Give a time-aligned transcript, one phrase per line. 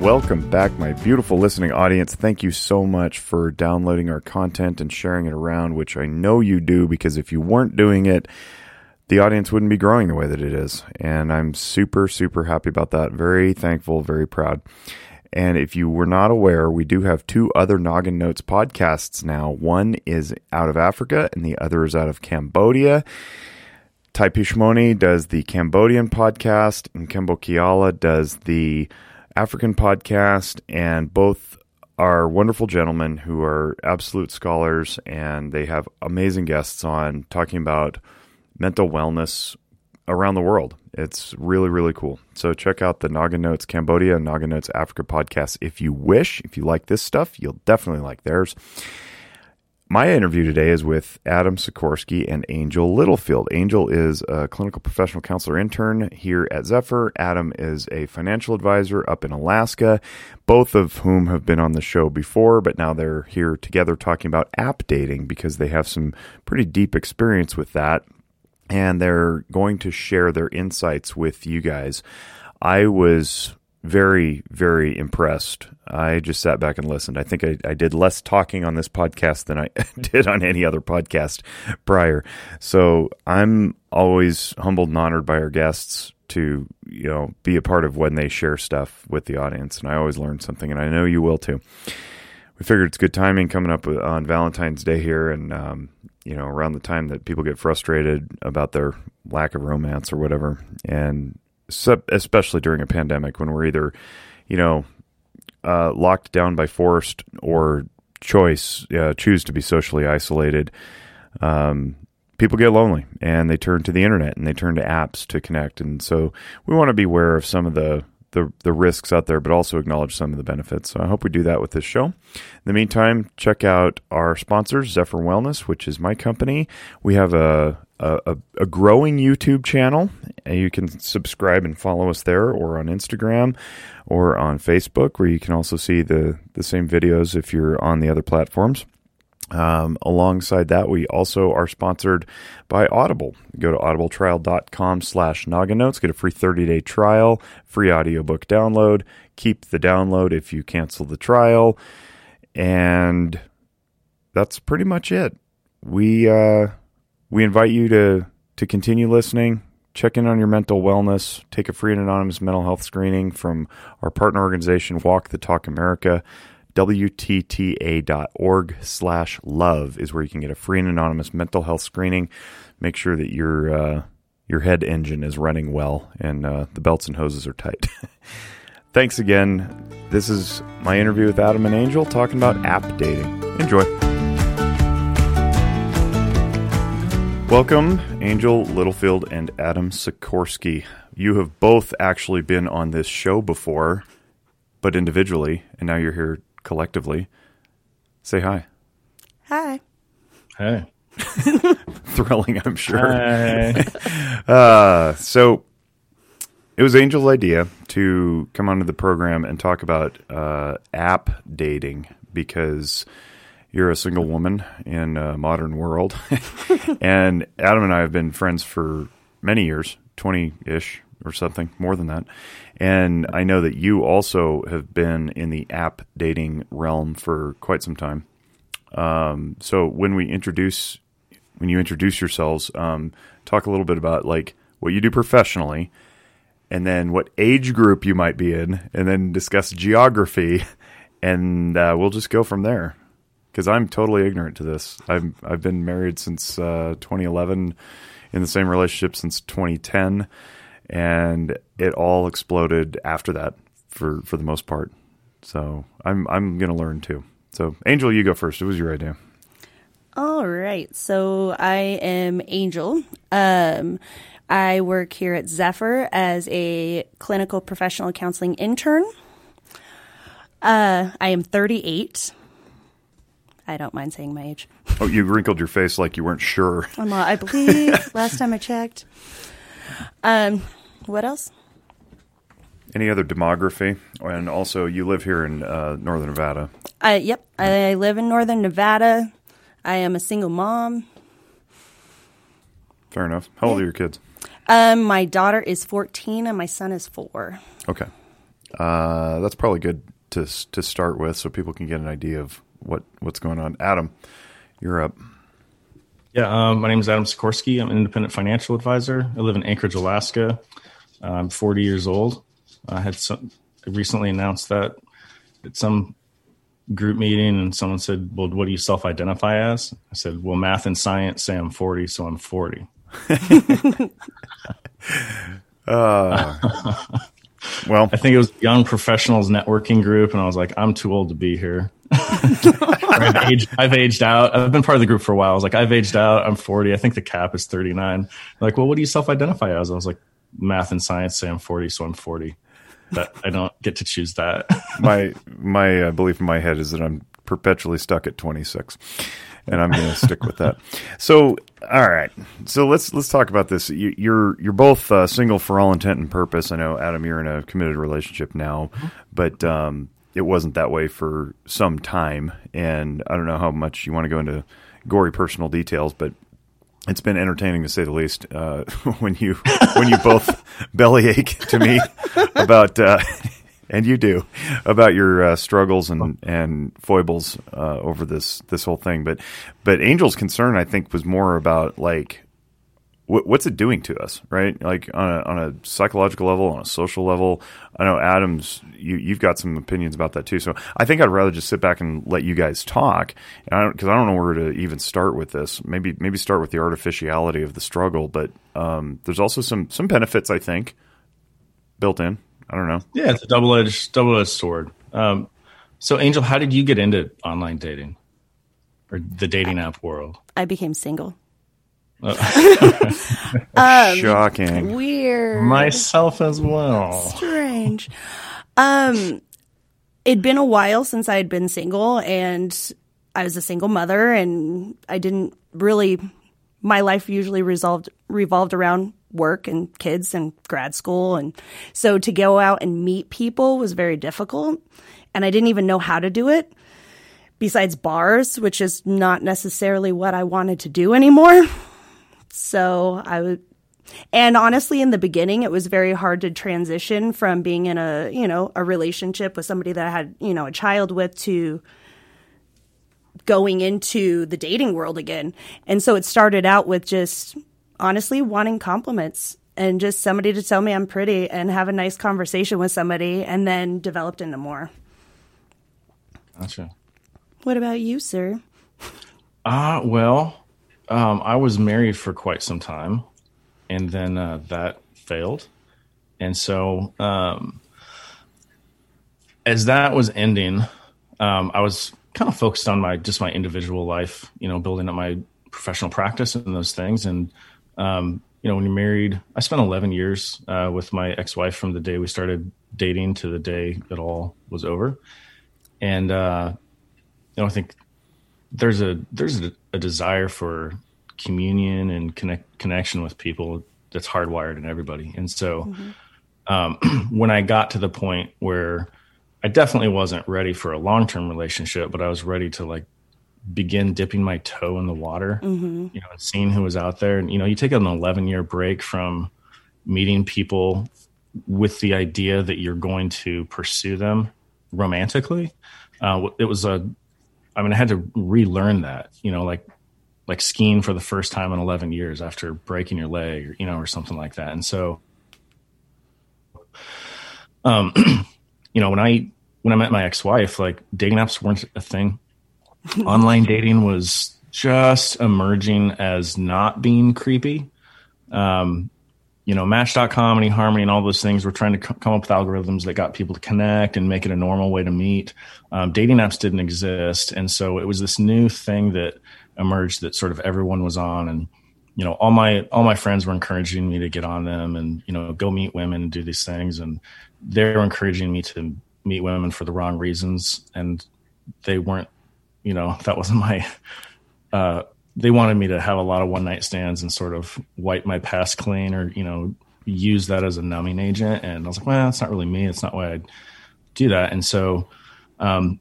[0.00, 2.14] Welcome back, my beautiful listening audience.
[2.14, 6.40] Thank you so much for downloading our content and sharing it around, which I know
[6.40, 8.26] you do because if you weren't doing it,
[9.08, 10.84] the audience wouldn't be growing the way that it is.
[10.98, 13.12] And I'm super, super happy about that.
[13.12, 14.62] Very thankful, very proud.
[15.34, 19.50] And if you were not aware, we do have two other Noggin Notes podcasts now.
[19.50, 23.04] One is out of Africa and the other is out of Cambodia.
[24.14, 28.88] Tai Pishmoni does the Cambodian podcast and Kembo Kiala does the
[29.36, 31.58] African podcast and both
[31.98, 37.98] are wonderful gentlemen who are absolute scholars and they have amazing guests on talking about
[38.58, 39.56] mental wellness
[40.08, 40.74] around the world.
[40.94, 42.18] It's really, really cool.
[42.34, 46.40] So check out the Noggin Notes Cambodia and Noggin Notes Africa podcast if you wish.
[46.40, 48.56] If you like this stuff, you'll definitely like theirs.
[49.92, 53.48] My interview today is with Adam Sikorsky and Angel Littlefield.
[53.50, 57.12] Angel is a clinical professional counselor intern here at Zephyr.
[57.16, 60.00] Adam is a financial advisor up in Alaska,
[60.46, 64.28] both of whom have been on the show before, but now they're here together talking
[64.28, 68.04] about app dating because they have some pretty deep experience with that
[68.68, 72.04] and they're going to share their insights with you guys.
[72.62, 75.68] I was very, very impressed.
[75.86, 77.16] I just sat back and listened.
[77.16, 79.68] I think I, I, did less talking on this podcast than I
[80.00, 81.42] did on any other podcast
[81.86, 82.24] prior.
[82.60, 87.84] So I'm always humbled and honored by our guests to, you know, be a part
[87.84, 89.80] of when they share stuff with the audience.
[89.80, 91.60] And I always learn something, and I know you will too.
[92.58, 95.88] We figured it's good timing coming up on Valentine's Day here, and um,
[96.24, 98.92] you know, around the time that people get frustrated about their
[99.28, 101.38] lack of romance or whatever, and
[102.08, 103.92] especially during a pandemic when we're either,
[104.48, 104.84] you know,
[105.64, 107.84] uh, locked down by forced or
[108.20, 110.70] choice, uh, choose to be socially isolated.
[111.40, 111.96] Um,
[112.38, 115.40] people get lonely and they turn to the internet and they turn to apps to
[115.40, 115.80] connect.
[115.80, 116.32] And so
[116.66, 119.52] we want to be aware of some of the the the risks out there, but
[119.52, 120.90] also acknowledge some of the benefits.
[120.90, 122.06] So I hope we do that with this show.
[122.06, 122.14] In
[122.64, 126.68] the meantime, check out our sponsors, Zephyr Wellness, which is my company.
[127.02, 130.10] We have a a, a growing YouTube channel.
[130.46, 133.56] You can subscribe and follow us there, or on Instagram,
[134.06, 138.00] or on Facebook, where you can also see the the same videos if you're on
[138.00, 138.86] the other platforms.
[139.50, 142.26] Um, alongside that, we also are sponsored
[142.68, 143.34] by Audible.
[143.58, 145.98] Go to audibletrial.com slash notes.
[145.98, 149.02] Get a free 30-day trial, free audiobook download.
[149.36, 151.76] Keep the download if you cancel the trial.
[152.54, 153.40] And
[154.34, 155.36] that's pretty much it.
[155.82, 156.68] We uh,
[157.30, 159.62] we invite you to to continue listening.
[159.94, 161.42] Check in on your mental wellness.
[161.50, 163.66] Take a free and anonymous mental health screening from
[164.02, 166.22] our partner organization, Walk the Talk America.
[166.80, 172.30] WTTA.org slash love is where you can get a free and anonymous mental health screening.
[172.80, 174.02] Make sure that your uh,
[174.48, 177.86] your head engine is running well and uh, the belts and hoses are tight.
[178.94, 179.90] Thanks again.
[180.08, 183.42] This is my interview with Adam and Angel talking about app dating.
[183.60, 183.84] Enjoy.
[187.50, 190.86] Welcome, Angel Littlefield and Adam Sikorsky.
[191.14, 194.04] You have both actually been on this show before,
[194.80, 197.28] but individually, and now you're here collectively.
[198.22, 198.66] Say hi.
[199.48, 199.80] Hi.
[200.56, 200.92] Hey.
[201.16, 202.98] Thrilling, I'm sure.
[202.98, 203.84] Hi.
[204.48, 205.64] uh, so
[206.76, 212.06] it was Angel's idea to come onto the program and talk about uh, app dating
[212.32, 213.04] because
[213.72, 216.16] you're a single woman in a modern world.
[217.00, 219.08] and Adam and I have been friends for
[219.42, 222.24] many years, 20 ish or something, more than that.
[222.76, 227.82] And I know that you also have been in the app dating realm for quite
[227.82, 228.26] some time.
[228.94, 230.98] Um, so when we introduce,
[231.58, 233.12] when you introduce yourselves, um,
[233.44, 235.90] talk a little bit about like what you do professionally,
[236.70, 240.64] and then what age group you might be in, and then discuss geography,
[241.22, 242.96] and uh, we'll just go from there.
[243.52, 244.98] Because I'm totally ignorant to this.
[245.08, 247.74] I've I've been married since uh, 2011,
[248.32, 250.26] in the same relationship since 2010
[250.90, 253.54] and it all exploded after that
[253.88, 254.92] for for the most part.
[255.42, 257.24] So I'm I'm gonna learn too.
[257.52, 258.60] So Angel, you go first.
[258.60, 259.16] It was your idea.
[260.16, 260.94] All right.
[260.94, 263.02] So I am Angel.
[263.32, 264.00] Um,
[264.48, 269.04] I work here at Zephyr as a clinical professional counseling intern.
[270.60, 272.32] Uh, I am 38.
[273.68, 274.68] I don't mind saying my age.
[275.00, 276.88] Oh, you wrinkled your face like you weren't sure.
[276.98, 279.04] I'm, I believe last time I checked.
[280.22, 280.62] Um,
[281.10, 281.50] what else?
[282.94, 283.98] Any other demography?
[284.20, 286.70] And also, you live here in uh, Northern Nevada.
[287.00, 289.32] Uh, yep, I live in Northern Nevada.
[289.84, 291.06] I am a single mom.
[293.10, 293.48] Fair enough.
[293.56, 294.18] How old are your kids?
[294.68, 297.60] Um, my daughter is 14 and my son is four.
[297.88, 298.06] Okay.
[298.78, 302.62] Uh, that's probably good to to start with, so people can get an idea of
[302.78, 303.76] what what's going on.
[303.80, 304.12] Adam,
[304.80, 305.16] you're up.
[306.32, 307.82] Yeah, um, my name is Adam Sikorsky.
[307.82, 309.28] I'm an independent financial advisor.
[309.36, 310.60] I live in Anchorage, Alaska.
[311.20, 312.42] I'm 40 years old.
[312.88, 313.50] I had some
[313.86, 314.96] I recently announced that
[315.64, 316.14] at some
[316.94, 320.86] group meeting, and someone said, "Well, what do you self-identify as?" I said, "Well, math
[320.86, 322.86] and science say I'm 40, so I'm 40."
[325.88, 326.58] uh,
[327.88, 331.12] well, I think it was Young Professionals Networking Group, and I was like, "I'm too
[331.12, 334.54] old to be here." I've, aged, I've aged out.
[334.56, 335.52] I've been part of the group for a while.
[335.52, 336.44] I was like, I've aged out.
[336.44, 336.92] I'm 40.
[336.92, 338.28] I think the cap is 39.
[338.60, 339.92] like, well, what do you self-identify as?
[339.92, 340.18] I was like,
[340.58, 342.56] math and science say I'm 40, so I'm 40.
[343.12, 344.66] But I don't get to choose that.
[345.00, 348.96] my my uh, belief in my head is that I'm perpetually stuck at 26,
[349.66, 350.76] and I'm going to stick with that.
[351.18, 351.56] So,
[351.90, 352.30] all right.
[352.64, 353.90] So let's let's talk about this.
[353.90, 356.72] You, you're you're both uh, single for all intent and purpose.
[356.72, 358.90] I know Adam, you're in a committed relationship now,
[359.32, 362.52] but um, it wasn't that way for some time.
[362.72, 364.64] And I don't know how much you want to go into
[365.08, 366.32] gory personal details, but
[367.08, 368.84] it's been entertaining to say the least uh,
[369.20, 369.54] when you
[369.94, 370.62] when you both
[370.94, 372.00] bellyache to me
[372.54, 373.18] about uh,
[373.90, 374.44] and you do
[374.84, 379.24] about your uh, struggles and and foibles uh, over this this whole thing.
[379.24, 379.40] But
[379.84, 382.42] but Angel's concern, I think, was more about like
[383.30, 384.80] what's it doing to us, right?
[384.82, 387.62] Like on a, on a psychological level, on a social level.
[387.96, 390.58] I know Adams, you you've got some opinions about that too.
[390.58, 393.34] So I think I'd rather just sit back and let you guys talk,
[393.64, 395.84] because I, I, don't know where to even start with this.
[395.84, 400.08] Maybe maybe start with the artificiality of the struggle, but um, there's also some some
[400.08, 400.96] benefits I think
[401.98, 402.38] built in.
[402.68, 403.00] I don't know.
[403.14, 404.90] Yeah, it's a double edged double edged sword.
[405.12, 405.48] Um,
[405.98, 408.16] so Angel, how did you get into online dating
[409.12, 410.36] or the dating app world?
[410.56, 411.36] I became single.
[413.76, 414.94] um, Shocking.
[414.94, 415.62] Weird.
[415.62, 417.12] Myself as well.
[417.30, 418.10] Strange.
[418.76, 419.40] Um,
[420.24, 422.92] it'd been a while since I had been single, and
[423.34, 426.18] I was a single mother, and I didn't really.
[426.82, 431.54] My life usually resolved revolved around work and kids and grad school, and
[431.92, 434.80] so to go out and meet people was very difficult,
[435.34, 436.70] and I didn't even know how to do it.
[437.58, 441.66] Besides bars, which is not necessarily what I wanted to do anymore.
[442.50, 443.62] So I would,
[444.32, 448.30] and honestly, in the beginning, it was very hard to transition from being in a,
[448.32, 451.82] you know, a relationship with somebody that I had, you know, a child with to
[453.46, 455.54] going into the dating world again.
[455.86, 457.56] And so it started out with just
[457.98, 462.16] honestly wanting compliments and just somebody to tell me I'm pretty and have a nice
[462.16, 464.90] conversation with somebody and then developed into more.
[466.58, 466.90] Gotcha.
[467.62, 468.60] What about you, sir?
[469.64, 470.59] Ah, uh, well,
[471.10, 473.24] um, I was married for quite some time,
[473.88, 475.66] and then uh, that failed,
[476.38, 477.80] and so um,
[479.66, 480.82] as that was ending,
[481.38, 485.08] um, I was kind of focused on my just my individual life, you know, building
[485.08, 485.38] up my
[485.70, 487.26] professional practice and those things.
[487.26, 487.52] And
[487.98, 491.92] um, you know, when you're married, I spent 11 years uh, with my ex-wife from
[491.92, 495.18] the day we started dating to the day it all was over,
[496.00, 496.72] and uh,
[497.56, 497.94] you know, I think
[498.72, 500.92] there's a there's a, a desire for
[501.38, 505.32] communion and connect connection with people that's hardwired in everybody.
[505.36, 506.72] And so mm-hmm.
[506.72, 509.08] um, when I got to the point where
[509.62, 513.04] I definitely wasn't ready for a long term relationship, but I was ready to like
[513.74, 516.08] begin dipping my toe in the water, mm-hmm.
[516.12, 517.38] you know, and seeing who was out there.
[517.38, 519.50] And you know, you take an 11 year break from
[520.06, 521.08] meeting people
[521.66, 524.50] with the idea that you're going to pursue them
[524.92, 525.72] romantically.
[526.20, 527.06] Uh, it was a
[527.76, 529.86] I mean, I had to relearn that, you know, like
[530.46, 533.86] like skiing for the first time in 11 years after breaking your leg, or, you
[533.86, 534.72] know, or something like that.
[534.72, 535.20] And so,
[537.84, 538.12] um,
[538.92, 539.50] you know, when I
[539.82, 542.38] when I met my ex-wife, like dating apps weren't a thing.
[543.24, 547.90] Online dating was just emerging as not being creepy.
[548.50, 549.10] Um,
[549.70, 552.40] you know, Match.com and eHarmony and all those things were trying to c- come up
[552.40, 555.54] with algorithms that got people to connect and make it a normal way to meet.
[555.92, 559.34] Um, dating apps didn't exist, and so it was this new thing that
[559.78, 561.68] emerged that sort of everyone was on, and
[562.16, 565.22] you know, all my all my friends were encouraging me to get on them and
[565.26, 567.20] you know go meet women and do these things, and
[567.62, 571.24] they were encouraging me to meet women for the wrong reasons, and
[571.84, 572.28] they weren't,
[572.82, 573.86] you know, that wasn't my.
[574.72, 575.04] Uh,
[575.40, 578.26] they wanted me to have a lot of one night stands and sort of wipe
[578.26, 581.98] my past clean or you know use that as a numbing agent and i was
[581.98, 583.40] like well it's not really me it's not why i
[584.14, 585.08] do that and so
[585.60, 586.00] um,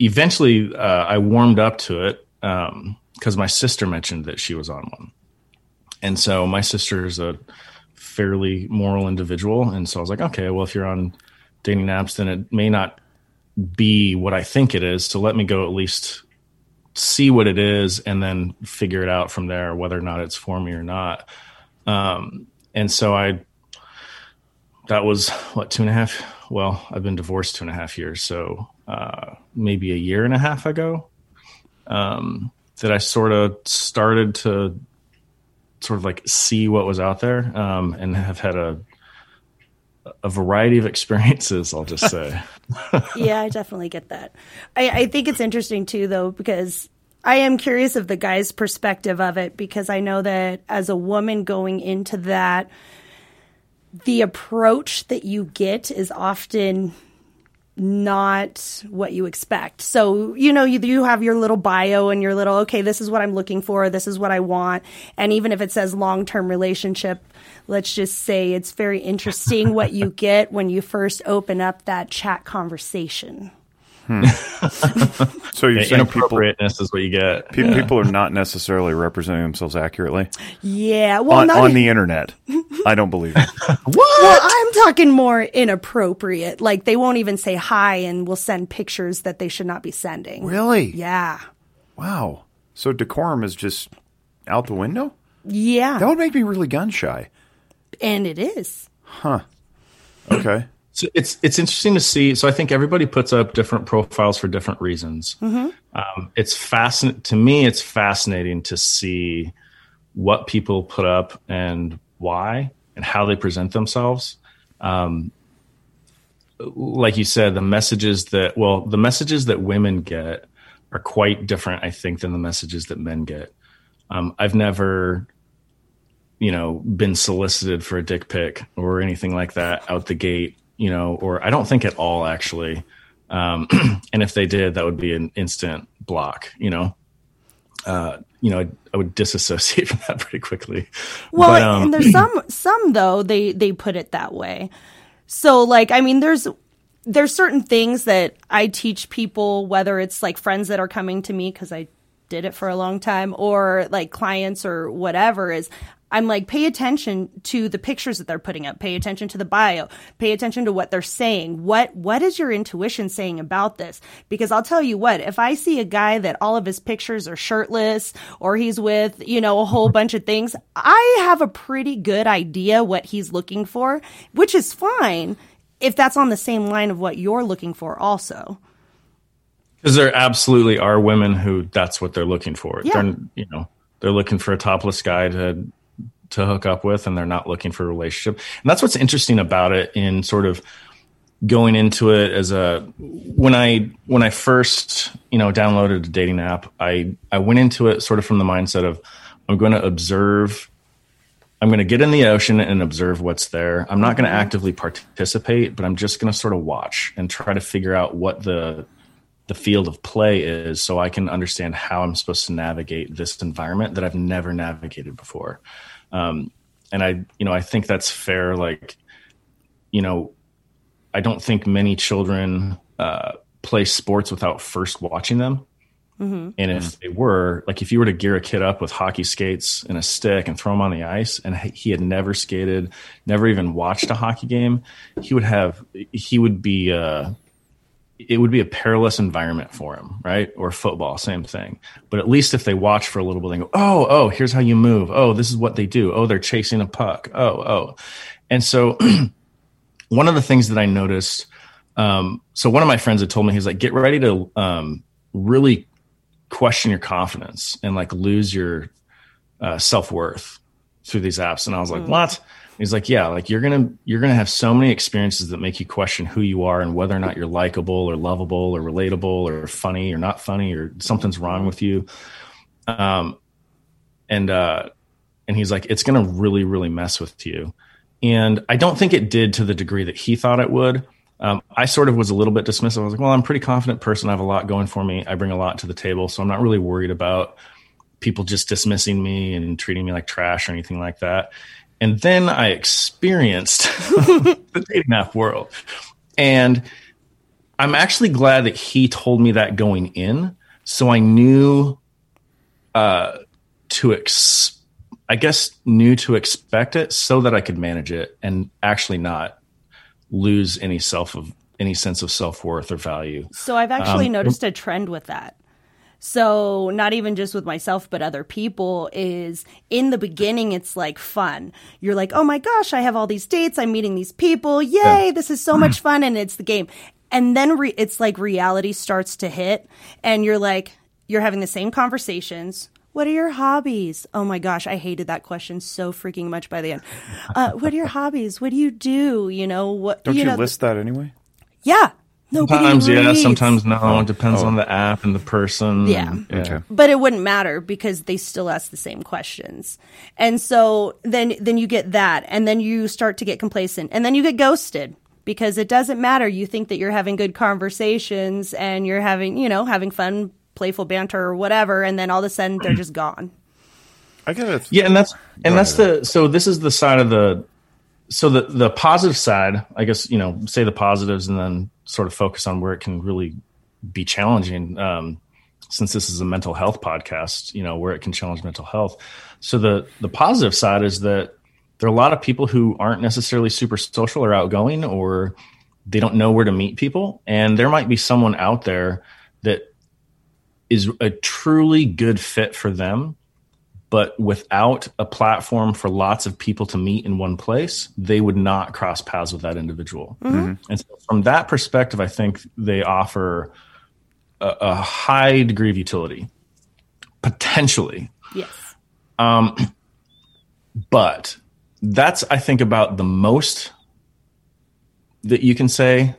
[0.00, 4.70] eventually uh, i warmed up to it because um, my sister mentioned that she was
[4.70, 5.12] on one
[6.02, 7.38] and so my sister is a
[8.10, 9.70] fairly moral individual.
[9.70, 11.14] And so I was like, okay, well, if you're on
[11.62, 13.00] dating apps, then it may not
[13.76, 15.04] be what I think it is.
[15.04, 16.22] So let me go at least
[16.94, 20.36] see what it is and then figure it out from there, whether or not it's
[20.36, 21.28] for me or not.
[21.86, 23.40] Um, and so I,
[24.88, 26.22] that was what, two and a half?
[26.50, 28.22] Well, I've been divorced two and a half years.
[28.22, 31.08] So uh, maybe a year and a half ago
[31.86, 34.78] um, that I sort of started to
[35.80, 38.78] sort of like see what was out there um, and have had a,
[40.22, 42.40] a variety of experiences, I'll just say.
[43.16, 44.34] yeah, I definitely get that.
[44.76, 46.88] I, I think it's interesting too, though, because
[47.22, 50.96] I am curious of the guy's perspective of it because I know that as a
[50.96, 52.70] woman going into that,
[54.04, 56.94] the approach that you get is often
[57.76, 59.80] not what you expect.
[59.80, 63.22] So, you know, you, have your little bio and your little, okay, this is what
[63.22, 64.82] I'm looking for, this is what I want.
[65.16, 67.24] And even if it says long term relationship,
[67.66, 72.10] let's just say it's very interesting what you get when you first open up that
[72.10, 73.50] chat conversation.
[74.10, 74.24] Hmm.
[75.52, 77.52] so you're saying inappropriateness people, is what you get.
[77.52, 77.80] Pe- yeah.
[77.80, 80.28] People are not necessarily representing themselves accurately.
[80.62, 82.34] Yeah, well, on, on the internet,
[82.84, 83.48] I don't believe it.
[83.84, 83.96] what?
[83.96, 86.60] Well, I'm talking more inappropriate.
[86.60, 89.92] Like they won't even say hi and will send pictures that they should not be
[89.92, 90.44] sending.
[90.44, 90.90] Really?
[90.90, 91.38] Yeah.
[91.96, 92.46] Wow.
[92.74, 93.90] So decorum is just
[94.48, 95.14] out the window.
[95.44, 96.00] Yeah.
[96.00, 97.28] That would make me really gun shy.
[98.00, 98.90] And it is.
[99.04, 99.42] Huh.
[100.32, 100.66] Okay.
[100.92, 102.34] So it's it's interesting to see.
[102.34, 105.36] So I think everybody puts up different profiles for different reasons.
[105.40, 105.70] Mm-hmm.
[105.96, 107.64] Um, it's fascinating to me.
[107.64, 109.52] It's fascinating to see
[110.14, 114.36] what people put up and why and how they present themselves.
[114.80, 115.30] Um,
[116.58, 120.46] like you said, the messages that well, the messages that women get
[120.92, 123.54] are quite different, I think, than the messages that men get.
[124.10, 125.28] Um, I've never
[126.40, 130.58] you know been solicited for a dick pic or anything like that out the gate
[130.80, 132.82] you know, or I don't think at all actually.
[133.28, 133.68] Um,
[134.14, 136.96] and if they did, that would be an instant block, you know.
[137.84, 140.88] Uh, you know, I, I, would disassociate from that pretty quickly.
[141.32, 144.70] Well, but, um, and there's some some though they they put it that way.
[145.26, 146.48] So like, I mean, there's
[147.04, 151.34] there's certain things that I teach people, whether it's like friends that are coming to
[151.34, 151.88] me because I
[152.30, 155.52] did it for a long time, or like clients or whatever.
[155.52, 155.68] Is
[156.12, 158.80] I'm like, pay attention to the pictures that they're putting up.
[158.80, 159.88] Pay attention to the bio.
[160.18, 161.62] Pay attention to what they're saying.
[161.62, 164.00] What, what is your intuition saying about this?
[164.28, 167.28] Because I'll tell you what, if I see a guy that all of his pictures
[167.28, 171.48] are shirtless or he's with, you know, a whole bunch of things, I have a
[171.48, 174.00] pretty good idea what he's looking for,
[174.32, 175.36] which is fine
[175.80, 178.58] if that's on the same line of what you're looking for also.
[179.76, 182.82] Because there absolutely are women who that's what they're looking for.
[182.84, 183.00] Yeah.
[183.02, 183.68] They're, you know,
[184.00, 185.66] they're looking for a topless guy to
[186.30, 188.40] to hook up with and they're not looking for a relationship.
[188.62, 190.62] And that's what's interesting about it in sort of
[191.46, 196.40] going into it as a when I when I first, you know, downloaded a dating
[196.40, 199.00] app, I I went into it sort of from the mindset of
[199.48, 200.70] I'm going to observe
[201.62, 203.86] I'm going to get in the ocean and observe what's there.
[203.90, 204.40] I'm not going to mm-hmm.
[204.40, 208.14] actively participate, but I'm just going to sort of watch and try to figure out
[208.14, 208.86] what the
[209.46, 213.42] the field of play is so I can understand how I'm supposed to navigate this
[213.42, 215.58] environment that I've never navigated before.
[216.12, 216.50] Um,
[216.92, 218.56] and I, you know, I think that's fair.
[218.56, 218.96] Like,
[219.90, 220.32] you know,
[221.14, 225.66] I don't think many children uh, play sports without first watching them.
[226.20, 226.50] Mm-hmm.
[226.58, 229.24] And if they were, like, if you were to gear a kid up with hockey
[229.24, 232.92] skates and a stick and throw him on the ice, and he had never skated,
[233.24, 234.82] never even watched a hockey game,
[235.22, 237.30] he would have, he would be, uh,
[238.28, 240.50] it would be a perilous environment for him, right?
[240.56, 241.78] Or football, same thing.
[242.10, 244.52] But at least if they watch for a little bit, they go, oh, oh, here's
[244.52, 245.10] how you move.
[245.10, 246.12] Oh, this is what they do.
[246.12, 247.30] Oh, they're chasing a puck.
[247.34, 247.96] Oh, oh.
[248.50, 248.98] And so
[250.08, 251.46] one of the things that I noticed,
[251.96, 255.02] um, so one of my friends had told me, he's like, get ready to um,
[255.32, 255.86] really
[256.50, 258.90] question your confidence and like lose your
[259.60, 260.58] uh, self worth
[261.04, 261.66] through these apps.
[261.66, 262.08] And I was like, mm.
[262.08, 262.40] what?
[262.80, 265.86] He's like, yeah, like you're gonna you're gonna have so many experiences that make you
[265.86, 269.66] question who you are and whether or not you're likable or lovable or relatable or
[269.66, 272.06] funny or not funny or something's wrong with you.
[272.86, 273.36] Um,
[274.30, 274.88] and uh,
[275.46, 277.74] and he's like, it's gonna really really mess with you.
[278.22, 281.06] And I don't think it did to the degree that he thought it would.
[281.38, 283.02] Um, I sort of was a little bit dismissive.
[283.02, 284.30] I was like, well, I'm a pretty confident person.
[284.30, 285.22] I have a lot going for me.
[285.26, 287.58] I bring a lot to the table, so I'm not really worried about
[288.20, 291.52] people just dismissing me and treating me like trash or anything like that.
[292.00, 295.68] And then I experienced the dating app world.
[296.38, 296.82] And
[297.78, 300.56] I'm actually glad that he told me that going in.
[300.84, 301.98] So I knew
[302.94, 303.38] uh,
[303.90, 304.80] to ex-
[305.30, 309.58] I guess, knew to expect it so that I could manage it and actually not
[310.32, 313.48] lose any self of any sense of self worth or value.
[313.52, 315.56] So I've actually um, noticed a trend with that.
[316.22, 321.18] So, not even just with myself, but other people, is in the beginning, it's like
[321.18, 321.72] fun.
[322.00, 323.78] You're like, oh my gosh, I have all these dates.
[323.78, 324.82] I'm meeting these people.
[324.82, 325.30] Yay, yeah.
[325.32, 326.22] this is so much fun.
[326.22, 326.88] And it's the game.
[327.32, 329.88] And then re- it's like reality starts to hit,
[330.22, 330.92] and you're like,
[331.26, 332.90] you're having the same conversations.
[333.12, 334.26] What are your hobbies?
[334.34, 337.02] Oh my gosh, I hated that question so freaking much by the end.
[337.54, 338.60] Uh, what are your hobbies?
[338.60, 339.48] What do you do?
[339.48, 340.22] You know what?
[340.22, 341.32] Don't you, know, list that anyway?
[341.82, 342.12] Yeah,
[342.52, 343.24] Nobody sometimes reads.
[343.24, 343.98] yeah, sometimes no.
[344.00, 344.20] Oh.
[344.20, 344.66] It depends oh.
[344.66, 344.90] on the oh.
[344.90, 346.06] app and the person.
[346.06, 346.30] Yeah.
[346.30, 346.58] And, yeah.
[346.58, 346.84] Okay.
[346.90, 349.98] But it wouldn't matter because they still ask the same questions.
[350.36, 354.24] And so then then you get that and then you start to get complacent and
[354.24, 356.48] then you get ghosted because it doesn't matter.
[356.48, 361.04] You think that you're having good conversations and you're having, you know, having fun, playful
[361.04, 363.50] banter or whatever and then all of a sudden they're just gone.
[364.46, 364.88] I get it.
[364.90, 367.64] Yeah, and that's and that's the so this is the side of the
[368.30, 372.28] so the the positive side, I guess, you know, say the positives and then sort
[372.28, 373.56] of focus on where it can really
[374.12, 374.98] be challenging.
[374.98, 375.40] Um,
[375.88, 379.16] since this is a mental health podcast, you know, where it can challenge mental health.
[379.58, 381.54] So the the positive side is that
[381.98, 385.54] there are a lot of people who aren't necessarily super social or outgoing or
[386.06, 389.22] they don't know where to meet people and there might be someone out there
[389.62, 389.82] that
[390.88, 393.36] is a truly good fit for them
[394.10, 398.56] but without a platform for lots of people to meet in one place, they would
[398.56, 400.36] not cross paths with that individual.
[400.42, 400.74] Mm-hmm.
[400.90, 403.72] And so, from that perspective, I think they offer
[404.60, 406.48] a, a high degree of utility,
[407.40, 408.30] potentially.
[408.54, 408.96] Yes.
[409.38, 409.76] Um,
[411.10, 411.56] but
[412.02, 413.92] that's, I think, about the most
[415.44, 416.34] that you can say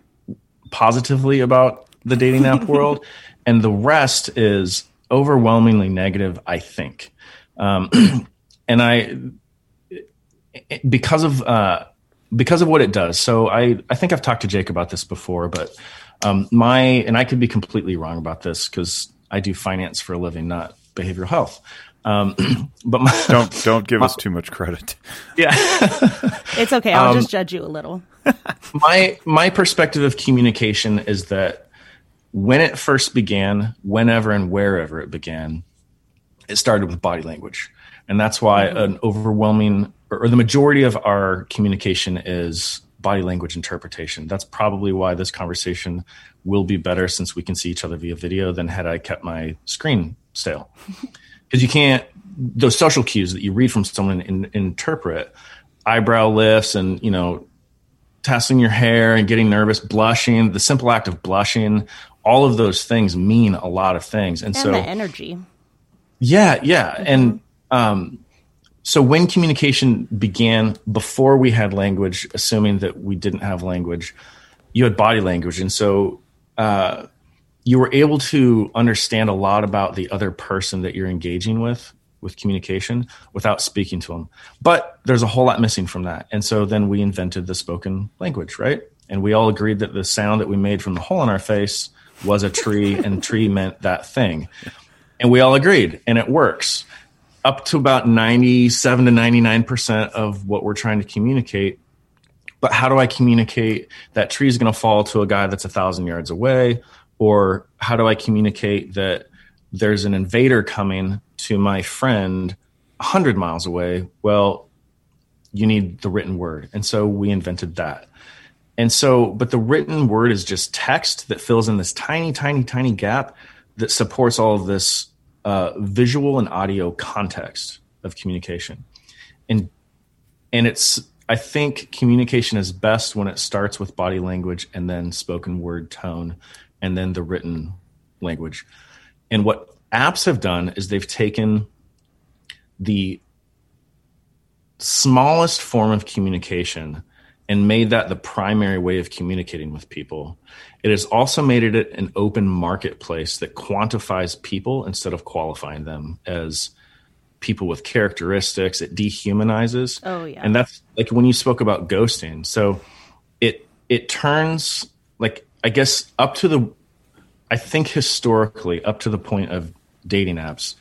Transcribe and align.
positively 0.72 1.40
about 1.40 1.88
the 2.04 2.18
dating 2.18 2.46
app 2.46 2.64
world. 2.68 3.06
And 3.46 3.62
the 3.62 3.72
rest 3.72 4.38
is 4.38 4.84
overwhelmingly 5.10 5.90
negative, 5.90 6.40
I 6.46 6.60
think. 6.60 7.14
Um, 7.62 7.90
and 8.68 8.82
I, 8.82 9.16
because 10.88 11.24
of 11.24 11.42
uh, 11.42 11.86
because 12.36 12.62
of 12.62 12.68
what 12.68 12.82
it 12.82 12.92
does. 12.92 13.20
So 13.20 13.48
I 13.50 13.78
I 13.90 13.96
think 13.96 14.12
I've 14.12 14.22
talked 14.22 14.42
to 14.42 14.48
Jake 14.48 14.70
about 14.70 14.90
this 14.90 15.04
before, 15.04 15.48
but 15.48 15.74
um, 16.24 16.48
my 16.52 16.80
and 16.80 17.18
I 17.18 17.24
could 17.24 17.40
be 17.40 17.48
completely 17.48 17.96
wrong 17.96 18.18
about 18.18 18.42
this 18.42 18.68
because 18.68 19.12
I 19.30 19.40
do 19.40 19.54
finance 19.54 20.02
for 20.02 20.14
a 20.14 20.18
living, 20.18 20.48
not 20.48 20.76
behavioral 20.96 21.28
health. 21.28 21.62
Um, 22.04 22.36
but 22.86 23.02
my, 23.02 23.26
don't 23.28 23.64
don't 23.64 23.88
give 23.88 24.00
my, 24.02 24.06
us 24.06 24.16
too 24.16 24.30
much 24.30 24.52
credit. 24.52 24.96
Yeah, 25.38 25.52
it's 26.58 26.74
okay. 26.74 26.94
I'll 26.94 27.12
um, 27.12 27.18
just 27.18 27.30
judge 27.30 27.54
you 27.54 27.64
a 27.64 27.68
little. 27.68 28.02
my 28.74 29.20
my 29.26 29.50
perspective 29.50 30.04
of 30.04 30.18
communication 30.18 31.00
is 31.00 31.26
that 31.26 31.68
when 32.32 32.62
it 32.62 32.78
first 32.78 33.14
began, 33.14 33.76
whenever 33.84 34.32
and 34.32 34.52
wherever 34.52 35.02
it 35.02 35.12
began, 35.12 35.64
it 36.48 36.58
started 36.58 36.90
with 36.90 37.02
body 37.02 37.22
language. 37.22 37.72
And 38.08 38.20
that's 38.20 38.42
why 38.42 38.68
mm-hmm. 38.68 38.78
an 38.78 39.00
overwhelming 39.04 39.94
or 40.10 40.28
the 40.28 40.36
majority 40.36 40.84
of 40.84 40.98
our 40.98 41.46
communication 41.50 42.18
is 42.18 42.82
body 43.00 43.22
language 43.22 43.56
interpretation. 43.56 44.28
That's 44.28 44.44
probably 44.44 44.92
why 44.92 45.14
this 45.14 45.32
conversation 45.32 46.06
will 46.44 46.64
be 46.64 46.78
better 46.78 47.08
since 47.08 47.36
we 47.36 47.44
can 47.44 47.56
see 47.56 47.72
each 47.72 47.84
other 47.84 47.96
via 47.96 48.16
video 48.16 48.52
than 48.52 48.68
had 48.68 48.86
I 48.86 48.98
kept 48.98 49.24
my 49.24 49.56
screen 49.66 50.16
stale. 50.34 50.70
Because 51.48 51.64
you 51.64 51.68
can't, 51.68 52.06
those 52.38 52.78
social 52.78 53.04
cues 53.04 53.34
that 53.34 53.42
you 53.42 53.52
read 53.52 53.74
from 53.74 53.84
someone 53.84 54.22
and 54.22 54.50
interpret, 54.54 55.36
eyebrow 55.86 56.30
lifts 56.30 56.76
and, 56.76 57.04
you 57.04 57.12
know, 57.12 57.46
tossing 58.24 58.58
your 58.58 58.70
hair 58.70 59.16
and 59.16 59.28
getting 59.28 59.50
nervous, 59.50 59.78
blushing, 59.82 60.54
the 60.54 60.62
simple 60.62 60.90
act 60.90 61.10
of 61.10 61.22
blushing, 61.22 61.90
all 62.24 62.46
of 62.46 62.56
those 62.56 62.86
things 62.86 63.18
mean 63.18 63.54
a 63.56 63.68
lot 63.68 63.98
of 63.98 64.06
things. 64.06 64.44
And, 64.44 64.56
and 64.56 64.64
so 64.64 64.72
the 64.72 64.78
energy. 64.78 65.38
Yeah, 66.22 66.60
yeah. 66.62 66.92
Mm-hmm. 66.92 67.04
And 67.08 67.40
um, 67.72 68.26
so 68.84 69.02
when 69.02 69.28
communication 69.28 70.06
began 70.18 70.78
before 70.90 71.36
we 71.36 71.52
had 71.52 71.74
language, 71.74 72.28
assuming 72.34 72.80
that 72.80 73.02
we 73.04 73.16
didn't 73.16 73.42
have 73.42 73.64
language, 73.64 74.16
you 74.74 74.84
had 74.86 74.96
body 74.96 75.20
language. 75.20 75.60
And 75.60 75.72
so 75.72 76.22
uh, 76.58 77.08
you 77.64 77.80
were 77.80 77.90
able 77.92 78.20
to 78.20 78.72
understand 78.76 79.30
a 79.30 79.34
lot 79.34 79.64
about 79.64 79.96
the 79.96 80.10
other 80.12 80.32
person 80.32 80.84
that 80.84 80.96
you're 80.96 81.10
engaging 81.10 81.60
with 81.60 81.92
with 82.22 82.38
communication 82.38 83.08
without 83.34 83.62
speaking 83.62 84.00
to 84.00 84.14
them. 84.14 84.30
But 84.62 85.00
there's 85.06 85.24
a 85.24 85.28
whole 85.28 85.46
lot 85.46 85.60
missing 85.60 85.88
from 85.88 86.04
that. 86.04 86.28
And 86.32 86.46
so 86.46 86.66
then 86.66 86.88
we 86.88 87.02
invented 87.02 87.48
the 87.48 87.56
spoken 87.56 88.12
language, 88.20 88.60
right? 88.60 88.84
And 89.10 89.24
we 89.24 89.34
all 89.34 89.50
agreed 89.50 89.80
that 89.80 89.94
the 89.94 90.04
sound 90.04 90.40
that 90.40 90.48
we 90.48 90.56
made 90.56 90.84
from 90.84 90.94
the 90.94 91.02
hole 91.02 91.24
in 91.24 91.30
our 91.30 91.40
face 91.40 91.90
was 92.24 92.44
a 92.44 92.50
tree 92.52 92.94
and 92.94 93.24
tree 93.24 93.48
meant 93.48 93.82
that 93.82 94.06
thing. 94.06 94.48
And 95.22 95.30
we 95.30 95.40
all 95.40 95.54
agreed, 95.54 96.02
and 96.08 96.18
it 96.18 96.28
works 96.28 96.84
up 97.46 97.66
to 97.66 97.78
about 97.78 98.08
97 98.08 99.06
to 99.06 99.12
99% 99.12 100.10
of 100.10 100.48
what 100.48 100.64
we're 100.64 100.74
trying 100.74 101.00
to 101.00 101.08
communicate. 101.08 101.80
But 102.60 102.72
how 102.72 102.90
do 102.90 102.98
I 102.98 103.08
communicate 103.08 103.90
that 104.14 104.32
tree 104.32 104.48
is 104.48 104.58
going 104.58 104.72
to 104.72 104.78
fall 104.78 105.04
to 105.06 105.22
a 105.22 105.28
guy 105.28 105.48
that's 105.48 105.64
a 105.64 105.70
thousand 105.70 106.08
yards 106.08 106.32
away? 106.32 106.82
Or 107.20 107.68
how 107.78 107.98
do 107.98 108.08
I 108.08 108.16
communicate 108.16 108.96
that 108.96 109.28
there's 109.72 110.06
an 110.06 110.16
invader 110.16 110.64
coming 110.64 111.22
to 111.38 111.58
my 111.58 111.84
friend 111.84 112.56
100 112.98 113.38
miles 113.38 113.68
away? 113.68 114.08
Well, 114.24 114.70
you 115.54 115.68
need 115.68 116.02
the 116.02 116.10
written 116.10 116.40
word. 116.40 116.70
And 116.74 116.84
so 116.84 117.08
we 117.08 117.30
invented 117.30 117.76
that. 117.76 118.08
And 118.78 118.92
so, 118.92 119.28
but 119.28 119.52
the 119.52 119.60
written 119.60 120.08
word 120.08 120.32
is 120.32 120.44
just 120.44 120.74
text 120.74 121.28
that 121.28 121.42
fills 121.42 121.70
in 121.70 121.78
this 121.78 121.94
tiny, 121.94 122.34
tiny, 122.34 122.64
tiny 122.64 122.92
gap 122.92 123.36
that 123.78 123.92
supports 123.92 124.40
all 124.40 124.56
of 124.56 124.66
this 124.66 125.11
uh, 125.46 125.72
visual 125.78 126.40
and 126.40 126.48
audio 126.50 126.92
context 126.92 127.80
of 128.04 128.16
communication. 128.16 128.84
And 129.50 129.70
and 130.54 130.68
it's 130.68 131.02
I 131.30 131.36
think 131.36 131.92
communication 131.92 132.58
is 132.58 132.72
best 132.72 133.16
when 133.16 133.28
it 133.28 133.40
starts 133.40 133.80
with 133.80 133.96
body 133.96 134.20
language 134.20 134.68
and 134.74 134.90
then 134.90 135.12
spoken 135.12 135.62
word 135.62 135.90
tone 135.90 136.36
and 136.82 136.98
then 136.98 137.14
the 137.14 137.24
written 137.24 137.74
language. 138.20 138.66
And 139.30 139.46
what 139.46 139.70
apps 139.92 140.26
have 140.26 140.40
done 140.40 140.74
is 140.76 140.90
they've 140.90 141.08
taken 141.08 141.68
the 142.80 143.22
smallest 144.80 145.62
form 145.62 145.92
of 145.92 146.06
communication 146.06 147.04
and 147.52 147.68
made 147.68 147.90
that 147.90 148.08
the 148.08 148.16
primary 148.16 148.78
way 148.78 149.00
of 149.00 149.10
communicating 149.10 149.74
with 149.74 149.90
people. 149.90 150.40
It 150.84 150.90
has 150.90 151.04
also 151.04 151.42
made 151.42 151.64
it 151.64 151.92
an 151.92 152.14
open 152.16 152.48
marketplace 152.48 153.40
that 153.40 153.56
quantifies 153.56 154.42
people 154.42 154.86
instead 154.86 155.12
of 155.12 155.26
qualifying 155.26 155.84
them 155.84 156.18
as 156.26 156.70
people 157.42 157.68
with 157.68 157.84
characteristics. 157.84 158.80
It 158.80 158.96
dehumanizes. 158.96 160.00
Oh 160.04 160.24
yeah. 160.24 160.40
And 160.42 160.56
that's 160.56 160.82
like 160.96 161.10
when 161.10 161.26
you 161.26 161.34
spoke 161.34 161.60
about 161.60 161.90
ghosting. 161.90 162.46
So 162.46 162.80
it 163.42 163.68
it 163.90 164.08
turns 164.08 164.90
like 165.20 165.46
I 165.62 165.72
guess 165.72 166.10
up 166.18 166.36
to 166.36 166.48
the 166.48 166.74
I 167.52 167.58
think 167.58 167.90
historically 167.90 168.82
up 168.86 169.02
to 169.02 169.10
the 169.10 169.18
point 169.18 169.52
of 169.52 169.74
dating 170.08 170.38
apps, 170.38 170.76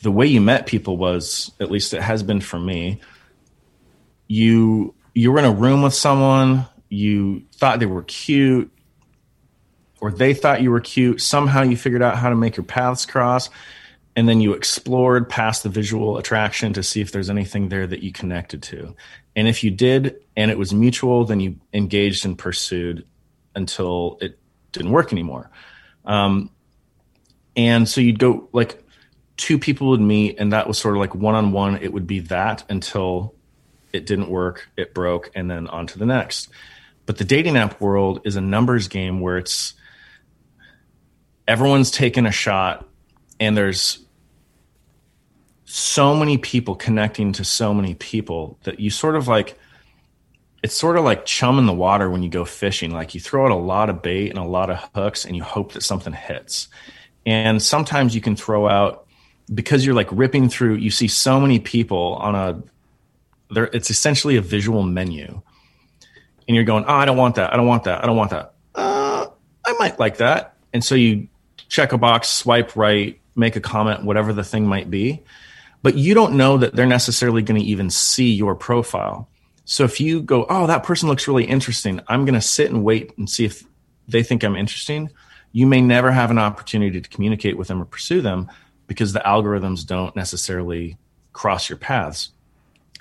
the 0.00 0.10
way 0.10 0.26
you 0.26 0.40
met 0.40 0.64
people 0.64 0.96
was 0.96 1.52
at 1.60 1.70
least 1.70 1.92
it 1.92 2.00
has 2.00 2.22
been 2.22 2.40
for 2.40 2.58
me. 2.58 3.02
You 4.26 4.94
you 5.18 5.32
were 5.32 5.38
in 5.40 5.44
a 5.44 5.50
room 5.50 5.82
with 5.82 5.94
someone, 5.94 6.64
you 6.88 7.42
thought 7.56 7.80
they 7.80 7.86
were 7.86 8.04
cute, 8.04 8.70
or 10.00 10.12
they 10.12 10.32
thought 10.32 10.62
you 10.62 10.70
were 10.70 10.80
cute. 10.80 11.20
Somehow 11.20 11.62
you 11.62 11.76
figured 11.76 12.02
out 12.02 12.16
how 12.16 12.28
to 12.30 12.36
make 12.36 12.56
your 12.56 12.64
paths 12.64 13.04
cross. 13.04 13.50
and 14.18 14.28
then 14.28 14.40
you 14.40 14.52
explored 14.52 15.28
past 15.28 15.62
the 15.62 15.68
visual 15.68 16.18
attraction 16.18 16.72
to 16.72 16.82
see 16.82 17.00
if 17.00 17.12
there's 17.12 17.30
anything 17.30 17.68
there 17.68 17.86
that 17.86 18.02
you 18.02 18.10
connected 18.10 18.60
to. 18.64 18.96
And 19.36 19.46
if 19.46 19.62
you 19.62 19.70
did 19.70 20.16
and 20.36 20.50
it 20.50 20.58
was 20.58 20.74
mutual, 20.74 21.24
then 21.24 21.38
you 21.38 21.60
engaged 21.72 22.24
and 22.24 22.36
pursued 22.36 23.06
until 23.54 24.18
it 24.20 24.36
didn't 24.72 24.90
work 24.90 25.12
anymore. 25.12 25.52
Um, 26.04 26.50
and 27.54 27.88
so 27.88 28.00
you'd 28.00 28.18
go 28.18 28.48
like 28.52 28.82
two 29.36 29.56
people 29.56 29.90
would 29.90 30.00
meet, 30.00 30.40
and 30.40 30.52
that 30.52 30.66
was 30.66 30.78
sort 30.78 30.96
of 30.96 31.00
like 31.00 31.14
one 31.14 31.36
on 31.36 31.52
one. 31.52 31.76
It 31.76 31.92
would 31.92 32.08
be 32.08 32.18
that 32.18 32.64
until 32.68 33.36
it 33.92 34.06
didn't 34.06 34.28
work, 34.28 34.68
it 34.76 34.94
broke, 34.94 35.30
and 35.34 35.50
then 35.50 35.66
on 35.68 35.86
to 35.88 35.98
the 35.98 36.06
next. 36.06 36.48
But 37.06 37.16
the 37.16 37.24
dating 37.24 37.56
app 37.56 37.80
world 37.80 38.20
is 38.24 38.36
a 38.36 38.40
numbers 38.40 38.88
game 38.88 39.20
where 39.20 39.38
it's 39.38 39.74
everyone's 41.46 41.90
taking 41.90 42.26
a 42.26 42.32
shot, 42.32 42.86
and 43.40 43.56
there's 43.56 44.04
so 45.64 46.14
many 46.14 46.38
people 46.38 46.74
connecting 46.74 47.32
to 47.32 47.44
so 47.44 47.74
many 47.74 47.94
people 47.94 48.58
that 48.64 48.80
you 48.80 48.88
sort 48.88 49.14
of 49.16 49.28
like 49.28 49.58
it's 50.62 50.74
sort 50.74 50.96
of 50.96 51.04
like 51.04 51.26
chum 51.26 51.58
in 51.58 51.66
the 51.66 51.74
water 51.74 52.08
when 52.08 52.22
you 52.22 52.30
go 52.30 52.42
fishing 52.42 52.90
like 52.90 53.14
you 53.14 53.20
throw 53.20 53.44
out 53.44 53.50
a 53.50 53.54
lot 53.54 53.90
of 53.90 54.00
bait 54.00 54.30
and 54.30 54.38
a 54.38 54.44
lot 54.44 54.70
of 54.70 54.78
hooks 54.94 55.26
and 55.26 55.36
you 55.36 55.42
hope 55.42 55.74
that 55.74 55.82
something 55.82 56.14
hits 56.14 56.68
and 57.26 57.62
sometimes 57.62 58.14
you 58.14 58.22
can 58.22 58.34
throw 58.34 58.66
out 58.66 59.06
because 59.52 59.84
you're 59.84 59.94
like 59.94 60.08
ripping 60.10 60.48
through 60.48 60.74
you 60.74 60.90
see 60.90 61.06
so 61.06 61.38
many 61.38 61.58
people 61.58 62.14
on 62.14 62.34
a 62.34 62.62
there 63.50 63.64
it's 63.72 63.90
essentially 63.90 64.36
a 64.36 64.42
visual 64.42 64.82
menu. 64.82 65.42
And 66.46 66.54
you're 66.54 66.64
going 66.64 66.84
oh 66.86 66.94
i 66.94 67.04
don't 67.04 67.16
want 67.16 67.36
that. 67.36 67.52
I 67.52 67.56
don't 67.56 67.66
want 67.66 67.84
that. 67.84 68.02
I 68.02 68.06
don't 68.06 68.16
want 68.16 68.30
that. 68.30 68.54
Uh, 68.74 69.26
i 69.66 69.74
might 69.78 69.98
like 69.98 70.18
that. 70.18 70.56
And 70.72 70.84
so 70.84 70.94
you 70.94 71.28
check 71.68 71.92
a 71.92 71.98
box 71.98 72.28
swipe 72.28 72.76
right 72.76 73.20
make 73.36 73.56
a 73.56 73.60
comment 73.60 74.04
whatever 74.04 74.32
the 74.32 74.44
thing 74.44 74.66
might 74.66 74.90
be. 74.90 75.22
But 75.82 75.94
you 75.94 76.12
don't 76.12 76.36
know 76.36 76.58
that 76.58 76.74
they're 76.74 76.86
necessarily 76.86 77.40
going 77.42 77.60
to 77.60 77.66
even 77.66 77.88
see 77.88 78.32
your 78.32 78.54
profile. 78.54 79.28
So 79.64 79.84
if 79.84 80.00
you 80.00 80.20
go, 80.22 80.44
oh, 80.48 80.66
that 80.66 80.82
person 80.82 81.08
looks 81.08 81.28
really 81.28 81.44
interesting, 81.44 82.00
I'm 82.08 82.24
going 82.24 82.34
to 82.34 82.40
sit 82.40 82.70
and 82.70 82.82
wait 82.82 83.16
and 83.16 83.30
see 83.30 83.44
if 83.44 83.62
they 84.08 84.22
think 84.22 84.42
I'm 84.42 84.56
interesting. 84.56 85.10
You 85.52 85.66
may 85.66 85.80
never 85.80 86.10
have 86.10 86.30
an 86.30 86.38
opportunity 86.38 87.00
to 87.00 87.08
communicate 87.08 87.56
with 87.56 87.68
them 87.68 87.80
or 87.80 87.84
pursue 87.84 88.20
them 88.20 88.50
because 88.86 89.12
the 89.12 89.20
algorithms 89.20 89.86
don't 89.86 90.16
necessarily 90.16 90.96
cross 91.32 91.68
your 91.68 91.78
paths 91.78 92.30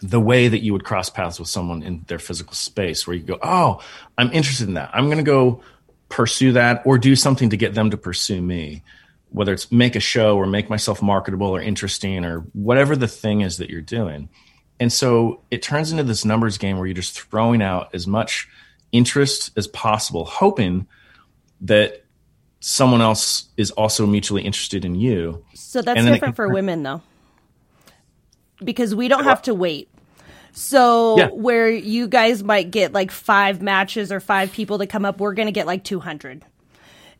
the 0.01 0.19
way 0.19 0.47
that 0.47 0.59
you 0.59 0.73
would 0.73 0.83
cross 0.83 1.09
paths 1.09 1.39
with 1.39 1.49
someone 1.49 1.83
in 1.83 2.05
their 2.07 2.19
physical 2.19 2.53
space, 2.53 3.07
where 3.07 3.15
you 3.15 3.23
go, 3.23 3.39
oh, 3.41 3.81
I'm 4.17 4.31
interested 4.31 4.67
in 4.67 4.75
that. 4.75 4.91
I'm 4.93 5.05
going 5.05 5.17
to 5.17 5.23
go 5.23 5.61
pursue 6.09 6.53
that 6.53 6.83
or 6.85 6.97
do 6.97 7.15
something 7.15 7.49
to 7.49 7.57
get 7.57 7.73
them 7.73 7.91
to 7.91 7.97
pursue 7.97 8.41
me 8.41 8.83
whether 9.29 9.53
it's 9.53 9.71
make 9.71 9.95
a 9.95 9.99
show 9.99 10.37
or 10.37 10.45
make 10.45 10.69
myself 10.69 11.01
marketable 11.01 11.47
or 11.47 11.61
interesting 11.61 12.23
or 12.23 12.39
whatever 12.53 12.95
the 12.95 13.07
thing 13.07 13.41
is 13.41 13.57
that 13.57 13.69
you're 13.69 13.81
doing. 13.81 14.29
And 14.79 14.91
so 14.93 15.41
it 15.51 15.61
turns 15.61 15.91
into 15.91 16.03
this 16.03 16.23
numbers 16.23 16.57
game 16.57 16.77
where 16.77 16.85
you're 16.85 16.93
just 16.93 17.19
throwing 17.19 17.61
out 17.61 17.93
as 17.93 18.07
much 18.07 18.47
interest 18.91 19.51
as 19.57 19.67
possible, 19.67 20.25
hoping 20.25 20.87
that 21.61 22.03
someone 22.59 23.01
else 23.01 23.45
is 23.57 23.71
also 23.71 24.05
mutually 24.05 24.43
interested 24.43 24.85
in 24.85 24.95
you. 24.95 25.43
So 25.55 25.81
that's 25.81 26.03
different 26.03 26.35
for 26.35 26.49
women 26.49 26.83
though. 26.83 27.01
Because 28.63 28.95
we 28.95 29.07
don't 29.07 29.23
have 29.23 29.43
to 29.43 29.53
wait. 29.53 29.89
So 30.53 31.17
yeah. 31.17 31.27
where 31.27 31.69
you 31.69 32.07
guys 32.07 32.43
might 32.43 32.71
get 32.71 32.91
like 32.91 33.11
five 33.11 33.61
matches 33.61 34.11
or 34.11 34.19
five 34.19 34.51
people 34.51 34.79
to 34.79 34.87
come 34.87 35.05
up, 35.05 35.19
we're 35.19 35.35
going 35.35 35.45
to 35.45 35.51
get 35.51 35.67
like 35.67 35.83
200. 35.83 36.43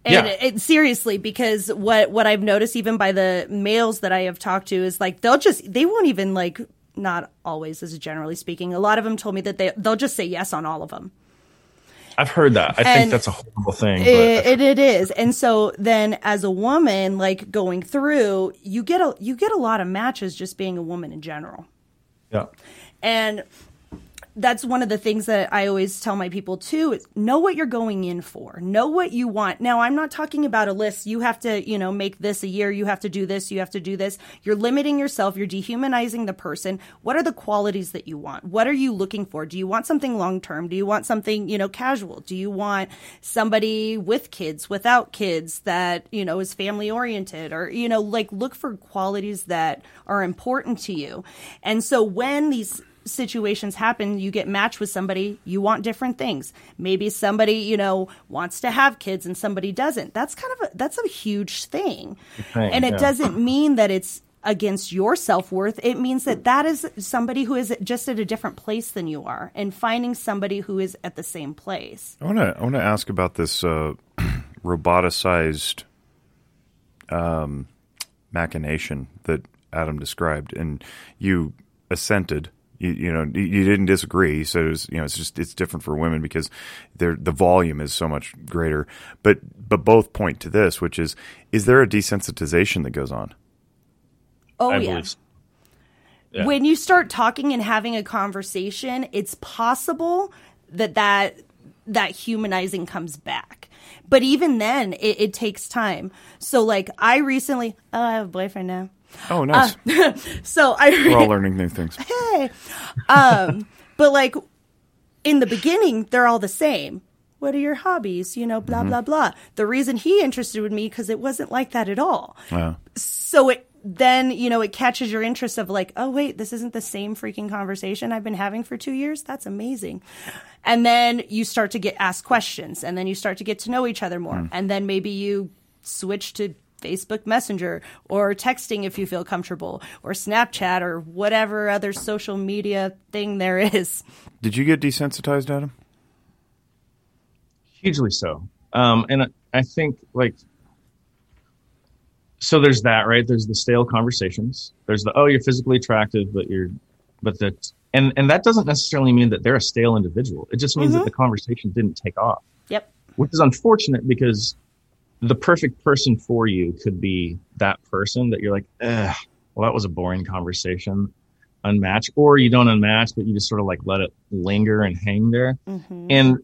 And 0.06 0.14
yeah. 0.14 0.26
it, 0.26 0.56
it, 0.56 0.62
seriously, 0.62 1.18
because 1.18 1.72
what 1.72 2.10
what 2.10 2.26
I've 2.26 2.42
noticed 2.42 2.76
even 2.76 2.98
by 2.98 3.12
the 3.12 3.46
males 3.50 4.00
that 4.00 4.12
I 4.12 4.22
have 4.22 4.40
talked 4.40 4.70
to 4.70 4.76
is 4.76 5.00
like 5.00 5.22
they'll 5.22 5.38
just 5.38 5.72
they 5.72 5.86
won't 5.86 6.08
even 6.08 6.34
like 6.34 6.60
not 6.96 7.32
always 7.44 7.84
as 7.84 7.98
generally 7.98 8.36
speaking. 8.36 8.74
A 8.74 8.80
lot 8.80 8.98
of 8.98 9.04
them 9.04 9.18
told 9.18 9.36
me 9.36 9.42
that 9.42 9.58
they 9.58 9.72
they'll 9.78 9.96
just 9.96 10.16
say 10.16 10.24
yes 10.24 10.54
on 10.54 10.66
all 10.66 10.82
of 10.82 10.90
them. 10.90 11.12
I've 12.18 12.30
heard 12.30 12.56
that. 12.56 12.76
I 12.80 12.82
and 12.82 13.00
think 13.00 13.12
that's 13.12 13.28
a 13.28 13.32
horrible 13.32 13.72
thing. 13.72 14.02
It, 14.02 14.46
it, 14.46 14.62
it 14.62 14.80
is. 14.80 15.12
And 15.12 15.36
so 15.36 15.72
then 15.78 16.18
as 16.24 16.44
a 16.44 16.50
woman, 16.50 17.18
like 17.18 17.52
going 17.52 17.84
through, 17.84 18.54
you 18.64 18.84
get 18.84 19.02
a 19.02 19.16
you 19.20 19.36
get 19.36 19.52
a 19.52 19.58
lot 19.58 19.82
of 19.82 19.88
matches 19.88 20.36
just 20.36 20.58
being 20.58 20.78
a 20.78 20.82
woman 20.82 21.12
in 21.12 21.22
general. 21.22 21.68
Yeah. 22.32 22.48
And 23.04 23.44
that's 24.38 24.64
one 24.64 24.84
of 24.84 24.90
the 24.90 25.00
things 25.00 25.26
that 25.26 25.52
I 25.52 25.66
always 25.66 26.00
tell 26.00 26.16
my 26.16 26.30
people 26.30 26.58
too 26.58 26.94
is 26.94 27.08
know 27.16 27.40
what 27.40 27.56
you're 27.56 27.66
going 27.66 28.04
in 28.04 28.22
for. 28.22 28.60
Know 28.62 28.88
what 28.88 29.12
you 29.12 29.28
want. 29.28 29.60
Now, 29.60 29.82
I'm 29.82 29.96
not 29.96 30.12
talking 30.12 30.46
about 30.46 30.68
a 30.68 30.74
list. 30.74 31.08
You 31.08 31.22
have 31.22 31.40
to, 31.40 31.68
you 31.68 31.80
know, 31.80 31.92
make 31.92 32.20
this 32.20 32.44
a 32.44 32.48
year. 32.48 32.72
You 32.72 32.86
have 32.86 33.00
to 33.00 33.10
do 33.10 33.26
this. 33.26 33.52
You 33.52 33.60
have 33.60 33.72
to 33.72 33.80
do 33.80 33.98
this. 33.98 34.20
You're 34.44 34.56
limiting 34.56 35.00
yourself. 35.00 35.38
You're 35.38 35.48
dehumanizing 35.48 36.28
the 36.28 36.34
person. 36.34 36.80
What 37.02 37.16
are 37.16 37.24
the 37.24 37.34
qualities 37.34 37.94
that 37.94 38.08
you 38.08 38.18
want? 38.18 38.44
What 38.44 38.68
are 38.68 38.74
you 38.74 38.94
looking 38.94 39.26
for? 39.26 39.46
Do 39.48 39.58
you 39.58 39.66
want 39.66 39.88
something 39.88 40.18
long 40.18 40.40
term? 40.40 40.68
Do 40.68 40.76
you 40.76 40.86
want 40.86 41.08
something, 41.08 41.50
you 41.50 41.58
know, 41.58 41.68
casual? 41.68 42.20
Do 42.22 42.36
you 42.36 42.52
want 42.52 42.90
somebody 43.22 43.98
with 43.98 44.30
kids, 44.30 44.70
without 44.70 45.12
kids 45.12 45.62
that, 45.62 46.06
you 46.12 46.24
know, 46.24 46.40
is 46.40 46.54
family 46.54 46.92
oriented 46.92 47.54
or, 47.54 47.72
you 47.72 47.90
know, 47.90 48.02
like 48.02 48.32
look 48.32 48.54
for 48.54 48.78
qualities 48.78 49.46
that 49.46 49.84
are 50.06 50.22
important 50.22 50.78
to 50.80 50.94
you. 50.94 51.24
And 51.64 51.84
so 51.84 52.04
when 52.04 52.52
these 52.52 52.84
situations 53.08 53.76
happen, 53.76 54.20
you 54.20 54.32
get 54.32 54.48
matched 54.48 54.80
with 54.80 54.90
somebody, 54.90 55.40
you 55.46 55.62
want 55.62 55.84
different 55.84 56.18
things. 56.18 56.54
Maybe 56.78 57.10
somebody, 57.10 57.54
you 57.54 57.78
know, 57.78 58.08
wants 58.30 58.62
to 58.62 58.72
have 58.72 59.00
kids 59.00 59.26
and 59.26 59.38
somebody 59.38 59.72
doesn't. 59.72 60.14
That's 60.14 60.36
kind 60.36 60.54
of 60.54 60.68
a 60.68 60.78
that's 60.78 60.98
a 60.98 61.08
huge 61.08 61.66
thing. 61.66 62.18
thing 62.54 62.72
and 62.72 62.86
it 62.86 62.94
yeah. 62.94 62.98
doesn't 62.98 63.38
mean 63.38 63.76
that 63.76 63.92
it's 63.92 64.22
against 64.44 64.92
your 64.92 65.16
self-worth. 65.16 65.80
It 65.84 66.00
means 66.00 66.24
that 66.24 66.46
that 66.46 66.66
is 66.66 66.90
somebody 66.98 67.44
who 67.44 67.56
is 67.56 67.76
just 67.84 68.08
at 68.08 68.18
a 68.18 68.26
different 68.26 68.56
place 68.56 68.92
than 68.92 69.08
you 69.08 69.26
are 69.26 69.52
and 69.54 69.74
finding 69.74 70.14
somebody 70.16 70.60
who 70.62 70.80
is 70.80 70.98
at 71.04 71.16
the 71.16 71.24
same 71.24 71.54
place. 71.54 72.18
I 72.22 72.26
want 72.26 72.38
to 72.38 72.56
I 72.58 72.64
want 72.64 72.76
to 72.76 72.82
ask 72.82 73.10
about 73.10 73.36
this 73.36 73.64
uh, 73.64 73.94
roboticized 74.64 75.84
um, 77.10 77.68
machination 78.32 79.08
that 79.24 79.46
Adam 79.74 80.00
described 80.00 80.56
and 80.56 80.84
you 81.18 81.54
assented 81.90 82.50
you, 82.80 82.92
you 82.92 83.12
know, 83.12 83.24
you 83.24 83.64
didn't 83.64 83.86
disagree. 83.86 84.44
So 84.44 84.66
it 84.66 84.70
was, 84.70 84.88
you 84.92 84.98
know, 84.98 85.04
it's 85.04 85.18
just 85.18 85.40
it's 85.40 85.54
different 85.54 85.84
for 85.84 85.96
women 85.96 86.22
because 86.22 86.50
the 86.96 87.16
volume 87.32 87.82
is 87.82 87.94
so 87.94 88.08
much 88.08 88.34
greater. 88.46 88.88
But 89.24 89.40
but 89.70 89.84
both 89.84 90.14
point 90.14 90.40
to 90.42 90.50
this, 90.50 90.82
which 90.82 91.00
is 91.00 91.16
is 91.52 91.66
there 91.66 91.82
a 91.82 91.88
desensitization 91.88 92.84
that 92.84 92.92
goes 92.92 93.12
on? 93.12 93.34
Oh 94.60 94.72
I 94.72 94.78
yeah. 94.78 95.02
yeah. 96.32 96.46
When 96.46 96.66
you 96.66 96.76
start 96.76 97.10
talking 97.10 97.54
and 97.54 97.62
having 97.62 97.96
a 97.96 98.04
conversation, 98.04 99.08
it's 99.12 99.36
possible 99.36 100.32
that 100.70 100.96
that 100.96 101.38
that 101.88 102.12
humanizing 102.12 102.86
comes 102.86 103.18
back. 103.18 103.70
But 104.10 104.24
even 104.24 104.58
then, 104.58 104.94
it, 104.94 105.20
it 105.20 105.34
takes 105.34 105.68
time. 105.68 106.12
So, 106.40 106.64
like, 106.64 106.90
I 106.98 107.18
recently, 107.18 107.76
oh, 107.94 108.02
I 108.02 108.14
have 108.14 108.26
a 108.26 108.30
boyfriend 108.30 108.68
now. 108.68 108.90
Oh, 109.30 109.44
nice. 109.44 109.76
Uh, 109.90 110.14
so 110.44 110.76
I 110.78 110.90
we're 110.90 111.18
all 111.18 111.28
learning 111.30 111.58
new 111.58 111.70
things. 111.70 111.96
Hey, 111.96 112.50
um, 113.10 113.68
but 113.98 114.12
like 114.12 114.36
in 115.24 115.40
the 115.40 115.48
beginning, 115.48 116.04
they're 116.12 116.28
all 116.28 116.40
the 116.40 116.48
same. 116.48 117.02
What 117.40 117.54
are 117.54 117.60
your 117.60 117.76
hobbies? 117.76 118.36
You 118.36 118.48
know, 118.48 118.62
blah 118.62 118.80
mm-hmm. 118.80 118.90
blah 118.90 119.02
blah. 119.02 119.32
The 119.56 119.68
reason 119.68 119.98
he 119.98 120.22
interested 120.22 120.64
in 120.64 120.74
me 120.74 120.90
because 120.90 121.10
it 121.10 121.20
wasn't 121.20 121.52
like 121.52 121.72
that 121.72 121.90
at 121.90 122.00
all. 122.00 122.36
Wow. 122.52 122.78
So 122.96 123.50
it 123.50 123.70
then 123.84 124.32
you 124.32 124.50
know 124.50 124.62
it 124.62 124.74
catches 124.74 125.12
your 125.12 125.22
interest 125.22 125.58
of 125.58 125.70
like, 125.70 125.94
oh 125.96 126.10
wait, 126.10 126.38
this 126.38 126.52
isn't 126.54 126.74
the 126.74 126.82
same 126.82 127.16
freaking 127.16 127.50
conversation 127.50 128.12
I've 128.12 128.24
been 128.24 128.34
having 128.34 128.64
for 128.64 128.78
two 128.78 128.92
years. 128.92 129.24
That's 129.24 129.46
amazing. 129.46 130.02
And 130.64 130.86
then 130.86 131.24
you 131.30 131.46
start 131.46 131.72
to 131.72 131.80
get 131.80 131.96
asked 132.00 132.26
questions, 132.26 132.84
and 132.84 132.98
then 132.98 133.08
you 133.08 133.16
start 133.16 133.38
to 133.38 133.44
get 133.44 133.60
to 133.60 133.72
know 133.72 133.86
each 133.88 134.04
other 134.04 134.20
more, 134.20 134.34
mm. 134.34 134.50
and 134.52 134.70
then 134.70 134.86
maybe 134.86 135.12
you 135.12 135.52
switch 135.84 136.34
to 136.34 136.56
Facebook 136.82 137.26
Messenger 137.26 137.82
or 138.10 138.34
texting 138.34 138.86
if 138.86 138.98
you 138.98 139.06
feel 139.06 139.24
comfortable 139.24 139.82
or 140.04 140.12
Snapchat 140.12 140.82
or 140.82 141.00
whatever 141.00 141.70
other 141.70 141.94
social 141.94 142.38
media 142.38 142.94
thing 143.12 143.38
there 143.38 143.58
is. 143.58 144.04
Did 144.42 144.56
you 144.56 144.66
get 144.66 144.80
desensitized, 144.80 145.50
Adam? 145.50 145.74
Hugely 147.82 148.12
so. 148.12 148.48
Um, 148.74 149.06
and 149.10 149.34
I 149.54 149.62
think 149.62 149.98
like, 150.14 150.36
so 152.40 152.60
there's 152.60 152.84
that, 152.84 153.08
right? 153.08 153.28
There's 153.28 153.48
the 153.48 153.56
stale 153.56 153.86
conversations. 153.86 154.74
There's 154.86 155.04
the, 155.04 155.12
oh, 155.16 155.26
you're 155.26 155.42
physically 155.42 155.78
attractive, 155.78 156.34
but 156.34 156.50
you're, 156.50 156.70
but 157.24 157.40
that, 157.40 157.72
and, 157.94 158.14
and 158.16 158.30
that 158.30 158.44
doesn't 158.44 158.68
necessarily 158.68 159.12
mean 159.12 159.30
that 159.30 159.42
they're 159.42 159.56
a 159.56 159.62
stale 159.62 159.96
individual. 159.96 160.48
It 160.52 160.58
just 160.58 160.78
means 160.78 160.92
mm-hmm. 160.92 161.00
that 161.00 161.06
the 161.06 161.12
conversation 161.12 161.72
didn't 161.72 161.96
take 161.96 162.18
off. 162.20 162.44
Yep. 162.70 162.92
Which 163.16 163.34
is 163.34 163.40
unfortunate 163.40 164.08
because 164.08 164.56
the 165.22 165.36
perfect 165.36 165.84
person 165.84 166.18
for 166.18 166.48
you 166.48 166.74
could 166.74 167.02
be 167.02 167.40
that 167.58 167.84
person 167.90 168.32
that 168.32 168.40
you're 168.40 168.52
like, 168.52 168.66
well, 168.80 169.68
that 169.68 169.74
was 169.74 169.86
a 169.86 169.90
boring 169.90 170.26
conversation. 170.26 171.14
Unmatch, 171.66 172.12
or 172.16 172.38
you 172.38 172.50
don't 172.50 172.68
unmatch, 172.68 173.14
but 173.16 173.26
you 173.26 173.34
just 173.34 173.50
sort 173.50 173.60
of 173.60 173.66
like 173.66 173.80
let 173.84 174.00
it 174.00 174.14
linger 174.32 174.84
and 174.84 174.96
hang 174.96 175.32
there. 175.32 175.58
Mm-hmm. 175.68 176.08
And 176.10 176.38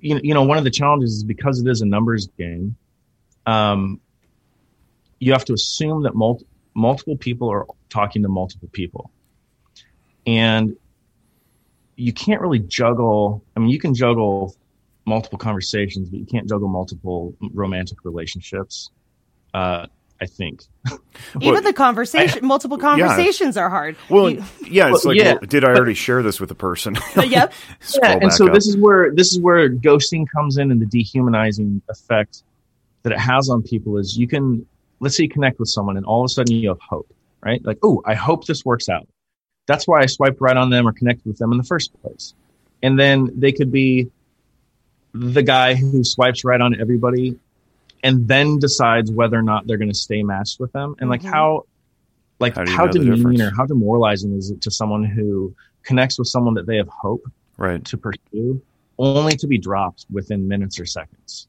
you 0.00 0.14
know, 0.14 0.20
you 0.22 0.34
know, 0.34 0.42
one 0.44 0.58
of 0.58 0.64
the 0.64 0.70
challenges 0.70 1.16
is 1.16 1.24
because 1.24 1.60
it 1.60 1.68
is 1.68 1.80
a 1.80 1.86
numbers 1.86 2.28
game. 2.38 2.76
Um, 3.46 4.00
you 5.18 5.32
have 5.32 5.44
to 5.46 5.54
assume 5.54 6.04
that 6.04 6.14
multi- 6.14 6.46
multiple 6.74 7.16
people 7.16 7.50
are 7.50 7.66
talking 7.88 8.22
to 8.22 8.28
multiple 8.28 8.68
people. 8.70 9.10
And 10.26 10.76
you 11.96 12.12
can't 12.12 12.40
really 12.40 12.60
juggle, 12.60 13.42
I 13.56 13.60
mean, 13.60 13.70
you 13.70 13.78
can 13.78 13.94
juggle 13.94 14.54
multiple 15.10 15.38
conversations, 15.38 16.08
but 16.08 16.18
you 16.18 16.26
can't 16.26 16.48
juggle 16.48 16.68
multiple 16.68 17.34
romantic 17.52 18.04
relationships. 18.04 18.90
Uh, 19.52 19.86
I 20.22 20.26
think. 20.26 20.64
Even 21.40 21.54
Well, 21.54 21.62
the 21.62 21.72
conversation, 21.72 22.46
multiple 22.46 22.76
conversations 22.76 23.56
are 23.56 23.70
hard. 23.70 23.96
Well, 24.10 24.30
You- 24.30 24.44
yeah, 24.68 24.90
it's 24.90 25.04
Well, 25.04 25.14
like, 25.14 25.22
yeah, 25.22 25.32
well, 25.32 25.40
did 25.48 25.64
I 25.64 25.68
already 25.68 25.94
share 25.94 26.22
this 26.22 26.38
with 26.40 26.50
a 26.50 26.54
person? 26.54 26.96
yep. 27.26 27.52
Scroll 27.80 28.12
yeah, 28.12 28.18
and 28.22 28.32
so 28.32 28.46
up. 28.46 28.54
this 28.54 28.66
is 28.66 28.76
where 28.76 29.12
this 29.14 29.32
is 29.32 29.40
where 29.40 29.70
ghosting 29.70 30.26
comes 30.34 30.58
in 30.58 30.70
and 30.70 30.80
the 30.80 30.86
dehumanizing 30.86 31.80
effect 31.88 32.42
that 33.02 33.12
it 33.12 33.18
has 33.18 33.48
on 33.48 33.62
people 33.62 33.96
is 33.96 34.16
you 34.18 34.28
can 34.28 34.66
let's 35.00 35.16
say 35.16 35.22
you 35.24 35.28
connect 35.28 35.58
with 35.58 35.68
someone 35.68 35.96
and 35.96 36.04
all 36.04 36.20
of 36.20 36.26
a 36.26 36.28
sudden 36.28 36.54
you 36.54 36.68
have 36.68 36.80
hope 36.80 37.10
right 37.42 37.64
like 37.64 37.78
oh 37.82 38.02
i 38.04 38.14
hope 38.14 38.46
this 38.46 38.62
works 38.64 38.88
out 38.90 39.08
that's 39.66 39.88
why 39.88 40.00
i 40.02 40.06
swiped 40.06 40.38
right 40.40 40.56
on 40.58 40.68
them 40.68 40.86
or 40.86 40.92
connected 40.92 41.24
with 41.26 41.38
them 41.38 41.50
in 41.52 41.56
the 41.56 41.64
first 41.64 41.90
place 42.02 42.34
and 42.82 42.98
then 42.98 43.30
they 43.34 43.52
could 43.52 43.72
be 43.72 44.10
the 45.12 45.42
guy 45.42 45.74
who 45.74 46.04
swipes 46.04 46.44
right 46.44 46.60
on 46.60 46.80
everybody 46.80 47.38
and 48.02 48.26
then 48.28 48.58
decides 48.58 49.10
whether 49.10 49.38
or 49.38 49.42
not 49.42 49.66
they're 49.66 49.76
going 49.76 49.88
to 49.90 49.94
stay 49.94 50.22
matched 50.22 50.60
with 50.60 50.72
them 50.72 50.94
and 51.00 51.10
like 51.10 51.22
Mhm. 51.22 51.30
how 51.30 51.64
like 52.38 52.56
How 52.56 52.64
how 52.66 52.86
demeaning 52.86 53.42
or 53.42 53.50
how 53.54 53.66
demoralizing 53.66 54.32
is 54.32 54.50
it 54.50 54.62
to 54.62 54.70
someone 54.70 55.04
who 55.04 55.54
connects 55.82 56.18
with 56.18 56.28
someone 56.28 56.54
that 56.54 56.66
they 56.66 56.76
have 56.76 56.88
hope 56.88 57.22
right. 57.58 57.84
to 57.84 57.98
pursue, 57.98 58.62
only 58.98 59.36
to 59.36 59.46
be 59.46 59.58
dropped 59.58 60.06
within 60.10 60.48
minutes 60.48 60.80
or 60.80 60.86
seconds, 60.86 61.48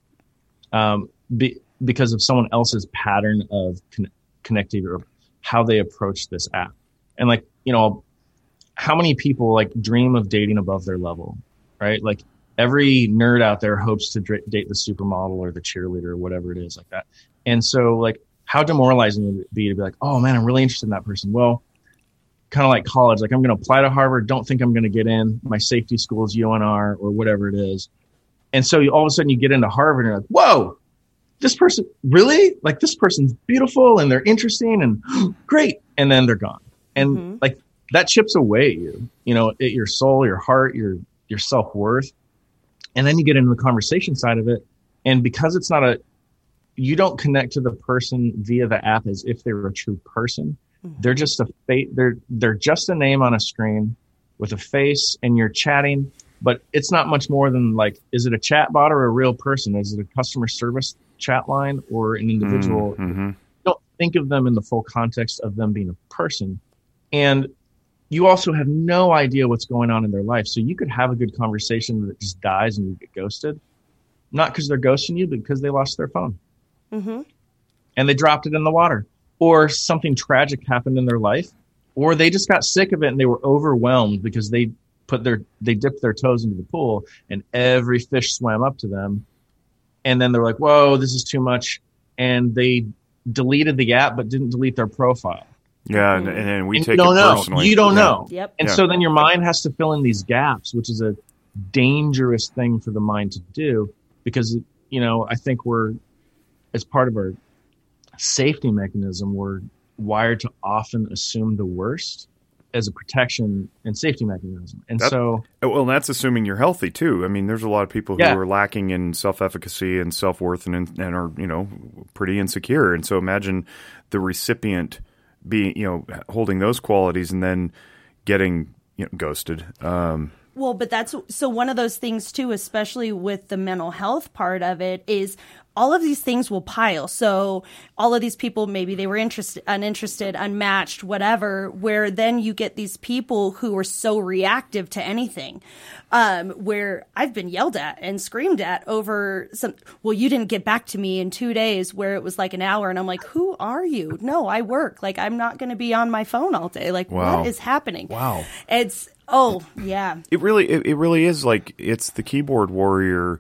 um, 0.74 1.08
be, 1.38 1.58
because 1.86 2.12
of 2.12 2.22
someone 2.22 2.50
else's 2.52 2.86
pattern 2.88 3.48
of 3.52 3.82
con- 3.92 4.12
connectivity 4.44 4.86
or 4.86 5.02
how 5.40 5.64
they 5.64 5.80
approach 5.80 6.28
this 6.28 6.50
app. 6.54 6.74
And 7.18 7.30
like, 7.30 7.46
you 7.64 7.72
know, 7.72 8.04
how 8.76 8.96
many 8.96 9.16
people 9.16 9.54
like 9.54 9.72
dream 9.82 10.16
of 10.16 10.28
dating 10.28 10.58
above 10.58 10.84
their 10.84 10.98
level, 10.98 11.38
right? 11.80 12.04
Like 12.04 12.20
every 12.58 13.08
nerd 13.10 13.42
out 13.42 13.60
there 13.62 13.76
hopes 13.78 14.10
to 14.14 14.20
date 14.20 14.68
the 14.68 14.76
supermodel 14.76 15.32
or 15.32 15.52
the 15.52 15.62
cheerleader 15.62 16.06
or 16.06 16.18
whatever 16.18 16.52
it 16.52 16.58
is 16.58 16.78
like 16.78 16.90
that. 16.90 17.06
And 17.46 17.64
so 17.64 17.98
like, 17.98 18.20
how 18.46 18.64
demoralizing 18.64 19.26
would 19.26 19.42
it 19.46 19.54
be 19.54 19.70
to 19.70 19.76
be 19.76 19.82
like, 19.82 19.96
oh 20.02 20.20
man, 20.20 20.36
I'm 20.36 20.44
really 20.46 20.62
interested 20.64 20.86
in 20.88 20.90
that 20.92 21.06
person. 21.06 21.32
Well, 21.32 21.64
kind 22.50 22.66
of 22.66 22.70
like 22.70 22.84
college, 22.84 23.22
like 23.22 23.32
I'm 23.32 23.42
going 23.42 23.56
to 23.56 23.62
apply 23.62 23.82
to 23.82 23.90
Harvard, 23.90 24.28
don't 24.28 24.46
think 24.46 24.62
I'm 24.62 24.74
going 24.74 24.84
to 24.84 24.90
get 24.90 25.08
in. 25.08 25.40
My 25.44 25.58
safety 25.58 25.98
school 25.98 26.26
is 26.26 26.36
UNR 26.36 26.98
or 27.00 27.10
whatever 27.10 27.48
it 27.48 27.56
is. 27.56 27.88
And 28.54 28.66
so 28.68 28.80
you, 28.82 28.90
all 28.92 29.04
of 29.04 29.08
a 29.08 29.12
sudden 29.12 29.30
you 29.30 29.38
get 29.38 29.54
into 29.54 29.70
Harvard 29.70 30.06
and 30.06 30.12
you're 30.12 30.20
like, 30.20 30.28
whoa, 30.28 30.78
this 31.40 31.56
person 31.56 31.86
really 32.04 32.56
like 32.62 32.82
this 32.82 32.94
person's 32.94 33.34
beautiful 33.48 34.00
and 34.00 34.12
they're 34.12 34.24
interesting 34.24 34.84
and 34.84 35.02
great. 35.48 35.78
And 35.98 36.12
then 36.12 36.26
they're 36.26 36.36
gone. 36.36 36.60
And 36.96 37.18
Mhm. 37.18 37.38
like 37.42 37.58
that 37.94 38.10
chips 38.10 38.36
away 38.36 38.72
at 38.72 38.78
you, 38.78 39.10
you 39.24 39.34
know, 39.34 39.50
at 39.52 39.72
your 39.72 39.88
soul, 39.88 40.26
your 40.26 40.38
heart, 40.38 40.76
your, 40.76 40.98
your 41.30 41.40
self 41.40 41.74
worth. 41.74 42.12
And 42.96 43.08
then 43.08 43.18
you 43.18 43.26
get 43.26 43.38
into 43.38 43.50
the 43.50 43.62
conversation 43.62 44.16
side 44.16 44.38
of 44.38 44.48
it. 44.48 44.66
And 45.06 45.24
because 45.24 45.56
it's 45.56 45.70
not 45.70 45.84
a, 45.84 46.02
you 46.76 46.96
don't 46.96 47.18
connect 47.20 47.54
to 47.54 47.62
the 47.62 47.72
person 47.72 48.34
via 48.38 48.68
the 48.68 48.84
app 48.86 49.08
as 49.08 49.24
if 49.26 49.44
they 49.44 49.54
were 49.54 49.68
a 49.68 49.74
true 49.74 50.00
person. 50.06 50.58
They're 51.00 51.14
just 51.14 51.40
a 51.40 51.46
fate. 51.68 51.96
They're 51.96 52.18
they're 52.30 52.56
just 52.56 52.90
a 52.90 52.96
name 52.96 53.22
on 53.22 53.36
a 53.36 53.40
screen 53.40 53.96
with 54.40 54.52
a 54.52 54.58
face, 54.58 55.16
and 55.22 55.38
you're 55.38 55.50
chatting. 55.50 56.12
But 56.42 56.64
it's 56.74 56.92
not 56.92 57.08
much 57.08 57.30
more 57.30 57.52
than 57.52 57.76
like, 57.76 58.00
is 58.12 58.26
it 58.26 58.34
a 58.34 58.40
chat 58.40 58.74
bot 58.74 58.92
or 58.92 59.04
a 59.04 59.10
real 59.10 59.36
person? 59.36 59.76
Is 59.76 59.94
it 59.94 60.00
a 60.00 60.16
customer 60.16 60.48
service 60.48 60.96
chat 61.20 61.48
line 61.48 61.84
or 61.92 62.16
an 62.16 62.32
individual? 62.32 62.96
Mhm. 62.96 63.36
don't 63.64 63.78
think 64.00 64.16
of 64.16 64.28
them 64.28 64.48
in 64.48 64.56
the 64.56 64.62
full 64.64 64.82
context 64.82 65.40
of 65.42 65.56
them 65.56 65.72
being 65.72 65.90
a 65.90 66.14
person. 66.14 66.60
And 67.14 67.50
you 68.12 68.28
also 68.28 68.52
have 68.52 68.68
no 68.68 69.14
idea 69.14 69.48
what's 69.48 69.66
going 69.66 69.90
on 69.90 70.04
in 70.04 70.12
their 70.12 70.22
life. 70.22 70.46
So 70.46 70.60
you 70.60 70.76
could 70.76 70.90
have 70.90 71.12
a 71.12 71.16
good 71.16 71.36
conversation 71.38 72.06
that 72.08 72.20
just 72.20 72.42
dies 72.42 72.78
and 72.78 72.90
you 72.90 72.96
get 72.96 73.14
ghosted. 73.14 73.60
Not 74.34 74.52
because 74.52 74.68
they're 74.68 74.78
ghosting 74.78 75.18
you, 75.18 75.28
but 75.28 75.42
because 75.42 75.62
they 75.62 75.70
lost 75.70 75.98
their 75.98 76.10
phone 76.10 76.38
hmm 76.92 77.22
and 77.98 78.08
they 78.08 78.14
dropped 78.14 78.48
it 78.48 78.54
in 78.54 78.64
the 78.64 78.72
water. 78.72 79.06
Or 79.40 79.70
something 79.70 80.14
tragic 80.14 80.60
happened 80.68 80.98
in 80.98 81.06
their 81.06 81.20
life. 81.20 81.50
Or 81.96 82.14
they 82.16 82.30
just 82.30 82.50
got 82.50 82.64
sick 82.66 82.92
of 82.92 83.02
it 83.02 83.08
and 83.08 83.20
they 83.20 83.26
were 83.26 83.44
overwhelmed 83.46 84.22
because 84.22 84.50
they 84.50 84.72
put 85.08 85.24
their 85.24 85.42
they 85.62 85.74
dipped 85.74 86.02
their 86.02 86.14
toes 86.14 86.44
into 86.44 86.58
the 86.58 86.64
pool 86.64 87.06
and 87.30 87.44
every 87.54 88.00
fish 88.00 88.34
swam 88.34 88.62
up 88.62 88.78
to 88.80 88.88
them. 88.88 89.26
And 90.04 90.22
then 90.22 90.34
they're 90.34 90.44
like, 90.44 90.60
Whoa, 90.60 90.98
this 90.98 91.14
is 91.14 91.24
too 91.24 91.40
much. 91.40 91.82
And 92.18 92.54
they 92.54 92.88
deleted 93.32 93.78
the 93.78 93.94
app 93.94 94.18
but 94.18 94.30
didn't 94.30 94.50
delete 94.50 94.76
their 94.76 94.88
profile. 94.88 95.51
Yeah, 95.86 96.16
and, 96.18 96.28
mm. 96.28 96.38
and 96.38 96.48
then 96.48 96.68
we 96.68 96.78
And 96.78 96.86
take 96.86 96.94
you 96.94 96.98
don't 96.98 97.18
it 97.18 97.20
know. 97.20 97.36
personally. 97.36 97.68
You 97.68 97.76
don't 97.76 97.94
Yeah. 97.96 98.02
know. 98.04 98.28
Yep. 98.30 98.54
And 98.60 98.70
Yeah. 98.70 98.76
so 98.76 98.88
then 98.88 99.02
your 99.02 99.12
mind 99.12 99.44
has 99.44 99.62
to 99.64 99.72
fill 99.72 99.94
in 99.94 100.04
these 100.04 100.24
gaps, 100.24 100.74
which 100.74 100.90
is 100.90 101.02
a 101.02 101.16
dangerous 101.72 102.50
thing 102.50 102.80
for 102.80 102.92
the 102.92 103.00
mind 103.00 103.32
to 103.34 103.40
do 103.54 103.92
because, 104.24 104.58
you 104.90 105.00
know, 105.02 105.26
I 105.30 105.36
think 105.36 105.66
we're, 105.66 105.94
as 106.74 106.84
part 106.84 107.08
of 107.08 107.18
our 107.18 107.34
safety 108.18 108.72
mechanism, 108.72 109.34
we're 109.34 109.62
wired 109.98 110.40
to 110.42 110.52
often 110.64 111.08
assume 111.12 111.56
the 111.58 111.66
worst 111.66 112.28
as 112.74 112.88
a 112.88 112.92
protection 112.92 113.68
and 113.84 113.98
safety 113.98 114.24
mechanism. 114.24 114.82
And 114.88 115.00
That- 115.00 115.10
so, 115.10 115.44
Oh, 115.62 115.70
Well, 115.70 115.86
that's 115.86 116.08
assuming 116.08 116.46
you're 116.46 116.56
healthy 116.56 116.90
too. 116.90 117.26
I 117.26 117.28
mean, 117.28 117.48
there's 117.48 117.64
a 117.64 117.70
lot 117.70 117.84
of 117.84 117.90
people 117.90 118.16
who 118.16 118.22
Yeah. 118.24 118.34
are 118.36 118.46
lacking 118.48 118.92
in 118.92 119.14
self-efficacy 119.14 120.00
and 120.00 120.14
self-worth, 120.14 120.66
and 120.68 120.76
and 120.98 121.16
are 121.16 121.32
you 121.38 121.48
know 121.48 121.68
pretty 122.14 122.40
insecure. 122.40 122.94
And 122.94 123.06
so 123.06 123.18
imagine 123.18 123.66
the 124.12 124.20
recipient 124.22 125.02
being 125.48 125.78
you 125.78 125.86
know 125.86 126.06
holding 126.30 126.60
those 126.60 126.80
qualities 126.80 127.32
and 127.32 127.42
then 127.44 127.72
getting 128.26 128.74
you 128.98 129.06
know 129.06 129.10
ghosted. 129.18 129.66
Um, 129.82 130.32
Well, 130.54 130.74
but 130.74 130.90
that's 130.90 131.16
so 131.30 131.50
one 131.50 131.70
of 131.70 131.76
those 131.76 131.98
things 131.98 132.32
too, 132.32 132.52
especially 132.52 133.12
with 133.12 133.48
the 133.48 133.58
mental 133.58 133.92
health 133.92 134.34
part 134.34 134.62
of 134.62 134.82
it, 134.82 135.04
is 135.08 135.38
all 135.76 135.94
of 135.94 136.02
these 136.02 136.20
things 136.20 136.52
will 136.52 136.62
pile. 136.62 137.08
So 137.08 137.64
all 137.98 138.14
of 138.14 138.20
these 138.22 138.36
people, 138.36 138.68
maybe 138.68 138.94
they 138.96 139.08
were 139.08 139.16
interested, 139.18 139.64
uninterested, 139.68 140.36
unmatched, 140.36 141.04
whatever, 141.04 141.70
where 141.72 142.12
then 142.12 142.40
you 142.40 142.54
get 142.54 142.76
these 142.76 142.98
people 142.98 143.52
who 143.52 143.78
are 143.78 143.84
so 143.84 144.20
reactive 144.20 144.90
to 144.92 145.04
anything. 145.04 145.62
Um, 146.14 146.50
where 146.52 147.06
I've 147.16 147.34
been 147.34 147.48
yelled 147.48 147.78
at 147.78 147.98
and 148.02 148.20
screamed 148.22 148.60
at 148.60 148.86
over 148.86 149.48
some, 149.54 149.76
well, 150.04 150.12
you 150.12 150.28
didn't 150.28 150.50
get 150.50 150.66
back 150.66 150.88
to 150.88 150.98
me 150.98 151.22
in 151.22 151.30
two 151.30 151.54
days 151.54 151.94
where 151.94 152.16
it 152.16 152.24
was 152.24 152.38
like 152.38 152.54
an 152.54 152.62
hour. 152.62 152.90
And 152.90 153.00
I'm 153.00 153.06
like, 153.08 153.24
who 153.24 153.56
are 153.62 153.86
you? 153.86 154.18
No, 154.20 154.46
I 154.48 154.62
work. 154.62 155.02
Like, 155.02 155.18
I'm 155.18 155.38
not 155.38 155.58
going 155.58 155.70
to 155.70 155.78
be 155.78 155.94
on 155.94 156.12
my 156.12 156.26
phone 156.26 156.54
all 156.54 156.68
day. 156.68 156.92
Like, 156.92 157.10
Wow. 157.10 157.38
what 157.38 157.48
is 157.48 157.60
happening? 157.60 158.08
Wow. 158.10 158.44
It's, 158.68 159.08
oh, 159.30 159.62
yeah. 159.82 160.18
it 160.30 160.42
really 160.42 160.70
it, 160.70 160.86
it 160.86 160.96
really 160.96 161.24
is 161.24 161.46
like 161.46 161.74
it's 161.78 162.10
the 162.10 162.24
keyboard 162.24 162.70
warrior, 162.72 163.40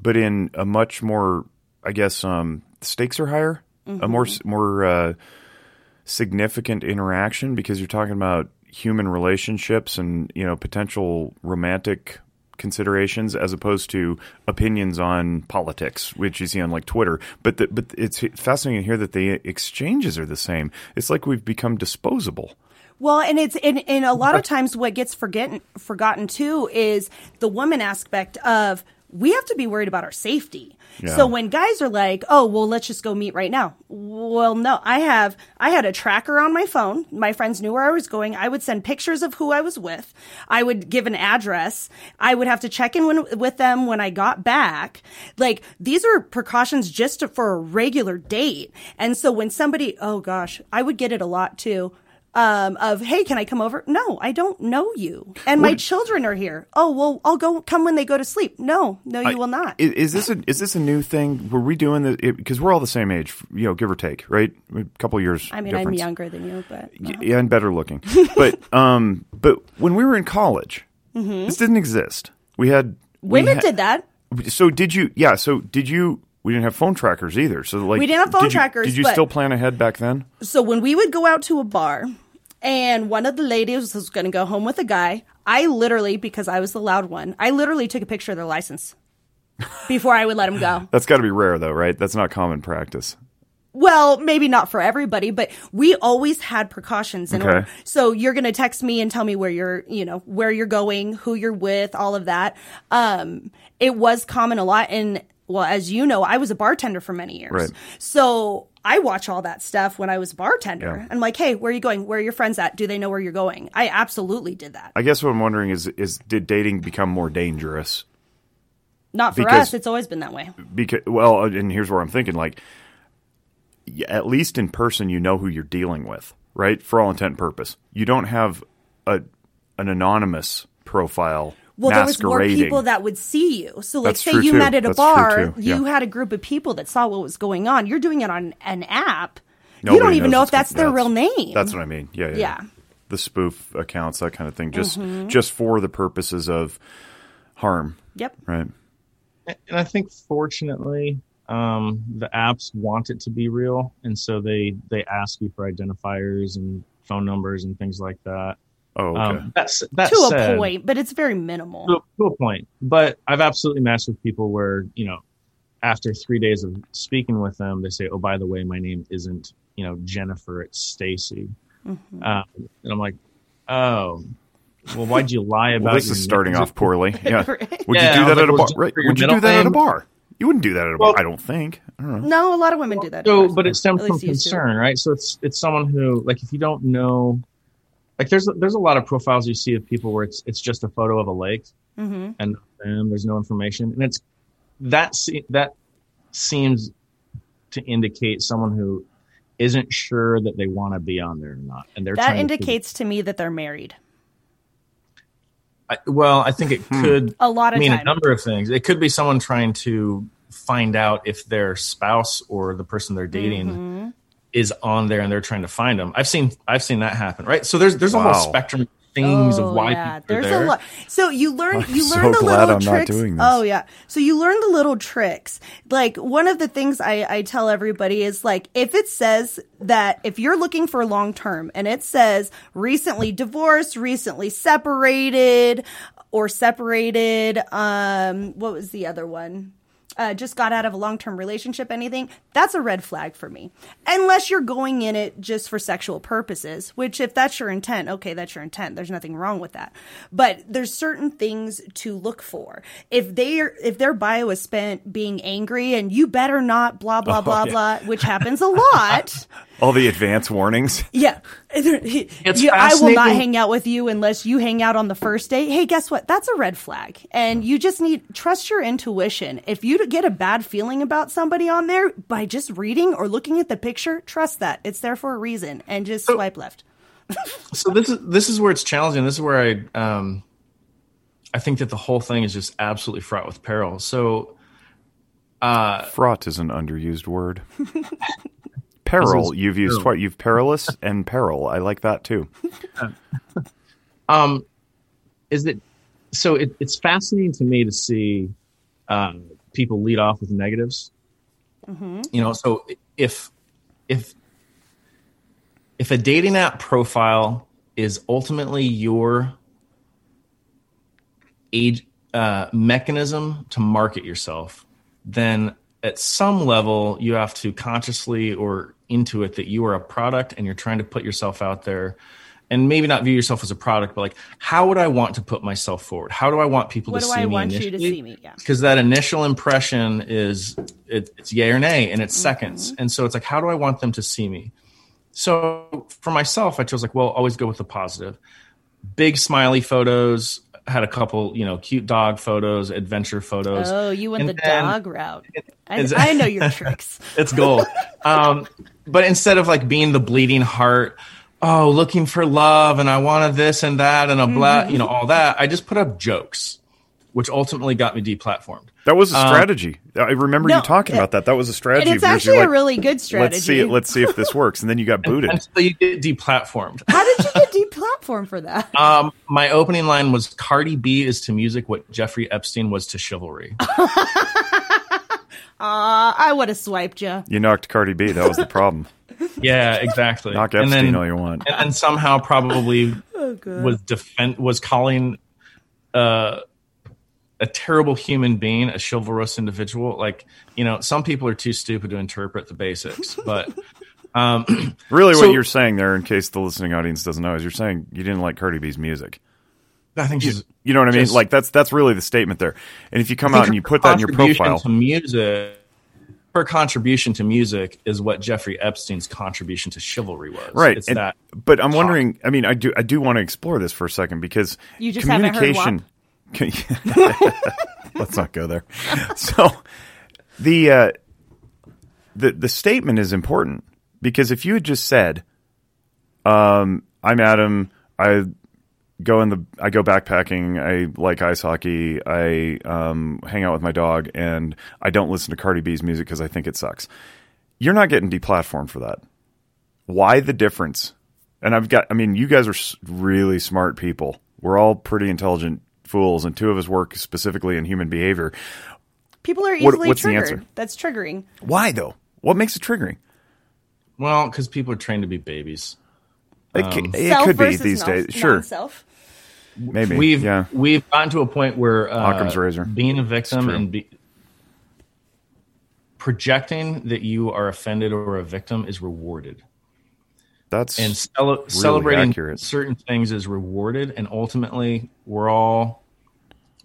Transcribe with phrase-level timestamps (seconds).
[0.00, 1.44] but in a much more
[1.86, 5.12] I guess um, stakes are higher, a more more uh,
[6.04, 12.18] significant interaction because you're talking about human relationships and you know potential romantic
[12.58, 14.18] considerations as opposed to
[14.48, 17.20] opinions on politics which you see on like Twitter.
[17.42, 20.72] But the, but it's fascinating to hear that the exchanges are the same.
[20.96, 22.56] It's like we've become disposable.
[22.98, 27.10] Well, and it's and, and a lot of times what gets forgotten forgotten too is
[27.40, 30.76] the woman aspect of we have to be worried about our safety.
[31.02, 31.16] Yeah.
[31.16, 34.80] So when guys are like, "Oh, well, let's just go meet right now." Well, no,
[34.82, 37.06] I have I had a tracker on my phone.
[37.10, 38.34] My friends knew where I was going.
[38.34, 40.12] I would send pictures of who I was with.
[40.48, 41.88] I would give an address.
[42.18, 45.02] I would have to check in when, with them when I got back.
[45.38, 48.72] Like these are precautions just to, for a regular date.
[48.98, 51.92] And so when somebody, oh gosh, I would get it a lot too
[52.36, 53.82] um, of hey, can I come over?
[53.86, 56.68] No, I don't know you, and my children are here.
[56.74, 58.58] Oh well, I'll go come when they go to sleep.
[58.60, 59.74] No, no, you will not.
[59.78, 61.48] Is, is this a is this a new thing?
[61.50, 64.24] Were we doing this because we're all the same age, you know, give or take,
[64.28, 64.52] right?
[64.76, 65.48] A couple years.
[65.50, 68.02] I mean, I'm younger than you, but Y- yeah, and better looking.
[68.36, 71.46] but um, but when we were in college, Mm-hmm.
[71.46, 72.30] this didn't exist.
[72.58, 74.06] We had we women had- did that.
[74.48, 75.10] So did you?
[75.16, 75.36] Yeah.
[75.36, 76.20] So did you?
[76.42, 77.64] we didn't have phone trackers either.
[77.64, 79.96] So like We didn't have phone did you- trackers, Did you still plan ahead back
[79.96, 80.26] then?
[80.42, 82.04] So when we would go out to a bar
[82.66, 86.16] and one of the ladies was going to go home with a guy, I literally,
[86.16, 88.96] because I was the loud one, I literally took a picture of their license
[89.88, 90.88] before I would let them go.
[90.90, 91.96] That's got to be rare though, right?
[91.96, 93.16] That's not common practice.
[93.72, 97.48] Well, maybe not for everybody, but we always had precautions in Okay.
[97.58, 97.68] order.
[97.84, 100.64] So you're going to text me and tell me where you're, you know, where you're
[100.66, 102.56] going, who you're with, all of that.
[102.90, 104.88] Um, it was common a lot.
[104.90, 107.52] And well, as you know, I was a bartender for many years.
[107.52, 107.70] Right.
[107.98, 110.98] So I watch all that stuff when I was a bartender.
[110.98, 111.08] Yeah.
[111.10, 112.06] I'm like, hey, where are you going?
[112.06, 112.76] Where are your friends at?
[112.76, 113.68] Do they know where you're going?
[113.74, 114.92] I absolutely did that.
[114.94, 118.04] I guess what I'm wondering is is did dating become more dangerous?
[119.12, 119.74] Not for because- us.
[119.74, 120.50] It's always been that way.
[120.72, 122.60] Because well, uh, and here's where I'm thinking like
[124.08, 126.80] at least in person you know who you're dealing with, right?
[126.80, 127.76] For all intent and purpose.
[127.92, 128.62] You don't have
[129.04, 129.22] a
[129.78, 133.82] an anonymous profile Well, there was more people that would see you.
[133.82, 134.58] So, like, That's say you too.
[134.58, 135.60] met at a That's bar, too.
[135.60, 137.86] you had a group of people that saw what was going on.
[137.86, 139.40] You're doing it on an app.
[139.82, 141.52] you don't even know if that's going- their real name.
[141.54, 142.08] That's what I mean.
[142.14, 142.36] Yeah, yeah.
[142.36, 142.56] Yeah.
[142.56, 142.66] Mm-hmm.
[143.10, 146.78] The spoof accounts, that kind of thing, just just for the purposes of
[147.54, 148.36] harm, Yep.
[148.46, 148.66] right?
[149.46, 154.74] and I think fortunately, um, the apps want it to be real, and so they
[154.90, 158.56] they ask you for identifiers and phone numbers and things like that.
[158.98, 159.20] Oh, okay.
[159.38, 161.86] Um, that's that To said, a point, but it's very minimal.
[161.86, 162.66] to, to a point.
[162.80, 165.18] But I've absolutely matched with people where you know,
[165.82, 169.04] after three days of speaking with them, they say, "Oh, by the way, my name
[169.10, 170.62] isn't you know Jennifer.
[170.62, 171.48] It's Stacy,"
[171.86, 172.22] Mm-hmm.
[172.22, 172.44] um,
[172.82, 173.14] and I'm like,
[173.68, 174.24] "Oh."
[174.96, 175.84] Well, why'd you lie about?
[175.86, 176.62] well, this your is starting name?
[176.62, 177.12] off poorly.
[177.24, 177.44] Yeah.
[177.46, 177.58] Would
[177.96, 178.66] Yeah, you do that like, at a bar?
[178.76, 178.94] Right.
[178.96, 180.06] Would you do middle that at a bar?
[180.38, 181.18] You wouldn't do that at a Well- bar.
[181.20, 181.82] I don't think.
[181.98, 182.28] I don't know.
[182.28, 183.18] No, a lot of women do that.
[183.18, 183.54] at So, bars.
[183.54, 184.50] but it stems from least used to.
[184.50, 184.96] concern, right?
[184.96, 187.40] So it's it's someone who, like, if you don't know,
[188.18, 190.84] like, there's there's a lot of profiles you see of people where it's it's just
[190.84, 191.66] a photo of a lake
[191.98, 192.34] Mhm.
[192.38, 194.20] and them, there's no information, and it's
[194.80, 195.72] that se- that
[196.32, 196.90] seems
[197.70, 199.04] to indicate someone who
[199.58, 202.48] isn't sure that they want to be on there or not, and they're That trying
[202.48, 203.94] to indicates to me that they're married.
[205.88, 207.02] I, well, I think it Hmm.
[207.02, 208.70] could A lot of mean a number of things.
[208.70, 213.26] It could be someone trying to find out if their spouse or the person they're
[213.26, 214.08] dating Mm-hmm.
[214.56, 216.12] Is on there and they're trying to find them.
[216.16, 217.64] I've seen I've seen that happen, right?
[217.66, 220.20] So there's there's a whole spectrum of things Oh, of why yeah.
[220.20, 220.62] people are There's there.
[220.64, 220.80] a lot.
[221.08, 223.10] So you learn I'm you so learn the glad little I'm not tricks.
[223.10, 223.44] doing this.
[223.46, 223.84] Oh yeah.
[224.08, 225.60] So you learn the little tricks.
[225.90, 230.20] Like one of the things I, I tell everybody is like if it says that
[230.24, 235.84] if you're looking for long term and it says recently divorced, recently separated,
[236.32, 239.72] or separated, um, what was the other one?
[240.18, 243.48] Uh, just got out of a long term relationship, anything, that's a red flag for
[243.48, 243.70] me.
[244.06, 248.34] Unless you're going in it just for sexual purposes, which if that's your intent, okay,
[248.34, 248.96] that's your intent.
[248.96, 249.92] There's nothing wrong with that.
[250.32, 252.82] But there's certain things to look for.
[253.10, 257.20] If they are, if their bio is spent being angry and you better not blah
[257.20, 257.72] blah blah yeah.
[257.72, 259.46] blah, which happens a lot.
[259.80, 261.04] All the advance warnings.
[261.12, 261.40] Yeah.
[261.70, 265.14] It's You- I will not hang out with you unless you hang out on the
[265.14, 265.68] first date.
[265.68, 266.26] Hey, guess what?
[266.26, 267.18] That's a red flag.
[267.30, 269.60] And you just need trust your intuition.
[269.66, 273.58] If you get a bad feeling about somebody on there by just reading or looking
[273.60, 274.80] at the picture, trust that.
[274.84, 276.84] It's there for a reason and just swipe left.
[277.72, 279.24] so this is this is where it's challenging.
[279.24, 279.60] This is where
[279.94, 280.42] I um
[281.52, 283.98] I think that the whole thing is just absolutely fraught with peril.
[283.98, 284.56] So
[285.62, 287.62] uh, Fraught is an underused word.
[289.06, 290.02] Peril, you've used peril.
[290.02, 290.18] twice.
[290.20, 291.66] You've perilous and peril.
[291.66, 292.48] I like that too.
[294.28, 294.66] um
[295.50, 295.80] is that
[296.32, 298.50] so it, it's fascinating to me to see
[299.08, 299.44] um,
[299.76, 301.12] people lead off with negatives.
[302.32, 302.84] You know so
[303.16, 303.50] if
[304.08, 304.34] if
[305.98, 309.54] if a dating app profile is ultimately your
[311.72, 314.84] age uh, mechanism to market yourself
[315.24, 320.54] then at some level you have to consciously or intuit that you are a product
[320.56, 322.16] and you're trying to put yourself out there
[322.70, 325.42] and maybe not view yourself as a product but like how would i want to
[325.42, 327.70] put myself forward how do i want people What to do see I me want
[327.72, 328.10] you to initially?
[328.10, 328.38] see me?
[328.42, 328.54] Yeah.
[328.58, 330.76] because that initial impression is
[331.06, 332.42] it, it's yay or nay and it's Mm-hmm.
[332.42, 334.72] seconds and so it's like how do i want them to see me
[335.32, 338.38] so for myself i chose like well always go with the positive
[339.14, 344.30] big smiley photos had a couple you know cute dog photos adventure photos Oh, you
[344.30, 345.44] went And the then- dog route.
[345.88, 347.18] I, I know your tricks.
[347.36, 347.86] it's gold.
[348.24, 348.66] um,
[349.06, 351.18] but instead of like being the bleeding heart,
[351.62, 354.92] oh, looking for love and I wanted this and that and a blah, Mm-hmm.
[354.92, 356.78] you know, all that, I just put up jokes,
[357.32, 358.86] which ultimately got me deplatformed.
[359.04, 359.98] That was a strategy.
[360.16, 361.44] I remember no, you talking it- about that.
[361.44, 362.10] That was a strategy.
[362.10, 363.54] It's because you're actually a really good strategy.
[363.54, 363.86] Let's see it.
[363.88, 364.80] Let's see if this works.
[364.80, 365.50] And then you got booted.
[365.50, 367.02] Until you get deplatformed.
[367.08, 368.90] How did you get deplatformed for that?
[368.98, 373.18] Um, my opening line was Cardi B is to music what Jeffrey Epstein was to
[373.18, 373.76] chivalry.
[373.78, 373.96] Uh,
[375.80, 377.44] I would have swiped you.
[377.48, 378.32] You knocked Cardi B.
[378.32, 379.06] That was the problem.
[379.60, 380.52] Yeah, exactly.
[380.54, 381.64] Knock And Epstein then- all you want.
[381.66, 383.14] and then somehow probably
[383.64, 385.38] was defend was calling
[386.14, 386.60] uh,
[387.60, 390.18] a terrible human being a chivalrous individual.
[390.18, 390.44] Like
[390.76, 393.70] you know, some people are too stupid to interpret the basics, but
[394.34, 397.62] Um, Really, So- what you're saying there, in case the listening audience doesn't know, is
[397.62, 399.40] you're saying you didn't like Cardi B's music.
[400.18, 401.20] I think she's You know what I mean?
[401.22, 402.74] Just- Like that's that's really the statement there.
[403.12, 405.78] And if you come out and you put that in your profile, to music.
[406.56, 410.70] Her contribution to music is what Jeffrey Epstein's contribution to chivalry was.
[410.72, 410.96] right?
[410.96, 412.38] It's and- that but I'm wondering.
[412.42, 415.12] I mean, I do I do want to explore this for a second because You
[415.12, 415.76] just haven't heard
[416.54, 416.94] communication.
[418.14, 418.84] Let's not go there.
[419.36, 419.70] So
[420.58, 421.12] the uh,
[422.34, 423.84] the the statement is important
[424.22, 425.44] because if you had just said,
[426.46, 428.44] um, "I'm Adam," I
[429.22, 430.78] go in the I go backpacking.
[430.80, 432.20] I like ice hockey.
[432.26, 436.26] I um, hang out with my dog, and I don't listen to Cardi B's music
[436.26, 437.08] because I think it sucks.
[437.78, 439.18] You're not getting deplatformed for that.
[440.06, 441.12] Why the difference?
[441.62, 442.06] And I've got.
[442.10, 442.74] I mean, you guys are
[443.10, 444.40] really smart people.
[444.60, 448.52] We're all pretty intelligent fools, and two of us work specifically in human behavior.
[449.42, 450.52] People are What- easily what's the triggered.
[450.58, 450.64] answer?
[450.74, 451.44] That's triggering.
[451.60, 452.14] Why though?
[452.40, 453.16] What makes it triggering?
[454.18, 455.96] well, because people are trained to be babies.
[456.78, 458.26] It, ca- it Self could be these non- days.
[458.30, 459.04] Sure, non-self.
[459.76, 460.16] maybe.
[460.16, 460.64] We've yeah.
[460.72, 462.84] we've gotten to a point where uh, Occam's razor.
[462.84, 464.08] being a victim and be,
[466.18, 469.62] projecting that you are offended or a victim is rewarded,
[470.70, 472.60] That's and cele- celebrating accurate.
[472.60, 474.12] certain things is rewarded.
[474.16, 476.02] And ultimately, we're all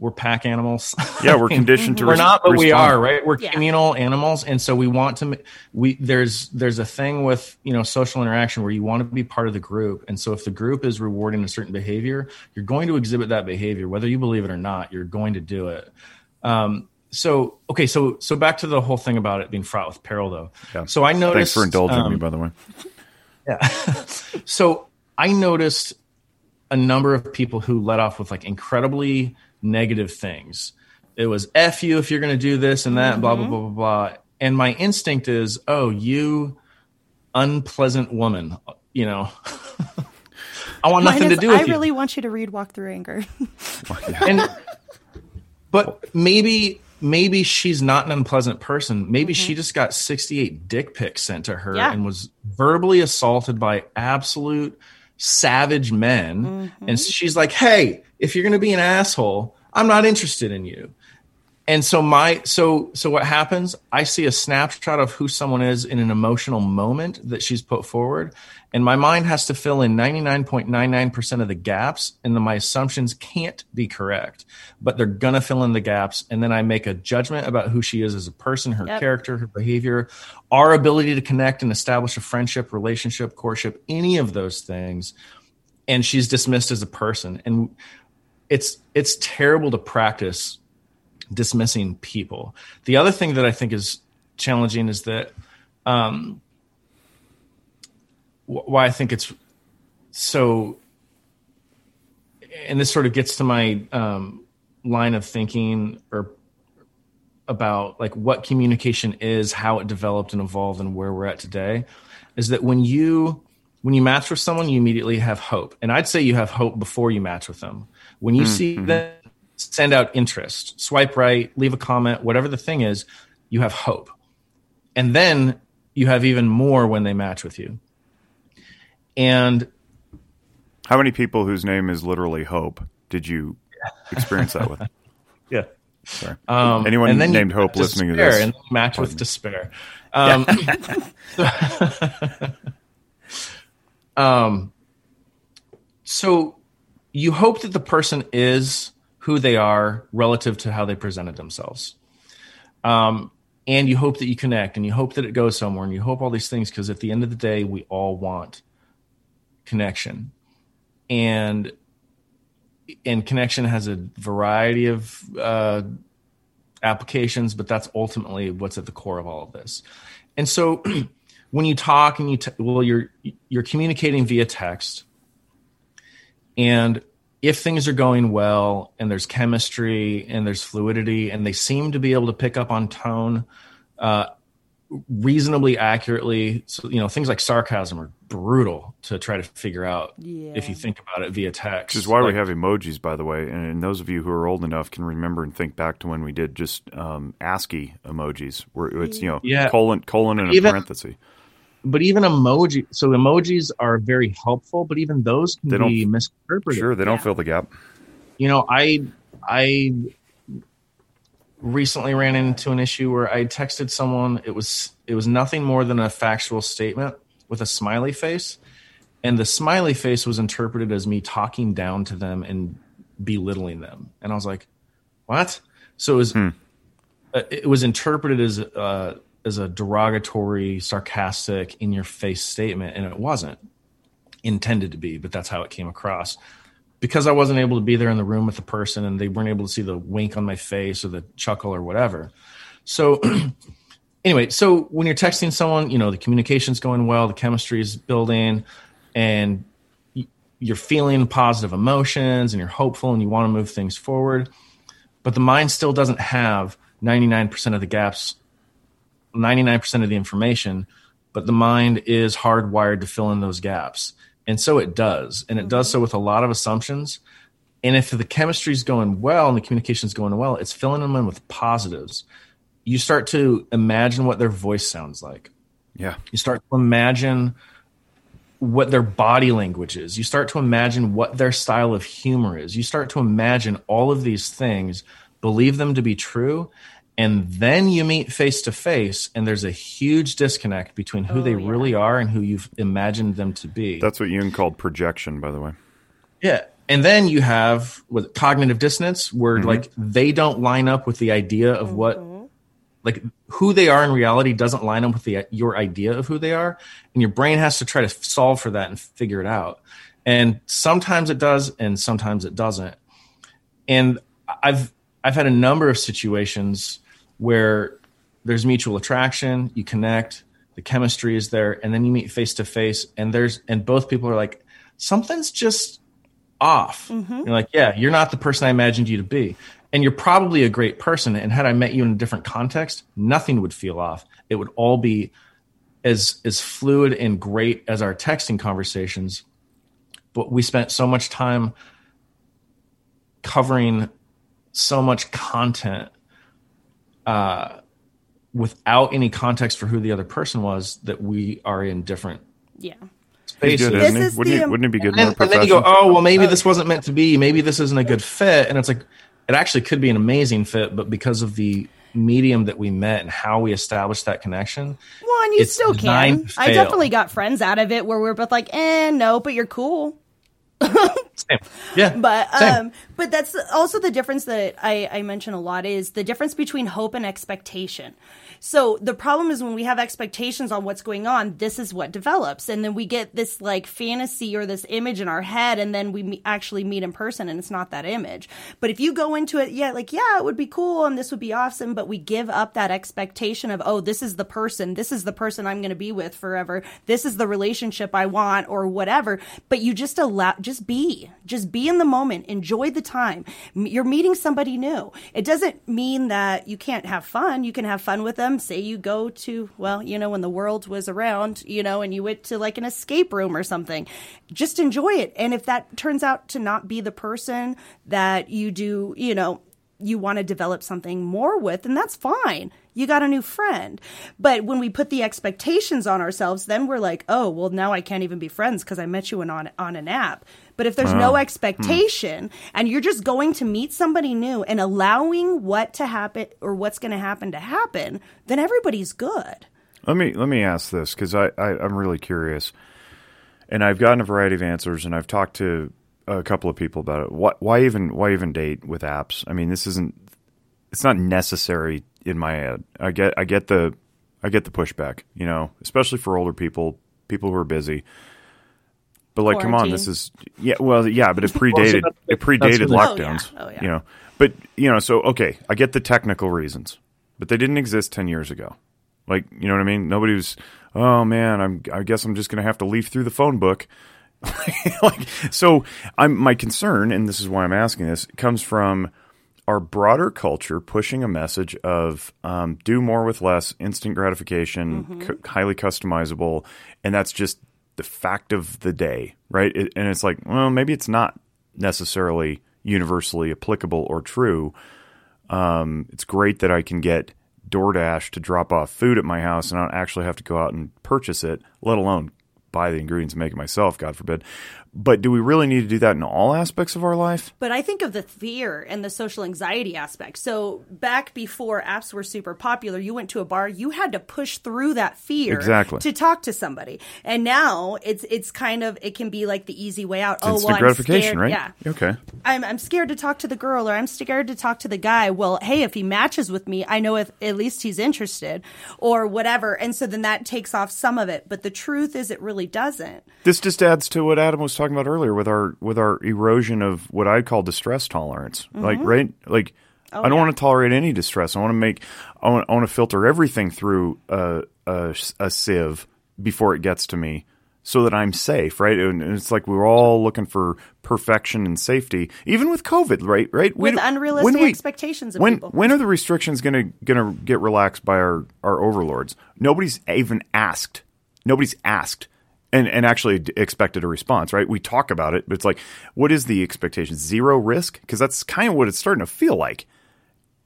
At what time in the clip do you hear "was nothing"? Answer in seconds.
215.15-215.63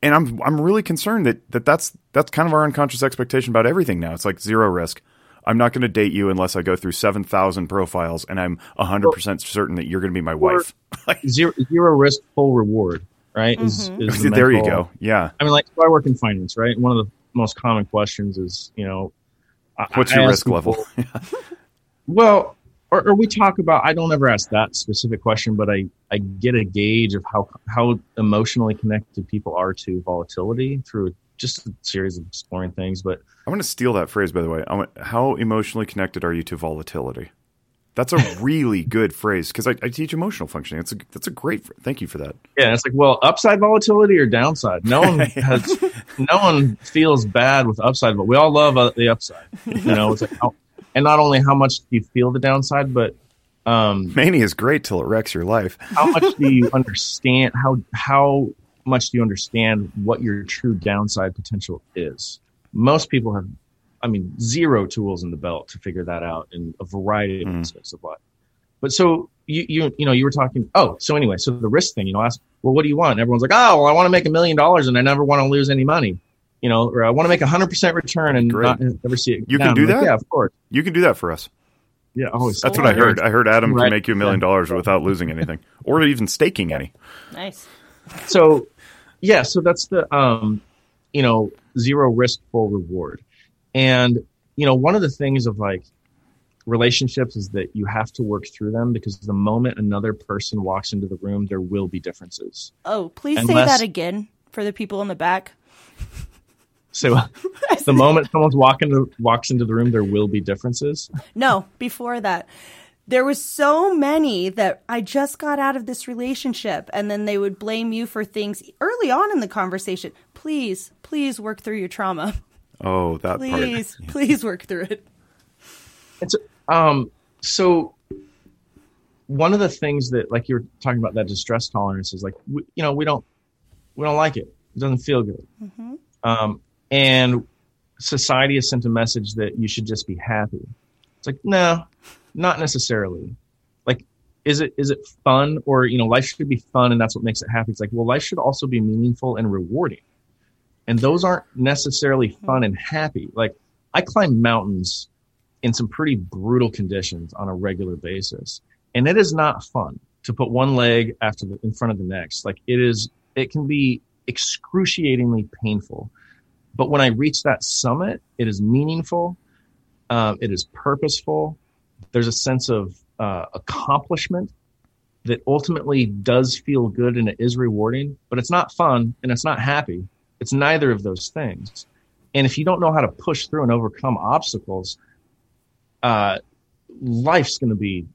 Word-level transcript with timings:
And 0.04 0.14
I'm 0.14 0.40
I'm 0.44 0.62
really 0.62 0.84
concerned 0.84 1.26
that, 1.26 1.50
that 1.52 1.66
that's 1.66 1.98
that's 2.12 2.30
kind 2.30 2.48
of 2.48 2.54
our 2.54 2.64
unconscious 2.64 3.02
expectation 3.02 3.50
about 3.52 3.66
everything 3.66 4.00
now. 4.00 4.14
It's 4.14 4.24
like 4.24 4.40
zero 4.40 4.70
risk. 4.70 5.02
I'm 5.48 5.58
not 5.58 5.74
going 5.74 5.82
to 5.82 5.88
date 5.88 6.12
you 6.12 6.30
unless 6.30 6.56
I 6.56 6.62
go 6.62 6.76
through 6.76 6.92
seven 6.92 7.24
thousand 7.24 7.70
profiles, 7.70 8.24
and 8.26 8.40
I'm 8.40 8.60
hundred 8.78 9.12
percent 9.12 9.42
certain 9.42 9.76
that 9.76 9.88
you're 9.88 10.02
going 10.02 10.14
to 10.14 10.18
be 10.18 10.22
my 10.22 10.36
wife. 10.36 10.76
Zero, 11.28 11.54
zero 11.72 11.96
risk, 11.96 12.20
full 12.36 12.54
reward, 12.54 13.06
right? 13.34 13.60
Is, 13.60 13.90
mm-hmm. 13.90 14.02
is 14.04 14.22
the 14.22 14.30
there 14.32 14.52
you 14.52 14.64
go. 14.64 14.90
Yeah. 15.00 15.32
I 15.40 15.44
mean, 15.44 15.54
like, 15.54 15.66
so 15.76 15.84
I 15.84 15.90
work 15.90 16.06
in 16.06 16.16
finance, 16.16 16.56
right? 16.56 16.80
One 16.80 16.98
of 16.98 17.06
the 17.06 17.12
most 17.34 17.56
common 17.56 17.86
questions 17.86 18.38
is, 18.38 18.72
you 18.76 18.86
know, 18.86 19.12
What's 19.94 20.14
I 20.14 20.16
your 20.16 20.24
ask 20.24 20.46
risk 20.46 20.48
level? 20.48 20.86
well, 22.08 22.56
or, 22.92 23.08
or 23.08 23.16
we 23.16 23.28
talk 23.28 23.60
about. 23.60 23.86
I 23.86 23.94
don't 23.94 24.12
ever 24.12 24.30
ask 24.30 24.50
that 24.50 24.76
specific 24.76 25.22
question, 25.22 25.56
but 25.56 25.70
I 25.70 25.86
I 26.12 26.18
get 26.18 26.56
a 26.56 26.64
gauge 26.64 27.16
of 27.16 27.24
how 27.32 27.50
how 27.68 28.00
emotionally 28.18 28.76
connected 28.76 29.28
people 29.28 29.56
are 29.56 29.74
to 29.74 30.02
volatility 30.02 30.82
through 30.86 31.16
just 31.38 31.68
a 31.68 31.74
series 31.82 32.18
of 32.18 32.26
exploring 32.28 32.72
things. 32.72 33.02
But 33.02 33.22
I'm 33.46 33.52
going 33.52 33.60
to 33.60 33.68
steal 33.68 33.94
that 33.94 34.10
phrase, 34.10 34.32
by 34.32 34.42
the 34.42 34.50
way. 34.50 34.64
Want, 34.70 34.90
how 34.98 35.36
emotionally 35.36 35.86
connected 35.86 36.24
are 36.24 36.34
you 36.34 36.44
to 36.44 36.56
volatility? 36.56 37.32
That's 37.96 38.14
a 38.14 38.18
really 38.42 38.84
good 38.84 39.14
phrase 39.14 39.48
because 39.48 39.68
I, 39.68 39.76
I 39.82 39.90
teach 39.90 40.14
emotional 40.14 40.48
functioning. 40.48 40.82
That's 40.82 40.92
a 40.92 40.98
that's 41.12 41.28
a 41.28 41.32
great. 41.32 41.66
Thank 41.82 42.02
you 42.02 42.08
for 42.08 42.18
that. 42.20 42.36
yeah, 42.58 42.74
it's 42.74 42.86
like, 42.86 42.94
well, 42.96 43.20
upside 43.24 43.60
volatility 43.60 44.18
or 44.18 44.26
downside? 44.26 44.86
No 44.86 45.02
one 45.02 45.20
has, 45.20 45.82
no 46.18 46.38
one 46.38 46.76
feels 46.78 47.26
bad 47.26 47.68
with 47.68 47.80
upside, 47.80 48.16
but 48.18 48.28
we 48.28 48.36
all 48.36 48.52
love 48.52 48.78
uh, 48.78 48.92
the 48.96 49.10
upside. 49.10 49.46
You 49.66 49.96
know, 49.96 50.14
it's 50.14 50.22
like, 50.22 50.34
how, 50.42 50.54
and 50.96 51.04
not 51.04 51.20
only 51.20 51.40
how 51.42 51.54
much 51.54 51.80
do 51.80 51.86
you 51.92 52.02
feel 52.02 52.32
the 52.32 52.40
downside, 52.40 52.94
but 52.94 53.16
um, 53.68 54.14
Mania 54.16 54.44
is 54.44 54.54
great 54.54 54.84
till 54.84 55.02
it 55.02 55.06
wrecks 55.06 55.34
your 55.34 55.44
life. 55.46 55.78
how 55.80 56.10
much 56.12 56.36
do 56.38 56.52
you 56.52 56.70
understand 56.74 57.52
how 57.56 57.78
how 57.94 58.50
much 58.86 59.10
do 59.10 59.18
you 59.18 59.22
understand 59.24 59.92
what 60.04 60.22
your 60.22 60.44
true 60.44 60.76
downside 60.76 61.34
potential 61.36 61.82
is 61.96 62.40
most 62.72 63.10
people 63.10 63.34
have 63.34 63.48
i 64.04 64.08
mean 64.08 64.32
zero 64.40 64.86
tools 64.86 65.24
in 65.24 65.32
the 65.32 65.38
belt 65.38 65.68
to 65.70 65.80
figure 65.80 66.04
that 66.04 66.22
out 66.22 66.48
in 66.52 66.72
a 66.80 66.86
variety 66.86 67.42
of 67.42 67.48
Mm. 67.48 67.62
aspects 67.62 67.94
of 67.94 68.04
life 68.04 68.20
but 68.82 68.92
so 68.92 69.28
you 69.48 69.66
you 69.68 69.92
you 69.98 70.06
know 70.06 70.12
you 70.12 70.24
were 70.24 70.30
talking 70.30 70.70
oh 70.76 70.98
so 71.00 71.16
anyway 71.16 71.36
so 71.38 71.50
the 71.50 71.68
risk 71.68 71.96
thing 71.96 72.06
you 72.06 72.14
know 72.14 72.22
ask 72.22 72.40
well 72.62 72.76
what 72.76 72.84
do 72.84 72.90
you 72.90 72.98
want 72.98 73.14
and 73.14 73.20
everyone's 73.22 73.42
like 73.42 73.50
oh 73.54 73.78
well 73.78 73.88
i 73.88 73.92
want 73.92 74.06
to 74.06 74.12
make 74.12 74.28
a 74.28 74.30
million 74.30 74.56
dollars 74.56 74.88
and 74.88 74.98
i 75.00 75.02
never 75.02 75.24
want 75.24 75.40
to 75.40 75.48
lose 75.48 75.72
any 75.72 75.84
money 75.84 76.16
you 76.66 76.70
know 76.70 76.90
or 76.90 77.04
i 77.06 77.12
want 77.12 77.26
to 77.26 77.30
make 77.30 77.42
a 77.42 77.48
hundred 77.48 77.70
percent 77.70 77.94
return 77.96 78.36
and 78.36 78.50
Great. 78.50 78.66
not 78.66 78.82
ever 79.06 79.16
see 79.18 79.34
it 79.34 79.44
You 79.48 79.60
can 79.60 79.76
do 79.76 79.84
I'm 79.84 79.88
like, 79.88 79.96
that? 80.00 80.04
yeah 80.06 80.14
of 80.16 80.28
course 80.30 80.52
You 80.72 80.82
can 80.82 80.94
do 80.94 81.02
that 81.02 81.16
for 81.16 81.32
us. 81.32 81.48
yeah 82.16 82.30
always 82.34 82.60
That's 82.62 82.76
what 82.80 82.88
I 82.88 82.94
heard. 82.94 83.20
I 83.20 83.30
heard 83.30 83.48
Adam 83.48 83.76
can 83.78 83.90
make 83.92 84.08
you 84.08 84.14
a 84.16 84.18
million 84.18 84.40
dollars 84.40 84.72
without 84.72 85.04
losing 85.04 85.30
anything, 85.30 85.60
or 85.84 86.02
even 86.02 86.28
staking 86.28 86.74
any. 86.74 86.92
Nice. 87.34 87.68
so 88.26 88.68
yeah 89.22 89.44
so 89.44 89.62
that's 89.62 89.86
the 89.94 90.02
um 90.22 90.62
you 91.14 91.22
know 91.22 91.52
zero 91.78 92.10
risk 92.10 92.40
full 92.52 92.70
reward 92.70 93.22
and 93.76 94.20
you 94.56 94.66
know 94.66 94.74
one 94.76 94.96
of 94.96 95.02
the 95.04 95.10
things 95.22 95.46
of 95.46 95.60
like 95.60 95.84
relationships 96.66 97.36
is 97.36 97.50
that 97.50 97.76
you 97.76 97.86
have 97.86 98.12
to 98.14 98.24
work 98.24 98.46
through 98.48 98.72
them 98.72 98.92
because 98.92 99.20
the 99.20 99.34
moment 99.52 99.78
another 99.78 100.14
person 100.14 100.64
walks 100.64 100.94
into 100.94 101.06
the 101.08 101.18
room 101.18 101.46
there 101.46 101.62
will 101.62 101.88
be 101.88 102.00
differences 102.00 102.72
Oh, 102.86 103.10
please 103.10 103.38
Unless- 103.38 103.56
say 103.70 103.78
that 103.78 103.82
again 103.82 104.30
for 104.52 104.64
the 104.64 104.74
people 104.74 105.02
in 105.04 105.08
the 105.10 105.16
back. 105.16 105.52
So 106.96 107.20
the 107.86 107.92
moment 107.94 108.30
someone's 108.32 108.56
walking 108.56 108.90
to, 108.90 109.12
walks 109.20 109.52
into 109.52 109.66
the 109.66 109.74
room 109.76 109.92
there 109.92 110.04
will 110.04 110.28
be 110.30 110.40
differences 110.40 111.10
No, 111.36 111.66
before 111.78 112.22
that. 112.22 112.48
There 113.08 113.24
was 113.26 113.40
so 113.44 113.94
many 113.96 114.50
that 114.50 114.82
I 114.90 115.02
just 115.02 115.38
got 115.38 115.60
out 115.60 115.76
of 115.76 115.86
this 115.86 116.08
relationship 116.08 116.90
and 116.94 117.12
then 117.12 117.26
they 117.26 117.38
would 117.38 117.60
blame 117.60 117.94
you 117.94 118.08
for 118.08 118.24
things 118.26 118.64
early 118.82 119.12
on 119.12 119.32
in 119.32 119.42
the 119.42 119.48
conversation. 119.48 120.12
Please, 120.34 120.92
please 121.04 121.40
work 121.40 121.62
through 121.62 121.78
your 121.78 121.88
trauma. 121.88 122.34
Oh, 122.82 123.18
that 123.20 123.38
Please, 123.38 123.96
part. 123.96 124.10
please 124.10 124.44
work 124.44 124.64
through 124.64 124.88
it. 124.90 125.08
It's 126.22 126.36
um 126.68 127.12
so 127.42 127.94
one 129.28 129.54
of 129.54 129.60
the 129.60 129.70
things 129.70 130.10
that 130.12 130.32
like 130.32 130.48
you 130.50 130.56
were 130.56 130.64
talking 130.80 131.00
about 131.00 131.14
that 131.16 131.28
distress 131.28 131.68
tolerance 131.70 132.14
is 132.14 132.24
like 132.24 132.34
we, 132.52 132.64
you 132.76 132.84
know 132.84 132.94
we 132.94 133.06
don't 133.06 133.24
we 133.96 134.06
don't 134.06 134.18
like 134.18 134.36
it. 134.38 134.48
It 134.76 134.80
doesn't 134.80 135.00
feel 135.00 135.24
good. 135.24 135.46
Um 136.24 136.62
and 136.92 137.48
society 138.00 138.56
has 138.56 138.70
sent 138.70 138.86
a 138.86 138.90
message 138.90 139.34
that 139.36 139.58
you 139.58 139.68
should 139.68 139.86
just 139.86 140.08
be 140.08 140.16
happy. 140.16 140.66
It's 141.18 141.28
like 141.28 141.40
no, 141.44 141.86
not 142.34 142.60
necessarily. 142.60 143.36
Like 143.86 144.06
is 144.44 144.62
it 144.62 144.74
is 144.78 144.92
it 144.92 145.00
fun 145.24 145.60
or 145.66 145.86
you 145.86 145.98
know 145.98 146.06
life 146.06 146.26
should 146.26 146.50
be 146.50 146.58
fun 146.58 146.92
and 146.92 147.00
that's 147.00 147.16
what 147.16 147.24
makes 147.24 147.42
it 147.42 147.50
happy. 147.50 147.72
It's 147.72 147.80
like 147.80 147.90
well 147.92 148.06
life 148.06 148.24
should 148.24 148.40
also 148.40 148.68
be 148.68 148.82
meaningful 148.82 149.38
and 149.38 149.52
rewarding. 149.52 150.02
And 150.88 151.00
those 151.00 151.24
aren't 151.24 151.46
necessarily 151.56 152.30
hmm. 152.30 152.46
fun 152.46 152.64
and 152.64 152.78
happy. 152.78 153.30
Like 153.34 153.56
I 153.94 154.02
climb 154.02 154.42
mountains 154.42 155.10
in 155.66 155.74
some 155.74 155.88
pretty 155.88 156.16
brutal 156.16 156.70
conditions 156.70 157.34
on 157.34 157.48
a 157.48 157.56
regular 157.56 157.96
basis. 157.96 158.62
And 158.94 159.08
it 159.08 159.18
is 159.18 159.34
not 159.34 159.64
fun 159.64 160.00
to 160.22 160.34
put 160.34 160.52
one 160.52 160.76
leg 160.76 161.16
after 161.22 161.48
the, 161.48 161.60
in 161.64 161.74
front 161.74 161.92
of 161.92 161.98
the 161.98 162.04
next. 162.04 162.46
Like 162.46 162.58
it 162.68 162.80
is, 162.80 163.10
it 163.36 163.52
can 163.52 163.66
be 163.66 164.00
excruciatingly 164.28 165.50
painful. 165.64 166.12
But 166.76 166.90
when 166.90 167.02
I 167.02 167.08
reach 167.08 167.44
that 167.44 167.64
summit, 167.64 168.22
it 168.38 168.48
is 168.48 168.62
meaningful. 168.62 169.38
Um, 170.10 170.38
it 170.42 170.52
is 170.52 170.66
purposeful. 170.74 171.58
There's 172.12 172.28
a 172.28 172.32
sense 172.32 172.70
of 172.70 172.96
uh, 173.20 173.46
accomplishment 173.54 174.52
that 175.24 175.42
ultimately 175.48 176.06
does 176.06 176.58
feel 176.58 176.88
good 176.88 177.18
and 177.18 177.30
it 177.30 177.38
is 177.40 177.58
rewarding, 177.58 178.18
but 178.30 178.38
it's 178.38 178.52
not 178.52 178.72
fun 178.72 179.16
and 179.24 179.32
it's 179.32 179.44
not 179.44 179.60
happy. 179.60 180.08
It's 180.40 180.54
neither 180.54 180.92
of 180.92 181.02
those 181.02 181.30
things. 181.30 181.88
And 182.36 182.46
if 182.46 182.58
you 182.58 182.66
don't 182.66 182.80
know 182.80 182.92
how 182.92 183.02
to 183.02 183.08
push 183.08 183.48
through 183.48 183.64
and 183.64 183.72
overcome 183.72 184.18
obstacles, 184.18 184.98
uh, 186.04 186.40
life's 187.02 187.58
going 187.58 187.70
to 187.70 187.76
be 187.76 188.06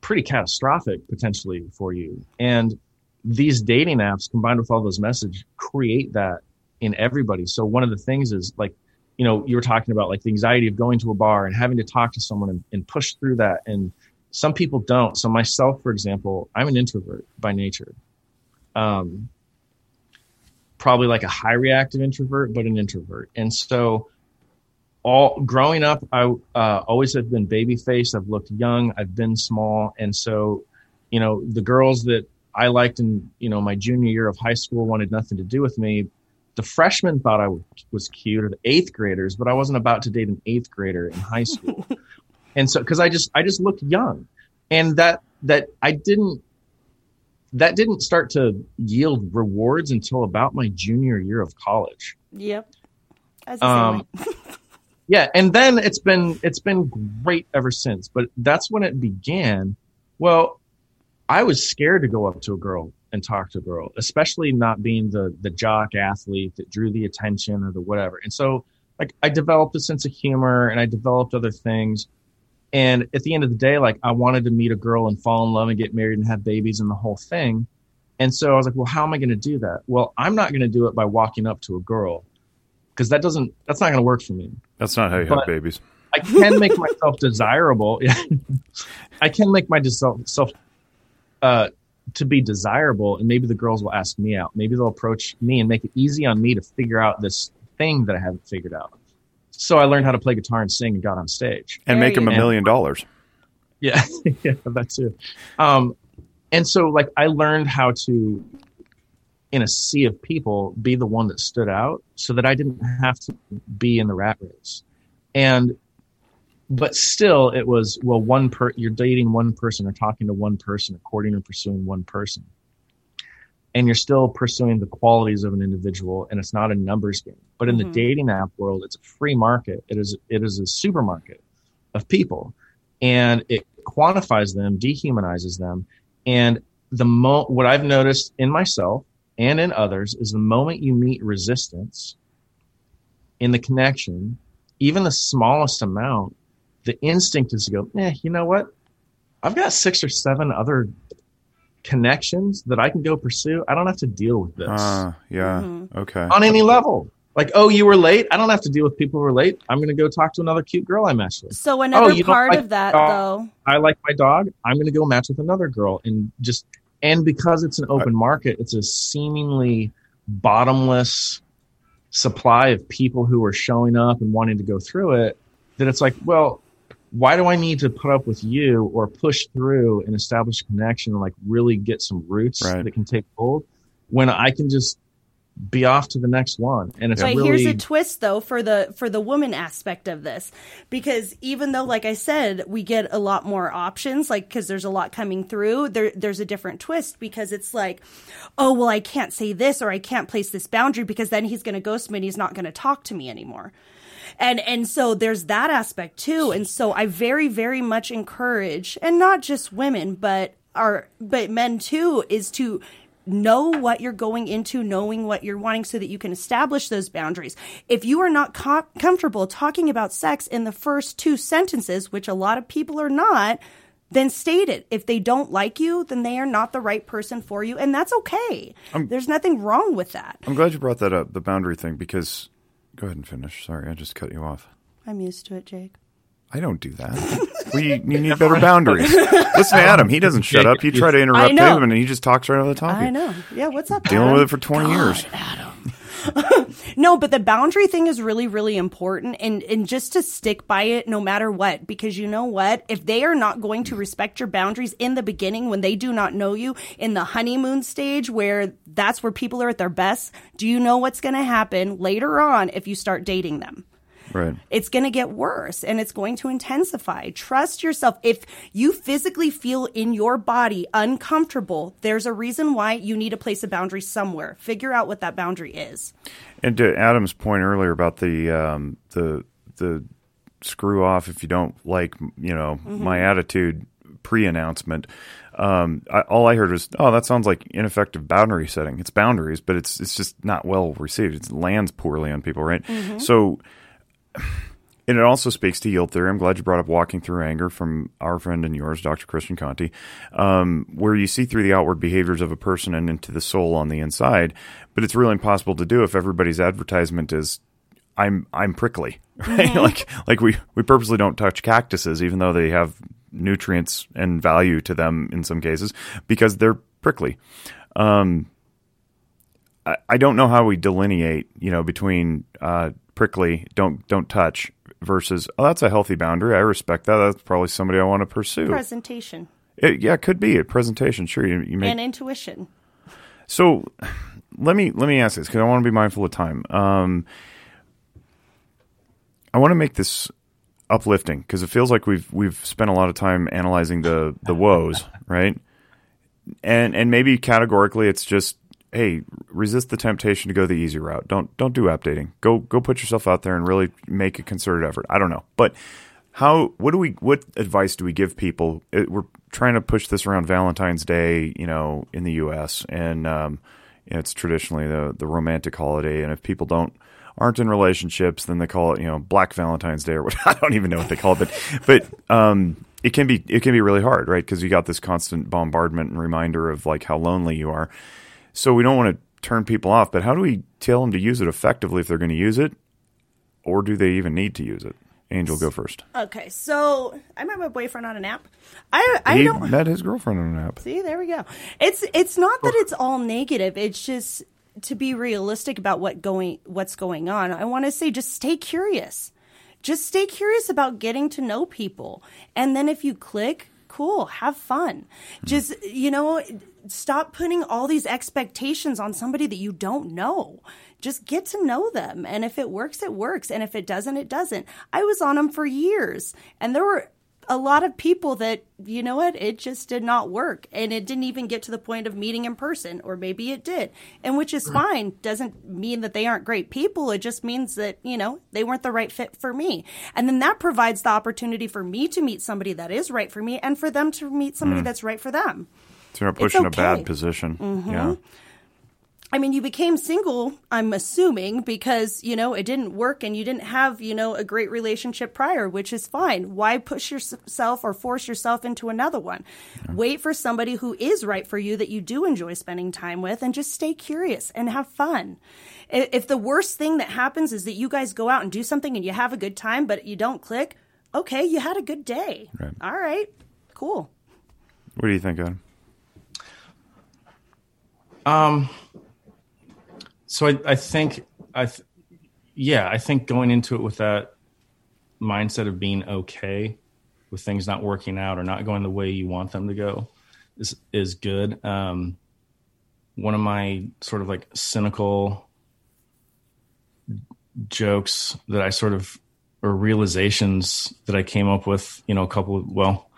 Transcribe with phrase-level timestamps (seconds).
[0.00, 2.24] pretty catastrophic potentially for you.
[2.38, 2.78] And
[3.24, 6.40] these dating apps combined with all those messages create that
[6.80, 7.46] in everybody.
[7.46, 8.74] So one of the things is like,
[9.16, 11.54] you know, you were talking about like the anxiety of going to a bar and
[11.54, 13.60] having to talk to someone and, and push through that.
[13.66, 13.92] And
[14.30, 15.16] some people don't.
[15.16, 17.94] So myself, for example, I'm an introvert by nature.
[18.74, 19.28] Um,
[20.78, 23.30] probably like a high reactive introvert, but an introvert.
[23.36, 24.08] And so
[25.04, 28.16] all growing up, I uh, always have been baby faced.
[28.16, 28.92] I've looked young.
[28.96, 30.64] I've been small, and so,
[31.10, 34.54] you know, the girls that I liked in you know my junior year of high
[34.54, 36.06] school wanted nothing to do with me.
[36.56, 37.48] The freshmen thought I
[37.90, 41.08] was cute, or the eighth graders, but I wasn't about to date an eighth grader
[41.08, 41.86] in high school.
[42.54, 44.28] and so, because I just I just looked young,
[44.70, 46.42] and that that I didn't
[47.54, 52.16] that didn't start to yield rewards until about my junior year of college.
[52.32, 52.68] Yep.
[53.60, 54.06] Um,
[55.06, 56.90] yeah, and then it's been it's been
[57.22, 58.08] great ever since.
[58.08, 59.76] But that's when it began.
[60.18, 60.60] Well,
[61.28, 64.52] I was scared to go up to a girl and talk to a girl, especially
[64.52, 68.20] not being the the jock athlete that drew the attention or the whatever.
[68.22, 68.64] And so,
[68.98, 72.08] like, I developed a sense of humor and I developed other things.
[72.72, 75.18] And at the end of the day, like, I wanted to meet a girl and
[75.22, 77.66] fall in love and get married and have babies and the whole thing.
[78.18, 79.82] And so I was like, well, how am I going to do that?
[79.86, 82.24] Well, I'm not going to do it by walking up to a girl
[82.90, 84.50] because that doesn't that's not going to work for me.
[84.78, 85.80] That's not how you But- have babies.
[86.12, 88.00] I can make myself desirable.
[89.20, 90.50] I can make my self
[91.42, 91.68] uh,
[92.14, 94.52] to be desirable, and maybe the girls will ask me out.
[94.54, 98.04] Maybe they'll approach me and make it easy on me to figure out this thing
[98.06, 98.98] that I haven't figured out.
[99.50, 101.80] So I learned how to play guitar and sing and got on stage.
[101.86, 103.04] And There make them a million dollars.
[103.80, 104.02] Yeah,
[104.42, 105.16] yeah, that too.
[105.58, 105.96] Um,
[106.52, 108.44] and so like I learned how to,
[109.52, 112.80] in a sea of people, be the one that stood out, so that I didn't
[112.80, 113.34] have to
[113.78, 114.82] be in the rat race.
[115.34, 115.76] And,
[116.70, 120.56] but still, it was well, one per you're dating one person or talking to one
[120.56, 122.44] person, or courting or pursuing one person,
[123.74, 127.36] and you're still pursuing the qualities of an individual, and it's not a numbers game.
[127.58, 127.92] But in the Mhm.
[127.92, 129.84] dating app world, it's a free market.
[129.88, 131.42] It is it is a supermarket
[131.94, 132.54] of people
[133.02, 135.86] and it quantifies them, dehumanizes them.
[136.26, 136.60] And
[136.90, 139.04] the mo what I've noticed in myself
[139.36, 142.16] and in others is the moment you meet resistance
[143.40, 144.38] in the connection,
[144.78, 146.34] even the smallest amount,
[146.84, 148.68] the instinct is to go, eh, you know what?
[149.42, 150.88] I've got six or seven other
[151.82, 153.64] connections that I can go pursue.
[153.68, 155.60] I don't have to deal with this Ah, yeah.
[155.62, 155.94] Mhm.
[155.96, 156.22] Okay.
[156.22, 157.10] on any level.
[157.36, 158.26] Like, oh, you were late.
[158.30, 159.60] I don't have to deal with people who are late.
[159.68, 161.54] I'm going to go talk to another cute girl I matched with.
[161.56, 163.08] So another you don't part like of that, dog?
[163.08, 164.50] though, I like my dog.
[164.64, 166.64] I'm going to go match with another girl and just
[167.02, 169.92] and because it's an open market, it's a seemingly
[170.28, 171.42] bottomless
[172.10, 175.36] supply of people who are showing up and wanting to go through it.
[175.78, 176.62] That it's like, well,
[177.16, 180.64] why do I need to put up with you or push through and establish a
[180.64, 182.82] connection and like really get some roots Right.
[182.82, 183.64] that can take hold
[184.10, 184.98] when I can just
[185.70, 186.90] be off to the next one?
[186.98, 190.24] And it's But really here's a twist though for the for the woman aspect of
[190.24, 190.50] this
[190.90, 194.84] because even though like I said we get a lot more options like cuz there's
[194.84, 198.02] a lot coming through there there's a different twist because it's like
[198.58, 201.62] oh well I can't say this or I can't place this boundary because then he's
[201.62, 203.72] going to ghost me and he's not going to talk to me anymore.
[204.38, 209.18] And and so there's that aspect too and so I very very much encourage and
[209.18, 212.80] not just women but our but men too is to
[213.26, 217.08] know what you're going into, knowing what you're wanting so that you can establish those
[217.08, 217.56] boundaries.
[217.88, 222.28] If you are not co- comfortable talking about sex in the first two sentences, which
[222.28, 223.60] a lot of people are not,
[224.10, 224.86] then state it.
[224.90, 227.94] If they don't like you, then they are not the right person for you, and
[227.94, 228.74] that's okay.
[229.08, 230.38] There's nothing wrong with that.
[230.46, 232.48] I'm glad you brought that up, the boundary thing, because
[232.96, 233.66] go ahead and finish.
[233.66, 234.68] Sorry, I just cut you off.
[235.06, 235.94] I'm used to it, Jake.
[236.52, 237.48] I don't do that.
[237.74, 239.12] we you need better boundaries.
[239.12, 240.08] Listen to Adam.
[240.08, 240.84] He doesn't shut up.
[240.84, 241.76] You try to interrupt know.
[241.76, 243.34] him, and he just talks right over the top of I know.
[243.54, 244.04] Yeah, what's up?
[244.04, 244.34] Dealing Adam?
[244.34, 245.26] with it for 20 years.
[246.96, 250.84] No, but the boundary thing is really, really important and, and just to stick by
[250.84, 251.86] it no matter what.
[251.86, 252.84] Because you know what?
[252.88, 256.12] If they are not going to respect your boundaries in the beginning when they do
[256.12, 260.32] not know you in the honeymoon stage where that's where people are at their best,
[260.56, 263.84] do you know what's going to happen later on if you start dating them?
[264.34, 264.56] Right.
[264.68, 267.30] it's going to get worse and it's going to intensify.
[267.30, 268.18] Trust yourself.
[268.22, 273.36] If you physically feel in your body uncomfortable, there's a reason why you need to
[273.36, 274.56] place a boundary somewhere.
[274.58, 276.12] Figure out what that boundary is.
[276.62, 279.44] And to Adam's point earlier about the um, the
[279.76, 280.04] the
[280.62, 283.86] screw off if you don't like you know my attitude
[284.22, 285.06] pre-announcement.
[285.56, 289.60] Um, I, all I heard was, "Oh, that sounds like ineffective boundary setting." It's boundaries,
[289.60, 291.34] but it's it's just not well received.
[291.36, 292.82] It lands poorly on people, right?
[293.20, 293.60] So,
[295.08, 296.30] and it also speaks to yield theory.
[296.30, 299.26] I'm glad you brought up walking through anger from our friend and yours, Dr.
[299.26, 299.90] Christian Conte,
[300.32, 303.74] um, where you see through the outward behaviors of a person and into the soul
[303.74, 304.54] on the inside.
[304.94, 307.60] But it's really impossible to do if everybody's advertisement is
[308.16, 309.74] I'm I'm prickly, right?
[309.74, 312.96] like like we we purposely don't touch cactuses, even though they have
[313.32, 315.92] nutrients and value to them in some cases
[316.28, 317.36] because they're prickly.
[317.96, 318.50] Um,
[319.84, 324.72] I, I don't know how we delineate, you know, between uh, prickly, don't don't touch,
[325.02, 326.54] versus oh that's a healthy boundary.
[326.54, 327.16] I respect that.
[327.16, 328.66] That's probably somebody I want to pursue.
[328.66, 331.26] Presentation It, yeah, it could be a presentation.
[331.26, 332.68] Sure, you, you make and intuition.
[333.46, 333.84] So
[334.56, 336.64] let me let me ask this because I want to be mindful of time.
[336.70, 337.26] Um,
[339.52, 340.30] I want to make this
[340.90, 344.54] uplifting because it feels like we've we've spent a lot of time analyzing the the
[344.54, 345.56] woes, right?
[346.62, 348.56] And and maybe categorically it's just
[348.94, 351.28] hey, resist the temptation to go the easy route.
[351.28, 352.30] Don't don't do updating.
[352.40, 355.04] Go go put yourself out there and really make a concerted effort.
[355.10, 355.74] I don't know, but
[356.34, 360.08] how what do we what advice do we give people it, we're trying to push
[360.08, 363.58] this around valentine's day you know in the us and um,
[364.06, 366.92] it's traditionally the the romantic holiday and if people don't
[367.38, 370.52] aren't in relationships then they call it you know black valentine's day or what i
[370.54, 373.70] don't even know what they call it but but um, it can be it can
[373.70, 377.16] be really hard right because you got this constant bombardment and reminder of like how
[377.16, 377.88] lonely you are
[378.54, 381.20] so we don't want to turn people off but how do we tell them to
[381.20, 382.72] use it effectively if they're going to use it
[383.62, 384.96] or do they even need to use it
[385.30, 386.04] Angel, go first.
[386.14, 388.46] Okay, so I met my boyfriend on an app.
[388.92, 390.78] I I he don't met his girlfriend on an app.
[390.78, 391.02] see.
[391.02, 391.44] There we go.
[391.80, 393.76] It's it's not that it's all negative.
[393.76, 394.44] It's just
[394.82, 397.52] to be realistic about what going what's going on.
[397.52, 399.32] I want to say just stay curious.
[399.82, 402.22] Just stay curious about getting to know people,
[402.54, 405.06] and then if you click, cool, have fun.
[405.36, 405.46] Mm-hmm.
[405.46, 406.42] Just you know,
[406.88, 410.60] stop putting all these expectations on somebody that you don't know
[411.04, 412.24] just get to know them.
[412.24, 413.50] And if it works, it works.
[413.50, 414.66] And if it doesn't, it doesn't.
[414.90, 417.10] I was on them for years and there were
[417.48, 420.66] a lot of people that, you know what, it just did not work.
[420.72, 423.64] And it didn't even get to the point of meeting in person, or maybe it
[423.64, 423.90] did.
[424.22, 425.12] And which is fine.
[425.22, 427.10] Doesn't mean that they aren't great people.
[427.10, 429.84] It just means that, you know, they weren't the right fit for me.
[430.14, 433.42] And then that provides the opportunity for me to meet somebody that is right for
[433.42, 434.84] me and for them to meet somebody hmm.
[434.84, 435.68] that's right for them.
[436.14, 436.82] So you're pushing okay.
[436.82, 437.56] a bad position.
[437.58, 437.90] Mm-hmm.
[437.90, 438.14] Yeah.
[439.34, 443.44] I mean, you became single, I'm assuming, because, you know, it didn't work and you
[443.44, 446.54] didn't have, you know, a great relationship prior, which is fine.
[446.54, 449.44] Why push yourself or force yourself into another one?
[449.92, 453.42] Wait for somebody who is right for you that you do enjoy spending time with
[453.42, 455.38] and just stay curious and have fun.
[455.88, 458.94] If the worst thing that happens is that you guys go out and do something
[458.94, 460.76] and you have a good time, but you don't click,
[461.12, 462.50] okay, you had a good day.
[462.60, 462.70] Right.
[462.80, 463.26] All right,
[463.74, 464.08] cool.
[464.94, 465.60] What do you think, Adam?
[468.26, 468.70] Um,
[470.34, 471.24] So I, I think
[471.54, 471.86] I, th-
[472.56, 474.34] yeah, I think going into it with that
[475.20, 476.76] mindset of being okay
[477.30, 480.08] with things not working out or not going the way you want them to go
[480.58, 481.64] is is good.
[481.64, 482.16] Um,
[483.14, 485.48] one of my sort of like cynical
[487.68, 489.16] jokes that I sort of
[489.62, 493.08] or realizations that I came up with, you know, a couple of, well,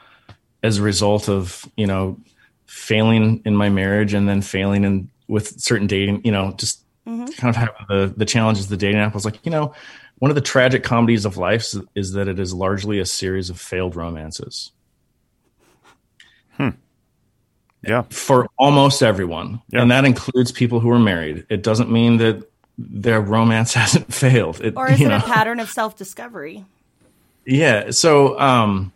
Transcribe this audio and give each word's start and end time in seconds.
as 0.63 0.77
a 0.77 0.83
result 0.83 1.31
of, 1.31 1.65
you 1.79 1.87
know, 1.87 2.21
failing 2.67 3.41
in 3.47 3.57
my 3.57 3.71
marriage 3.71 4.13
and 4.13 4.29
then 4.29 4.43
failing 4.43 4.85
in 4.85 5.11
with 5.29 5.59
certain 5.59 5.87
dating, 5.87 6.21
you 6.23 6.31
know, 6.31 6.53
just 6.59 6.83
kind 7.07 7.31
of 7.45 7.57
having 7.57 7.75
the 7.89 8.13
the 8.17 8.25
challenges 8.25 8.65
of 8.65 8.71
the 8.71 8.77
dating 8.77 9.01
app 9.01 9.13
I 9.13 9.15
was 9.15 9.25
like, 9.25 9.45
you 9.47 9.51
know, 9.53 9.73
one 10.19 10.31
of 10.31 10.35
the 10.35 10.41
tragic 10.41 10.83
comedies 10.83 11.25
of 11.25 11.37
life 11.37 11.63
is, 11.63 11.81
is 11.95 12.13
that 12.13 12.27
it 12.29 12.39
is 12.39 12.53
largely 12.53 12.99
a 12.99 13.07
series 13.07 13.49
of 13.51 13.61
failed 13.61 13.95
romances 13.97 14.73
Yeah. 17.87 18.03
for 18.11 18.49
almost 18.59 19.01
everyone. 19.03 19.63
Yeah. 19.69 19.83
And 19.83 19.91
that 19.93 20.05
includes 20.05 20.51
people 20.51 20.81
who 20.81 20.91
are 20.91 20.99
married. 20.99 21.47
It 21.49 21.63
doesn't 21.63 21.89
mean 21.91 22.17
that 22.17 22.51
their 22.79 23.21
romance 23.21 23.75
hasn't 23.81 24.13
failed. 24.13 24.61
It, 24.61 24.75
Or 24.77 24.91
is 24.91 24.99
you 24.99 25.07
it 25.07 25.11
know, 25.11 25.19
a 25.19 25.21
pattern 25.21 25.61
of 25.61 25.71
self 25.71 25.97
discovery? 25.97 26.65
yeah. 27.45 27.91
So, 27.93 28.39
um, 28.41 28.93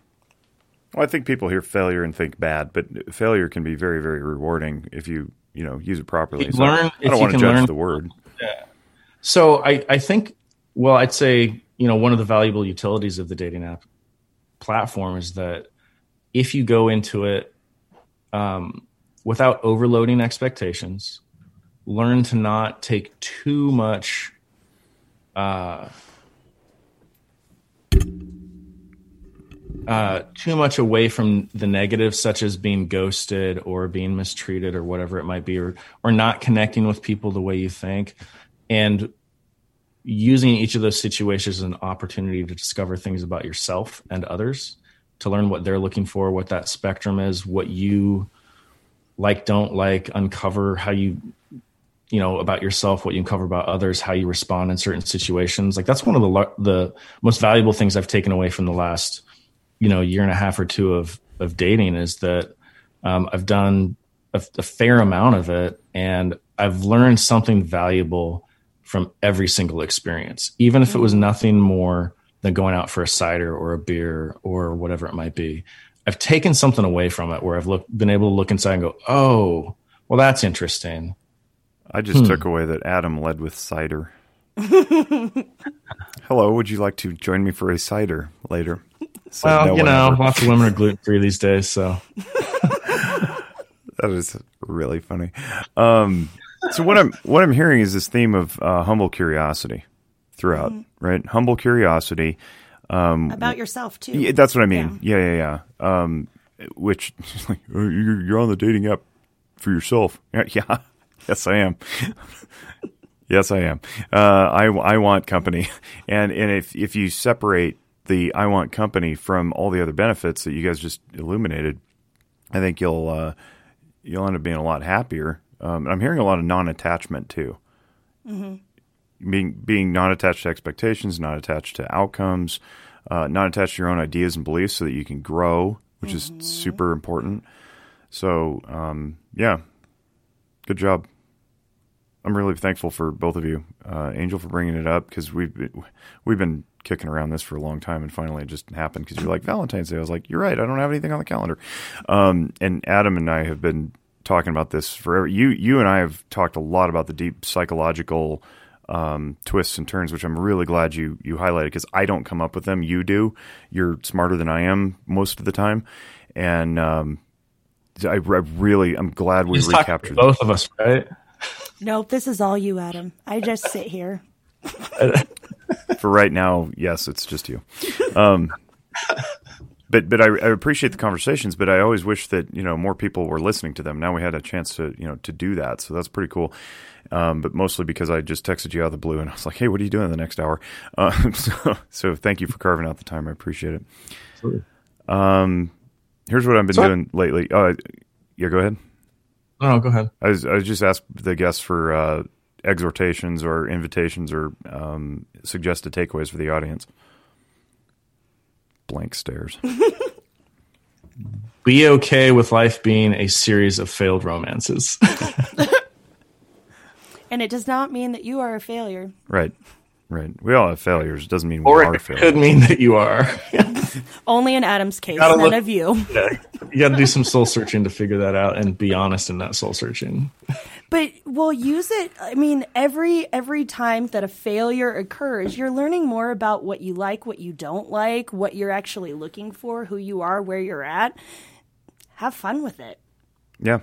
Well, 0.94 1.04
I 1.04 1.06
think 1.06 1.24
people 1.24 1.48
hear 1.48 1.62
failure 1.62 2.02
and 2.02 2.12
think 2.16 2.40
bad, 2.40 2.72
but 2.72 3.14
failure 3.14 3.48
can 3.48 3.62
be 3.62 3.76
very, 3.76 4.02
very 4.02 4.22
rewarding 4.22 4.88
if 4.90 5.06
you, 5.06 5.30
you 5.54 5.64
know, 5.64 5.78
use 5.78 5.98
it 5.98 6.06
properly. 6.06 6.50
So 6.52 6.62
learn- 6.62 6.86
I 6.86 6.90
if 7.00 7.10
don't 7.10 7.14
you 7.14 7.20
want 7.20 7.32
to 7.32 7.38
judge 7.38 7.54
learn- 7.56 7.66
the 7.66 7.74
word. 7.74 8.10
Yeah. 8.40 8.64
So 9.20 9.62
I, 9.64 9.84
I 9.88 9.98
think, 9.98 10.34
well, 10.74 10.94
I'd 10.96 11.12
say, 11.12 11.62
you 11.76 11.86
know, 11.88 11.96
one 11.96 12.12
of 12.12 12.18
the 12.18 12.24
valuable 12.24 12.64
utilities 12.64 13.18
of 13.18 13.28
the 13.28 13.34
dating 13.34 13.64
app 13.64 13.84
platform 14.60 15.16
is 15.18 15.34
that 15.34 15.66
if 16.32 16.54
you 16.54 16.64
go 16.64 16.88
into 16.88 17.24
it 17.24 17.54
um, 18.32 18.86
without 19.24 19.62
overloading 19.64 20.20
expectations, 20.20 21.20
learn 21.86 22.22
to 22.24 22.36
not 22.36 22.82
take 22.82 23.18
too 23.20 23.70
much 23.72 24.32
uh, 25.36 25.88
uh, 29.90 30.22
too 30.36 30.54
much 30.54 30.78
away 30.78 31.08
from 31.08 31.48
the 31.52 31.66
negatives, 31.66 32.20
such 32.20 32.44
as 32.44 32.56
being 32.56 32.86
ghosted 32.86 33.60
or 33.64 33.88
being 33.88 34.14
mistreated 34.14 34.76
or 34.76 34.84
whatever 34.84 35.18
it 35.18 35.24
might 35.24 35.44
be, 35.44 35.58
or 35.58 35.74
or 36.04 36.12
not 36.12 36.40
connecting 36.40 36.86
with 36.86 37.02
people 37.02 37.32
the 37.32 37.40
way 37.40 37.56
you 37.56 37.68
think, 37.68 38.14
and 38.70 39.12
using 40.04 40.50
each 40.50 40.76
of 40.76 40.82
those 40.82 40.98
situations 40.98 41.56
as 41.56 41.62
an 41.64 41.74
opportunity 41.82 42.44
to 42.44 42.54
discover 42.54 42.96
things 42.96 43.24
about 43.24 43.44
yourself 43.44 44.00
and 44.10 44.24
others, 44.26 44.76
to 45.18 45.28
learn 45.28 45.48
what 45.50 45.64
they're 45.64 45.80
looking 45.80 46.06
for, 46.06 46.30
what 46.30 46.50
that 46.50 46.68
spectrum 46.68 47.18
is, 47.18 47.44
what 47.44 47.66
you 47.66 48.30
like, 49.18 49.44
don't 49.44 49.74
like, 49.74 50.08
uncover 50.14 50.76
how 50.76 50.92
you 50.92 51.20
you 52.10 52.20
know 52.20 52.38
about 52.38 52.62
yourself 52.62 53.04
what 53.04 53.14
you 53.14 53.20
uncover 53.20 53.44
about 53.44 53.66
others 53.66 54.00
how 54.00 54.12
you 54.12 54.28
respond 54.28 54.70
in 54.70 54.76
certain 54.76 55.02
situations. 55.02 55.76
Like 55.76 55.86
that's 55.86 56.06
one 56.06 56.14
of 56.14 56.22
the 56.22 56.62
the 56.62 56.94
most 57.22 57.40
valuable 57.40 57.72
things 57.72 57.96
i've 57.96 58.06
taken 58.06 58.30
away 58.30 58.50
from 58.50 58.66
the 58.66 58.72
last 58.72 59.22
you 59.80 59.88
know 59.88 60.00
a 60.00 60.04
year 60.04 60.22
and 60.22 60.30
a 60.30 60.34
half 60.34 60.58
or 60.58 60.64
two 60.64 60.94
of 60.94 61.18
of 61.40 61.56
dating 61.56 61.96
is 61.96 62.16
that 62.16 62.54
um, 63.02 63.28
i've 63.32 63.46
done 63.46 63.96
a, 64.34 64.42
a 64.58 64.62
fair 64.62 65.00
amount 65.00 65.34
of 65.34 65.50
it 65.50 65.82
and 65.94 66.38
i've 66.58 66.84
learned 66.84 67.18
something 67.18 67.62
valuable 67.64 68.46
from 68.82 69.10
every 69.22 69.48
single 69.48 69.80
experience 69.80 70.52
even 70.58 70.82
if 70.82 70.94
it 70.94 70.98
was 70.98 71.14
nothing 71.14 71.58
more 71.58 72.14
than 72.42 72.54
going 72.54 72.74
out 72.74 72.88
for 72.90 73.02
a 73.02 73.08
cider 73.08 73.56
or 73.56 73.72
a 73.72 73.78
beer 73.78 74.36
or 74.42 74.74
whatever 74.74 75.06
it 75.06 75.14
might 75.14 75.34
be 75.34 75.64
i've 76.06 76.18
taken 76.18 76.54
something 76.54 76.84
away 76.84 77.08
from 77.08 77.32
it 77.32 77.42
where 77.42 77.56
i've 77.56 77.66
look, 77.66 77.84
been 77.96 78.10
able 78.10 78.28
to 78.30 78.34
look 78.34 78.50
inside 78.50 78.74
and 78.74 78.82
go 78.82 78.94
oh 79.08 79.74
well 80.08 80.18
that's 80.18 80.44
interesting 80.44 81.14
I 81.92 82.02
Hmm. 82.02 82.06
just 82.06 82.24
took 82.26 82.44
away 82.44 82.66
that 82.66 82.86
Adam 82.86 83.20
led 83.20 83.40
with 83.40 83.52
cider. 83.58 84.12
Hello, 84.56 86.52
would 86.52 86.70
you 86.70 86.78
like 86.78 86.94
to 86.98 87.12
join 87.12 87.42
me 87.42 87.50
for 87.50 87.70
a 87.72 87.78
cider 87.80 88.30
later? 88.48 88.80
Said 89.30 89.48
Well, 89.48 89.66
no 89.68 89.76
you 89.76 89.82
know, 89.84 90.06
ever. 90.08 90.16
lots 90.16 90.42
of 90.42 90.48
women 90.48 90.66
are 90.66 90.70
gluten 90.70 90.98
free 91.04 91.18
these 91.18 91.38
days, 91.38 91.68
so 91.68 91.96
That 93.98 94.10
is 94.10 94.36
really 94.60 95.00
funny. 95.00 95.30
Um, 95.76 96.30
so 96.70 96.82
what 96.82 96.96
I'm 96.98 97.12
what 97.24 97.42
I'm 97.42 97.52
hearing 97.52 97.80
is 97.80 97.92
this 97.92 98.08
theme 98.08 98.34
of 98.34 98.60
uh, 98.62 98.82
humble 98.82 99.08
curiosity 99.10 99.84
throughout, 100.32 100.72
right? 101.00 101.24
Humble 101.26 101.56
curiosity. 101.56 102.38
about 102.88 103.56
yourself 103.58 104.00
too. 104.00 104.12
Yeah, 104.12 104.32
that's 104.32 104.54
what 104.54 104.62
I 104.62 104.66
mean. 104.66 104.98
Yeah, 105.02 105.18
yeah, 105.18 105.34
yeah. 105.36 105.98
Um, 106.02 106.28
which 106.76 107.12
like 107.48 107.60
"Oh, 107.74 107.80
you're, 107.88 108.22
you're 108.22 108.38
on 108.38 108.48
the 108.48 108.56
dating 108.56 108.86
app 108.86 109.02
for 109.56 109.70
yourself. 109.70 110.18
Yeah, 110.32 110.44
yeah. 110.52 110.78
yes, 111.28 111.46
I 111.46 111.56
am. 111.58 111.76
yes, 113.28 113.50
I 113.50 113.58
am. 113.60 113.80
Uh, 114.10 114.16
I 114.16 114.64
I 114.64 114.96
want 114.96 115.26
company, 115.26 115.68
and 116.08 116.32
and 116.32 116.50
if 116.50 116.74
if 116.74 116.96
you 116.96 117.10
separate 117.10 117.76
the 118.10 118.34
I 118.34 118.46
want 118.46 118.72
company 118.72 119.14
from 119.14 119.54
all 119.54 119.70
the 119.70 119.80
other 119.80 119.92
benefits 119.92 120.44
that 120.44 120.52
you 120.52 120.62
guys 120.62 120.78
just 120.78 121.00
illuminated, 121.14 121.80
I 122.50 122.58
think 122.58 122.80
you'll 122.80 123.08
uh, 123.08 123.34
you'll 124.02 124.26
end 124.26 124.36
up 124.36 124.42
being 124.42 124.56
a 124.56 124.62
lot 124.62 124.82
happier. 124.82 125.40
Um, 125.60 125.86
and 125.86 125.92
I'm 125.92 126.00
hearing 126.00 126.18
a 126.18 126.24
lot 126.24 126.38
of 126.38 126.44
non-attachment 126.44 127.28
too. 127.28 127.56
Being 129.30 129.52
being 129.52 129.92
not 129.92 130.12
attached 130.12 130.42
to 130.42 130.48
expectations, 130.48 131.20
not 131.20 131.38
attached 131.38 131.76
to 131.76 131.94
outcomes, 131.94 132.60
uh, 133.10 133.28
not 133.28 133.46
attached 133.46 133.76
to 133.76 133.82
your 133.82 133.90
own 133.90 134.00
ideas 134.00 134.36
and 134.36 134.44
beliefs, 134.44 134.74
so 134.74 134.84
that 134.84 134.92
you 134.92 135.04
can 135.04 135.22
grow, 135.22 135.78
which 136.00 136.12
is 136.12 136.32
super 136.40 136.92
important. 136.92 137.44
So 138.10 138.60
um, 138.66 139.18
yeah, 139.34 139.58
good 140.66 140.78
job. 140.78 141.06
I'm 142.24 142.36
really 142.36 142.54
thankful 142.54 142.90
for 142.90 143.12
both 143.12 143.36
of 143.36 143.44
you, 143.44 143.64
uh, 143.84 144.12
Angel, 144.14 144.38
for 144.38 144.48
bringing 144.48 144.74
it 144.74 144.86
up 144.86 145.08
because 145.08 145.32
we've 145.32 145.54
been, 145.54 145.84
we've 146.24 146.38
been 146.38 146.64
kicking 146.84 147.08
around 147.08 147.30
this 147.30 147.42
for 147.42 147.56
a 147.56 147.60
long 147.60 147.80
time, 147.80 148.02
and 148.02 148.12
finally 148.12 148.42
it 148.42 148.48
just 148.48 148.68
happened 148.70 149.04
because 149.06 149.22
you're 149.22 149.30
like 149.30 149.42
Valentine's 149.42 149.90
Day. 149.90 149.96
I 149.96 150.00
was 150.00 150.10
like, 150.10 150.28
you're 150.30 150.40
right, 150.40 150.58
I 150.58 150.66
don't 150.66 150.78
have 150.78 150.90
anything 150.90 151.12
on 151.12 151.18
the 151.18 151.24
calendar. 151.24 151.58
Um, 152.08 152.52
and 152.60 152.86
Adam 152.88 153.16
and 153.16 153.30
I 153.30 153.44
have 153.44 153.60
been 153.60 153.92
talking 154.24 154.50
about 154.50 154.70
this 154.70 154.94
forever. 154.94 155.26
You 155.26 155.48
you 155.48 155.80
and 155.80 155.88
I 155.88 155.98
have 155.98 156.24
talked 156.30 156.56
a 156.56 156.60
lot 156.60 156.90
about 156.90 157.06
the 157.06 157.12
deep 157.12 157.44
psychological 157.44 158.42
um, 158.88 159.36
twists 159.44 159.78
and 159.78 159.86
turns, 159.86 160.12
which 160.12 160.24
I'm 160.24 160.38
really 160.38 160.66
glad 160.66 160.94
you 160.94 161.18
you 161.22 161.36
highlighted 161.36 161.66
because 161.66 161.86
I 161.92 162.06
don't 162.06 162.24
come 162.24 162.40
up 162.40 162.54
with 162.54 162.64
them. 162.64 162.82
You 162.82 163.04
do. 163.04 163.34
You're 163.70 163.98
smarter 164.02 164.36
than 164.36 164.48
I 164.48 164.62
am 164.62 164.96
most 165.06 165.38
of 165.38 165.44
the 165.44 165.52
time, 165.52 165.84
and 166.34 166.78
um, 166.78 167.18
I, 168.04 168.14
I 168.14 168.16
really 168.16 168.96
I'm 168.96 169.10
glad 169.10 169.46
we 169.46 169.58
He's 169.58 169.68
talking 169.68 169.84
to 169.84 169.92
recaptured. 169.92 170.16
both 170.16 170.40
of 170.40 170.50
us, 170.50 170.68
right? 170.78 171.06
Nope, 171.80 172.08
this 172.10 172.26
is 172.26 172.40
all 172.40 172.58
you, 172.58 172.78
Adam. 172.78 173.12
I 173.26 173.40
just 173.40 173.70
sit 173.70 173.86
here. 173.86 174.22
for 175.98 176.10
right 176.10 176.32
now, 176.32 176.70
yes, 176.76 177.08
it's 177.08 177.26
just 177.26 177.48
you. 177.48 177.62
Um, 178.16 178.52
but 179.88 180.08
but 180.08 180.20
I, 180.20 180.26
I 180.26 180.48
appreciate 180.50 180.92
the 180.92 180.98
conversations. 180.98 181.56
But 181.56 181.68
I 181.68 181.80
always 181.80 182.04
wish 182.04 182.28
that 182.28 182.54
you 182.54 182.62
know 182.62 182.76
more 182.76 182.94
people 182.94 183.26
were 183.26 183.40
listening 183.40 183.74
to 183.74 183.82
them. 183.82 183.98
Now 183.98 184.14
we 184.14 184.22
had 184.22 184.34
a 184.34 184.40
chance 184.40 184.76
to 184.76 184.94
you 184.98 185.06
know 185.06 185.16
to 185.22 185.32
do 185.32 185.54
that, 185.56 185.80
so 185.80 185.94
that's 185.94 186.08
pretty 186.08 186.28
cool. 186.28 186.52
Um, 187.10 187.40
but 187.40 187.54
mostly 187.54 187.84
because 187.84 188.08
I 188.10 188.20
just 188.20 188.46
texted 188.46 188.72
you 188.74 188.82
out 188.82 188.86
of 188.86 188.92
the 188.92 188.98
blue, 188.98 189.18
and 189.18 189.28
I 189.28 189.32
was 189.32 189.46
like, 189.46 189.56
"Hey, 189.56 189.68
what 189.68 189.80
are 189.80 189.84
you 189.84 189.90
doing 189.90 190.04
in 190.04 190.10
the 190.10 190.16
next 190.16 190.38
hour?" 190.38 190.60
Uh, 190.96 191.30
so, 191.32 191.76
so 191.90 192.14
thank 192.14 192.40
you 192.40 192.46
for 192.46 192.58
carving 192.58 192.86
out 192.86 192.98
the 192.98 193.04
time. 193.04 193.26
I 193.26 193.32
appreciate 193.32 193.74
it. 193.74 194.62
Um, 195.08 195.70
here's 196.28 196.46
what 196.46 196.56
I've 196.56 196.66
been 196.66 196.74
So- 196.74 196.86
doing 196.86 197.10
lately. 197.12 197.48
Uh, 197.50 197.74
yeah, 198.36 198.48
go 198.48 198.58
ahead. 198.58 198.76
No, 199.60 199.70
no, 199.72 199.80
go 199.80 199.88
ahead. 199.90 200.10
I 200.22 200.28
was, 200.28 200.46
I 200.46 200.54
was 200.54 200.64
just 200.64 200.82
asked 200.82 201.02
the 201.14 201.34
guests 201.34 201.60
for 201.60 201.92
uh, 201.92 202.22
exhortations 202.64 203.44
or 203.44 203.68
invitations 203.68 204.32
or 204.32 204.52
um, 204.68 205.26
suggested 205.44 205.92
takeaways 205.92 206.30
for 206.30 206.38
the 206.38 206.48
audience. 206.50 206.86
Blank 208.86 209.14
stares. 209.14 209.58
Be 211.64 211.86
okay 211.88 212.32
with 212.32 212.50
life 212.52 212.82
being 212.82 213.12
a 213.14 213.26
series 213.28 213.78
of 213.78 213.88
failed 213.90 214.24
romances. 214.24 214.98
And 217.32 217.40
it 217.42 217.48
does 217.50 217.68
not 217.68 217.92
mean 217.92 218.10
that 218.12 218.24
you 218.24 218.40
are 218.40 218.56
a 218.56 218.60
failure. 218.60 219.12
right, 219.28 219.52
right. 220.08 220.32
We 220.42 220.52
all 220.54 220.70
have 220.70 220.80
failures. 220.80 221.22
It 221.22 221.28
doesn't 221.30 221.48
mean 221.48 221.62
we 221.62 221.70
or 221.70 221.84
are 221.84 221.94
it 221.94 222.00
failures. 222.00 222.22
could 222.24 222.36
mean 222.36 222.58
that 222.60 222.80
you 222.80 222.96
are. 222.96 223.24
Only 224.26 224.54
in 224.54 224.64
Adam's 224.64 225.00
case, 225.00 225.18
Gotta 225.18 225.36
none 225.36 225.50
look- 225.50 225.54
of 225.58 225.68
you. 225.68 225.94
you 226.72 226.78
got 226.80 226.88
to 226.90 226.96
do 226.96 227.06
some 227.06 227.24
soul 227.24 227.46
searching 227.46 227.84
to 227.84 227.90
figure 227.90 228.18
that 228.18 228.34
out 228.34 228.56
and 228.56 228.76
be 228.76 228.94
honest 228.94 229.30
in 229.30 229.38
that 229.38 229.54
soul 229.54 229.72
searching. 229.72 230.30
But 230.90 231.12
we'll 231.24 231.52
use 231.52 231.90
it. 231.90 232.10
I 232.20 232.34
mean, 232.34 232.64
every 232.74 233.32
every 233.32 233.64
time 233.64 234.08
that 234.08 234.24
a 234.24 234.28
failure 234.28 234.92
occurs, 234.92 235.56
you're 235.56 235.70
learning 235.70 236.06
more 236.06 236.30
about 236.30 236.64
what 236.64 236.80
you 236.80 236.94
like, 236.94 237.26
what 237.26 237.38
you 237.38 237.52
don't 237.52 237.90
like, 237.90 238.32
what 238.32 238.54
you're 238.56 238.72
actually 238.72 239.12
looking 239.12 239.52
for, 239.52 239.84
who 239.84 239.96
you 239.96 240.20
are, 240.20 240.42
where 240.42 240.58
you're 240.58 240.82
at. 240.82 241.16
Have 242.16 242.34
fun 242.34 242.62
with 242.62 242.80
it. 242.80 242.98
Yeah, 243.60 243.80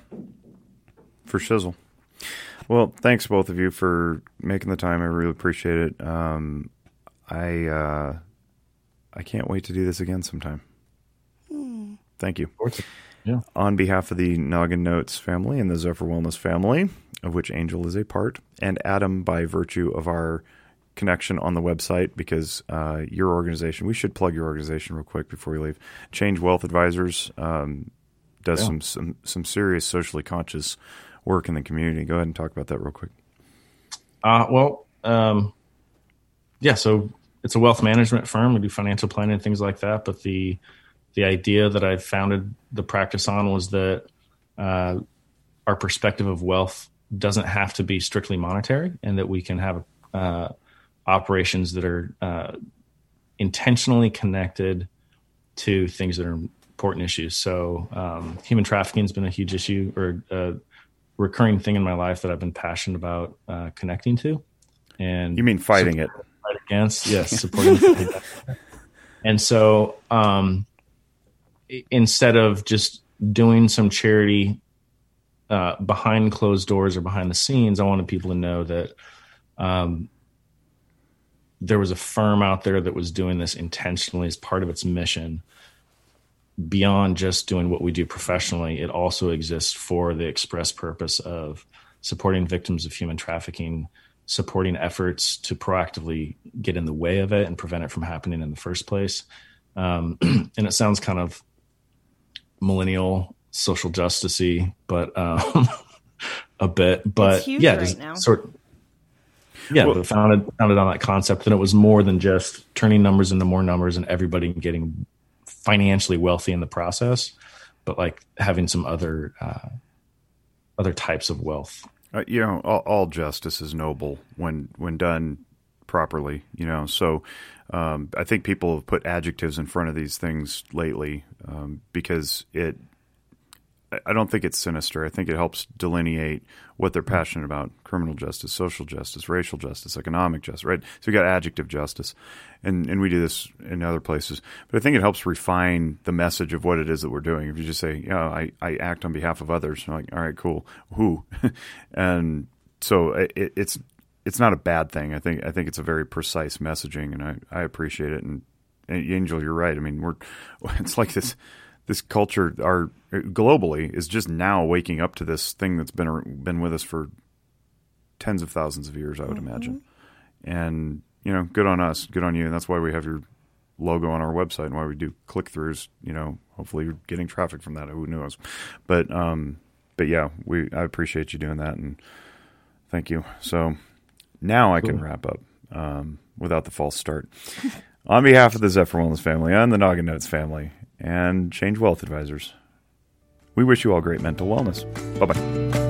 for 1.25 1.39
shizzle. 1.39 1.75
Well, 2.67 2.93
thanks 3.01 3.25
both 3.27 3.47
of 3.47 3.57
you 3.57 3.71
for 3.71 4.21
making 4.41 4.69
the 4.69 4.75
time. 4.75 5.01
I 5.01 5.05
really 5.05 5.31
appreciate 5.31 5.77
it. 5.77 6.05
Um, 6.05 6.69
I 7.29 7.67
uh, 7.67 8.17
I 9.17 9.23
can't 9.23 9.49
wait 9.49 9.63
to 9.65 9.73
do 9.73 9.83
this 9.83 9.99
again 9.99 10.21
sometime. 10.21 10.61
Thank 12.19 12.39
you. 12.39 12.49
Yeah. 13.23 13.41
On 13.55 13.75
behalf 13.75 14.11
of 14.11 14.17
the 14.17 14.37
Noggin 14.37 14.83
Notes 14.83 15.17
family 15.17 15.59
and 15.59 15.69
the 15.69 15.75
Zephyr 15.75 16.05
Wellness 16.05 16.37
family, 16.37 16.89
of 17.23 17.33
which 17.33 17.51
Angel 17.51 17.85
is 17.87 17.95
a 17.95 18.05
part, 18.05 18.39
and 18.61 18.79
Adam 18.85 19.23
by 19.23 19.45
virtue 19.45 19.89
of 19.91 20.07
our 20.07 20.43
connection 20.95 21.37
on 21.39 21.53
the 21.53 21.61
website, 21.61 22.11
because 22.15 22.63
uh, 22.69 23.01
your 23.11 23.33
organization, 23.33 23.85
we 23.85 23.93
should 23.93 24.15
plug 24.15 24.33
your 24.33 24.45
organization 24.45 24.95
real 24.95 25.03
quick 25.03 25.29
before 25.29 25.53
we 25.53 25.59
leave. 25.59 25.77
Change 26.11 26.39
Wealth 26.39 26.63
Advisors 26.63 27.29
um, 27.37 27.91
does 28.43 28.61
Yeah. 28.61 28.65
some, 28.67 28.81
some 28.81 29.15
some 29.23 29.45
serious 29.45 29.85
socially 29.85 30.23
conscious 30.23 30.77
work 31.25 31.49
in 31.49 31.55
the 31.55 31.61
community. 31.61 32.05
Go 32.05 32.15
ahead 32.15 32.27
and 32.27 32.35
talk 32.35 32.51
about 32.51 32.67
that 32.67 32.79
real 32.79 32.91
quick. 32.91 33.11
Uh, 34.23 34.45
well, 34.49 34.85
um, 35.03 35.53
yeah. 36.61 36.73
So 36.75 37.11
it's 37.43 37.55
a 37.55 37.59
wealth 37.59 37.83
management 37.83 38.27
firm. 38.27 38.53
We 38.53 38.59
do 38.59 38.69
financial 38.69 39.09
planning 39.09 39.33
and 39.33 39.41
things 39.41 39.61
like 39.61 39.79
that. 39.79 40.05
But 40.05 40.23
the 40.23 40.57
the 41.13 41.23
idea 41.23 41.69
that 41.69 41.83
I 41.83 41.97
founded 41.97 42.53
the 42.71 42.83
practice 42.83 43.27
on 43.27 43.51
was 43.51 43.69
that 43.69 44.05
uh, 44.57 44.99
our 45.65 45.75
perspective 45.75 46.27
of 46.27 46.43
wealth 46.43 46.89
doesn't 47.17 47.45
have 47.45 47.73
to 47.75 47.83
be 47.83 47.99
strictly 47.99 48.37
monetary, 48.37 48.93
and 49.01 49.17
that 49.17 49.27
we 49.27 49.41
can 49.41 49.57
have 49.57 49.83
uh, 50.13 50.49
operations 51.05 51.73
that 51.73 51.85
are 51.85 52.13
uh, 52.21 52.51
intentionally 53.39 54.09
connected 54.09 54.87
to 55.55 55.87
things 55.87 56.17
that 56.17 56.27
are 56.27 56.33
important 56.77 57.03
issues. 57.03 57.35
So 57.35 57.87
um, 57.91 58.37
human 58.43 58.63
trafficking 58.63 59.03
has 59.03 59.11
been 59.11 59.25
a 59.25 59.31
huge 59.31 59.53
issue 59.53 59.91
or 59.95 60.23
a 60.29 60.55
recurring 61.17 61.59
thing 61.59 61.75
in 61.75 61.83
my 61.83 61.93
life 61.93 62.21
that 62.21 62.31
I've 62.31 62.39
been 62.39 62.53
passionate 62.53 62.97
about 62.97 63.37
uh, 63.47 63.71
connecting 63.73 64.17
to. 64.17 64.43
And 64.99 65.37
You 65.37 65.43
mean 65.43 65.57
fighting 65.57 65.97
it? 65.97 66.09
Fight 66.47 66.61
against 66.65 67.07
yes 67.07 67.31
supporting 67.31 67.77
and 69.25 69.41
so 69.41 69.95
um 70.11 70.65
instead 71.91 72.35
of 72.35 72.63
just 72.65 73.01
doing 73.33 73.67
some 73.67 73.89
charity 73.89 74.59
uh 75.49 75.75
behind 75.81 76.31
closed 76.31 76.67
doors 76.67 76.95
or 76.95 77.01
behind 77.01 77.29
the 77.29 77.35
scenes 77.35 77.79
i 77.79 77.83
wanted 77.83 78.07
people 78.07 78.31
to 78.31 78.37
know 78.37 78.63
that 78.63 78.93
um 79.57 80.09
there 81.61 81.79
was 81.79 81.91
a 81.91 81.95
firm 81.95 82.41
out 82.41 82.63
there 82.63 82.79
that 82.81 82.93
was 82.93 83.11
doing 83.11 83.39
this 83.39 83.55
intentionally 83.55 84.27
as 84.27 84.37
part 84.37 84.63
of 84.63 84.69
its 84.69 84.85
mission. 84.85 85.41
Beyond 86.69 87.17
just 87.17 87.47
doing 87.47 87.69
what 87.69 87.81
we 87.81 87.91
do 87.91 88.05
professionally 88.05 88.79
it 88.79 88.89
also 88.89 89.29
exists 89.29 89.73
for 89.73 90.15
the 90.15 90.25
express 90.25 90.71
purpose 90.71 91.19
of 91.19 91.65
supporting 92.01 92.47
victims 92.47 92.85
of 92.85 92.93
human 92.93 93.15
trafficking 93.15 93.89
supporting 94.27 94.75
efforts 94.75 95.37
to 95.37 95.55
proactively 95.55 96.35
get 96.61 96.77
in 96.77 96.85
the 96.85 96.93
way 96.93 97.19
of 97.19 97.31
it 97.33 97.47
and 97.47 97.57
prevent 97.57 97.83
it 97.85 97.89
from 97.89 98.03
happening 98.03 98.41
in 98.41 98.51
the 98.51 98.57
first 98.57 98.85
place. 98.85 99.23
Um, 99.75 100.17
and 100.21 100.67
it 100.67 100.73
sounds 100.73 100.99
kind 100.99 101.17
of 101.17 101.41
millennial 102.61 103.35
social 103.51 103.89
justicey, 103.89 104.73
but 104.85 105.17
um, 105.17 105.67
a 106.59 106.67
bit. 106.67 107.03
But 107.11 107.41
huge 107.43 107.63
yeah, 107.63 107.71
right 107.71 107.79
just 107.79 107.97
now. 107.97 108.15
sort. 108.15 108.51
Yeah, 109.71 109.85
Well- 109.85 109.95
but 109.95 110.07
founded 110.07 110.47
founded 110.59 110.77
on 110.77 110.91
that 110.91 110.99
concept, 110.99 111.45
and 111.45 111.53
it 111.53 111.57
was 111.57 111.73
more 111.73 112.03
than 112.03 112.19
just 112.19 112.73
turning 112.75 113.01
numbers 113.01 113.31
into 113.31 113.45
more 113.45 113.63
numbers 113.63 113.97
and 113.97 114.05
everybody 114.07 114.53
getting 114.53 115.05
financially 115.45 116.17
wealthy 116.17 116.51
in 116.51 116.59
the 116.59 116.67
process, 116.67 117.31
but 117.85 117.97
like 117.97 118.21
having 118.37 118.67
some 118.67 118.85
other 118.85 119.33
uh, 119.39 119.69
other 120.77 120.93
types 120.93 121.29
of 121.29 121.41
wealth 121.41 121.87
Uh, 122.17 122.23
you 122.27 122.41
know, 122.41 122.61
all, 122.63 122.79
all 122.79 123.05
justice 123.05 123.61
is 123.61 123.75
noble 123.75 124.17
when 124.37 124.69
when 124.77 124.97
done 124.97 125.37
properly. 125.85 126.43
You 126.55 126.65
know, 126.65 126.87
so 126.87 127.21
um, 127.71 128.09
I 128.17 128.23
think 128.23 128.43
people 128.43 128.73
have 128.75 128.87
put 128.87 129.05
adjectives 129.05 129.59
in 129.59 129.67
front 129.67 129.89
of 129.89 129.95
these 129.95 130.17
things 130.17 130.63
lately 130.73 131.23
um, 131.47 131.81
because 131.93 132.45
it. 132.53 132.77
I- 134.05 134.13
don't 134.13 134.29
think 134.29 134.43
it's 134.43 134.57
sinister. 134.57 135.05
I 135.05 135.09
think 135.09 135.29
it 135.29 135.35
helps 135.35 135.65
delineate 135.77 136.43
what 136.75 136.93
they're 136.93 137.03
passionate 137.03 137.45
about: 137.45 137.71
criminal 137.83 138.13
justice, 138.13 138.51
social 138.51 138.85
justice, 138.85 139.29
racial 139.29 139.57
justice, 139.57 139.97
economic 139.97 140.41
justice. 140.41 140.65
Right. 140.65 140.81
So 140.99 141.07
we 141.07 141.13
got 141.13 141.25
adjective 141.25 141.67
justice, 141.67 142.13
and 142.63 142.89
and 142.89 142.99
we 142.99 143.09
do 143.09 143.21
this 143.21 143.47
in 143.63 143.83
other 143.83 143.99
places. 143.99 144.41
But 144.69 144.77
I 144.77 144.81
think 144.81 144.95
it 144.95 145.01
helps 145.01 145.25
refine 145.25 145.99
the 146.03 146.11
message 146.11 146.53
of 146.53 146.65
what 146.65 146.79
it 146.79 146.89
is 146.89 147.01
that 147.01 147.09
we're 147.09 147.21
doing. 147.21 147.47
If 147.49 147.57
you 147.57 147.63
just 147.63 147.79
say, 147.79 148.03
"Yeah, 148.05 148.27
I, 148.27 148.51
I 148.61 148.75
act 148.75 149.05
on 149.05 149.13
behalf 149.13 149.41
of 149.41 149.49
others," 149.49 149.85
I'm 149.87 149.93
like, 149.93 150.09
all 150.11 150.21
right, 150.21 150.35
cool. 150.35 150.65
Who? 150.95 151.23
and 151.93 152.47
so 152.81 153.13
it, 153.13 153.31
it's 153.35 153.79
it's 154.25 154.39
not 154.39 154.51
a 154.51 154.57
bad 154.57 154.91
thing. 154.91 155.13
I 155.13 155.19
think 155.19 155.45
I 155.45 155.51
think 155.51 155.69
it's 155.69 155.77
a 155.77 155.83
very 155.83 156.05
precise 156.05 156.57
messaging, 156.57 157.13
and 157.13 157.23
I, 157.23 157.35
I 157.49 157.61
appreciate 157.61 158.11
it. 158.11 158.23
And 158.23 158.41
Angel, 158.89 159.41
you're 159.41 159.53
right. 159.53 159.75
I 159.75 159.79
mean, 159.79 160.01
we're 160.01 160.15
it's 160.79 160.97
like 160.97 161.13
this 161.13 161.35
this 161.87 162.01
culture 162.01 162.53
our 162.61 162.91
globally 163.11 163.93
is 163.93 164.07
just 164.07 164.29
now 164.29 164.63
waking 164.63 165.01
up 165.01 165.15
to 165.15 165.25
this 165.25 165.53
thing 165.53 165.77
that's 165.77 165.91
been 165.91 166.41
been 166.43 166.59
with 166.61 166.73
us 166.73 166.83
for 166.83 167.09
tens 168.19 168.41
of 168.41 168.51
thousands 168.51 168.87
of 168.87 168.95
years, 168.95 169.19
I 169.19 169.25
would 169.25 169.37
mm-hmm. 169.37 169.47
imagine. 169.47 169.81
And 170.43 171.01
you 171.23 171.33
know, 171.33 171.43
good 171.43 171.65
on 171.65 171.79
us, 171.79 172.05
good 172.05 172.23
on 172.23 172.35
you, 172.35 172.45
and 172.45 172.53
that's 172.53 172.69
why 172.69 172.79
we 172.79 172.93
have 172.93 173.05
your 173.05 173.21
logo 173.79 174.09
on 174.09 174.21
our 174.21 174.33
website 174.33 174.67
and 174.67 174.75
why 174.75 174.85
we 174.85 174.95
do 174.95 175.13
click 175.25 175.51
throughs. 175.51 175.87
You 176.03 176.13
know, 176.13 176.37
hopefully 176.51 176.85
you're 176.85 176.97
getting 177.07 177.27
traffic 177.27 177.61
from 177.61 177.73
that. 177.75 177.89
Who 177.89 178.07
knows? 178.07 178.37
But 178.85 179.11
um, 179.11 179.59
but 179.95 180.07
yeah, 180.07 180.29
we 180.45 180.69
I 180.71 180.83
appreciate 180.83 181.33
you 181.33 181.39
doing 181.39 181.57
that 181.57 181.77
and 181.77 181.99
thank 182.91 183.09
you. 183.09 183.23
So 183.39 183.75
now 184.41 184.75
I 184.75 184.81
can 184.81 185.01
wrap 185.01 185.25
up 185.25 185.39
um, 185.71 186.19
without 186.37 186.65
the 186.65 186.71
false 186.71 186.95
start. 186.95 187.29
on 188.07 188.23
behalf 188.23 188.55
of 188.55 188.61
the 188.61 188.69
Zephyr 188.69 188.99
Wellness 188.99 189.19
family 189.19 189.53
and 189.53 189.71
the 189.71 189.77
Noggin 189.77 190.05
Notes 190.05 190.27
family 190.27 190.71
and 190.99 191.51
Change 191.51 191.79
Wealth 191.79 192.03
Advisors, 192.03 192.53
we 193.55 193.63
wish 193.63 193.83
you 193.83 193.93
all 193.93 194.01
great 194.01 194.21
mental 194.21 194.47
wellness. 194.47 194.85
Bye 195.19 195.25
bye. 195.25 195.86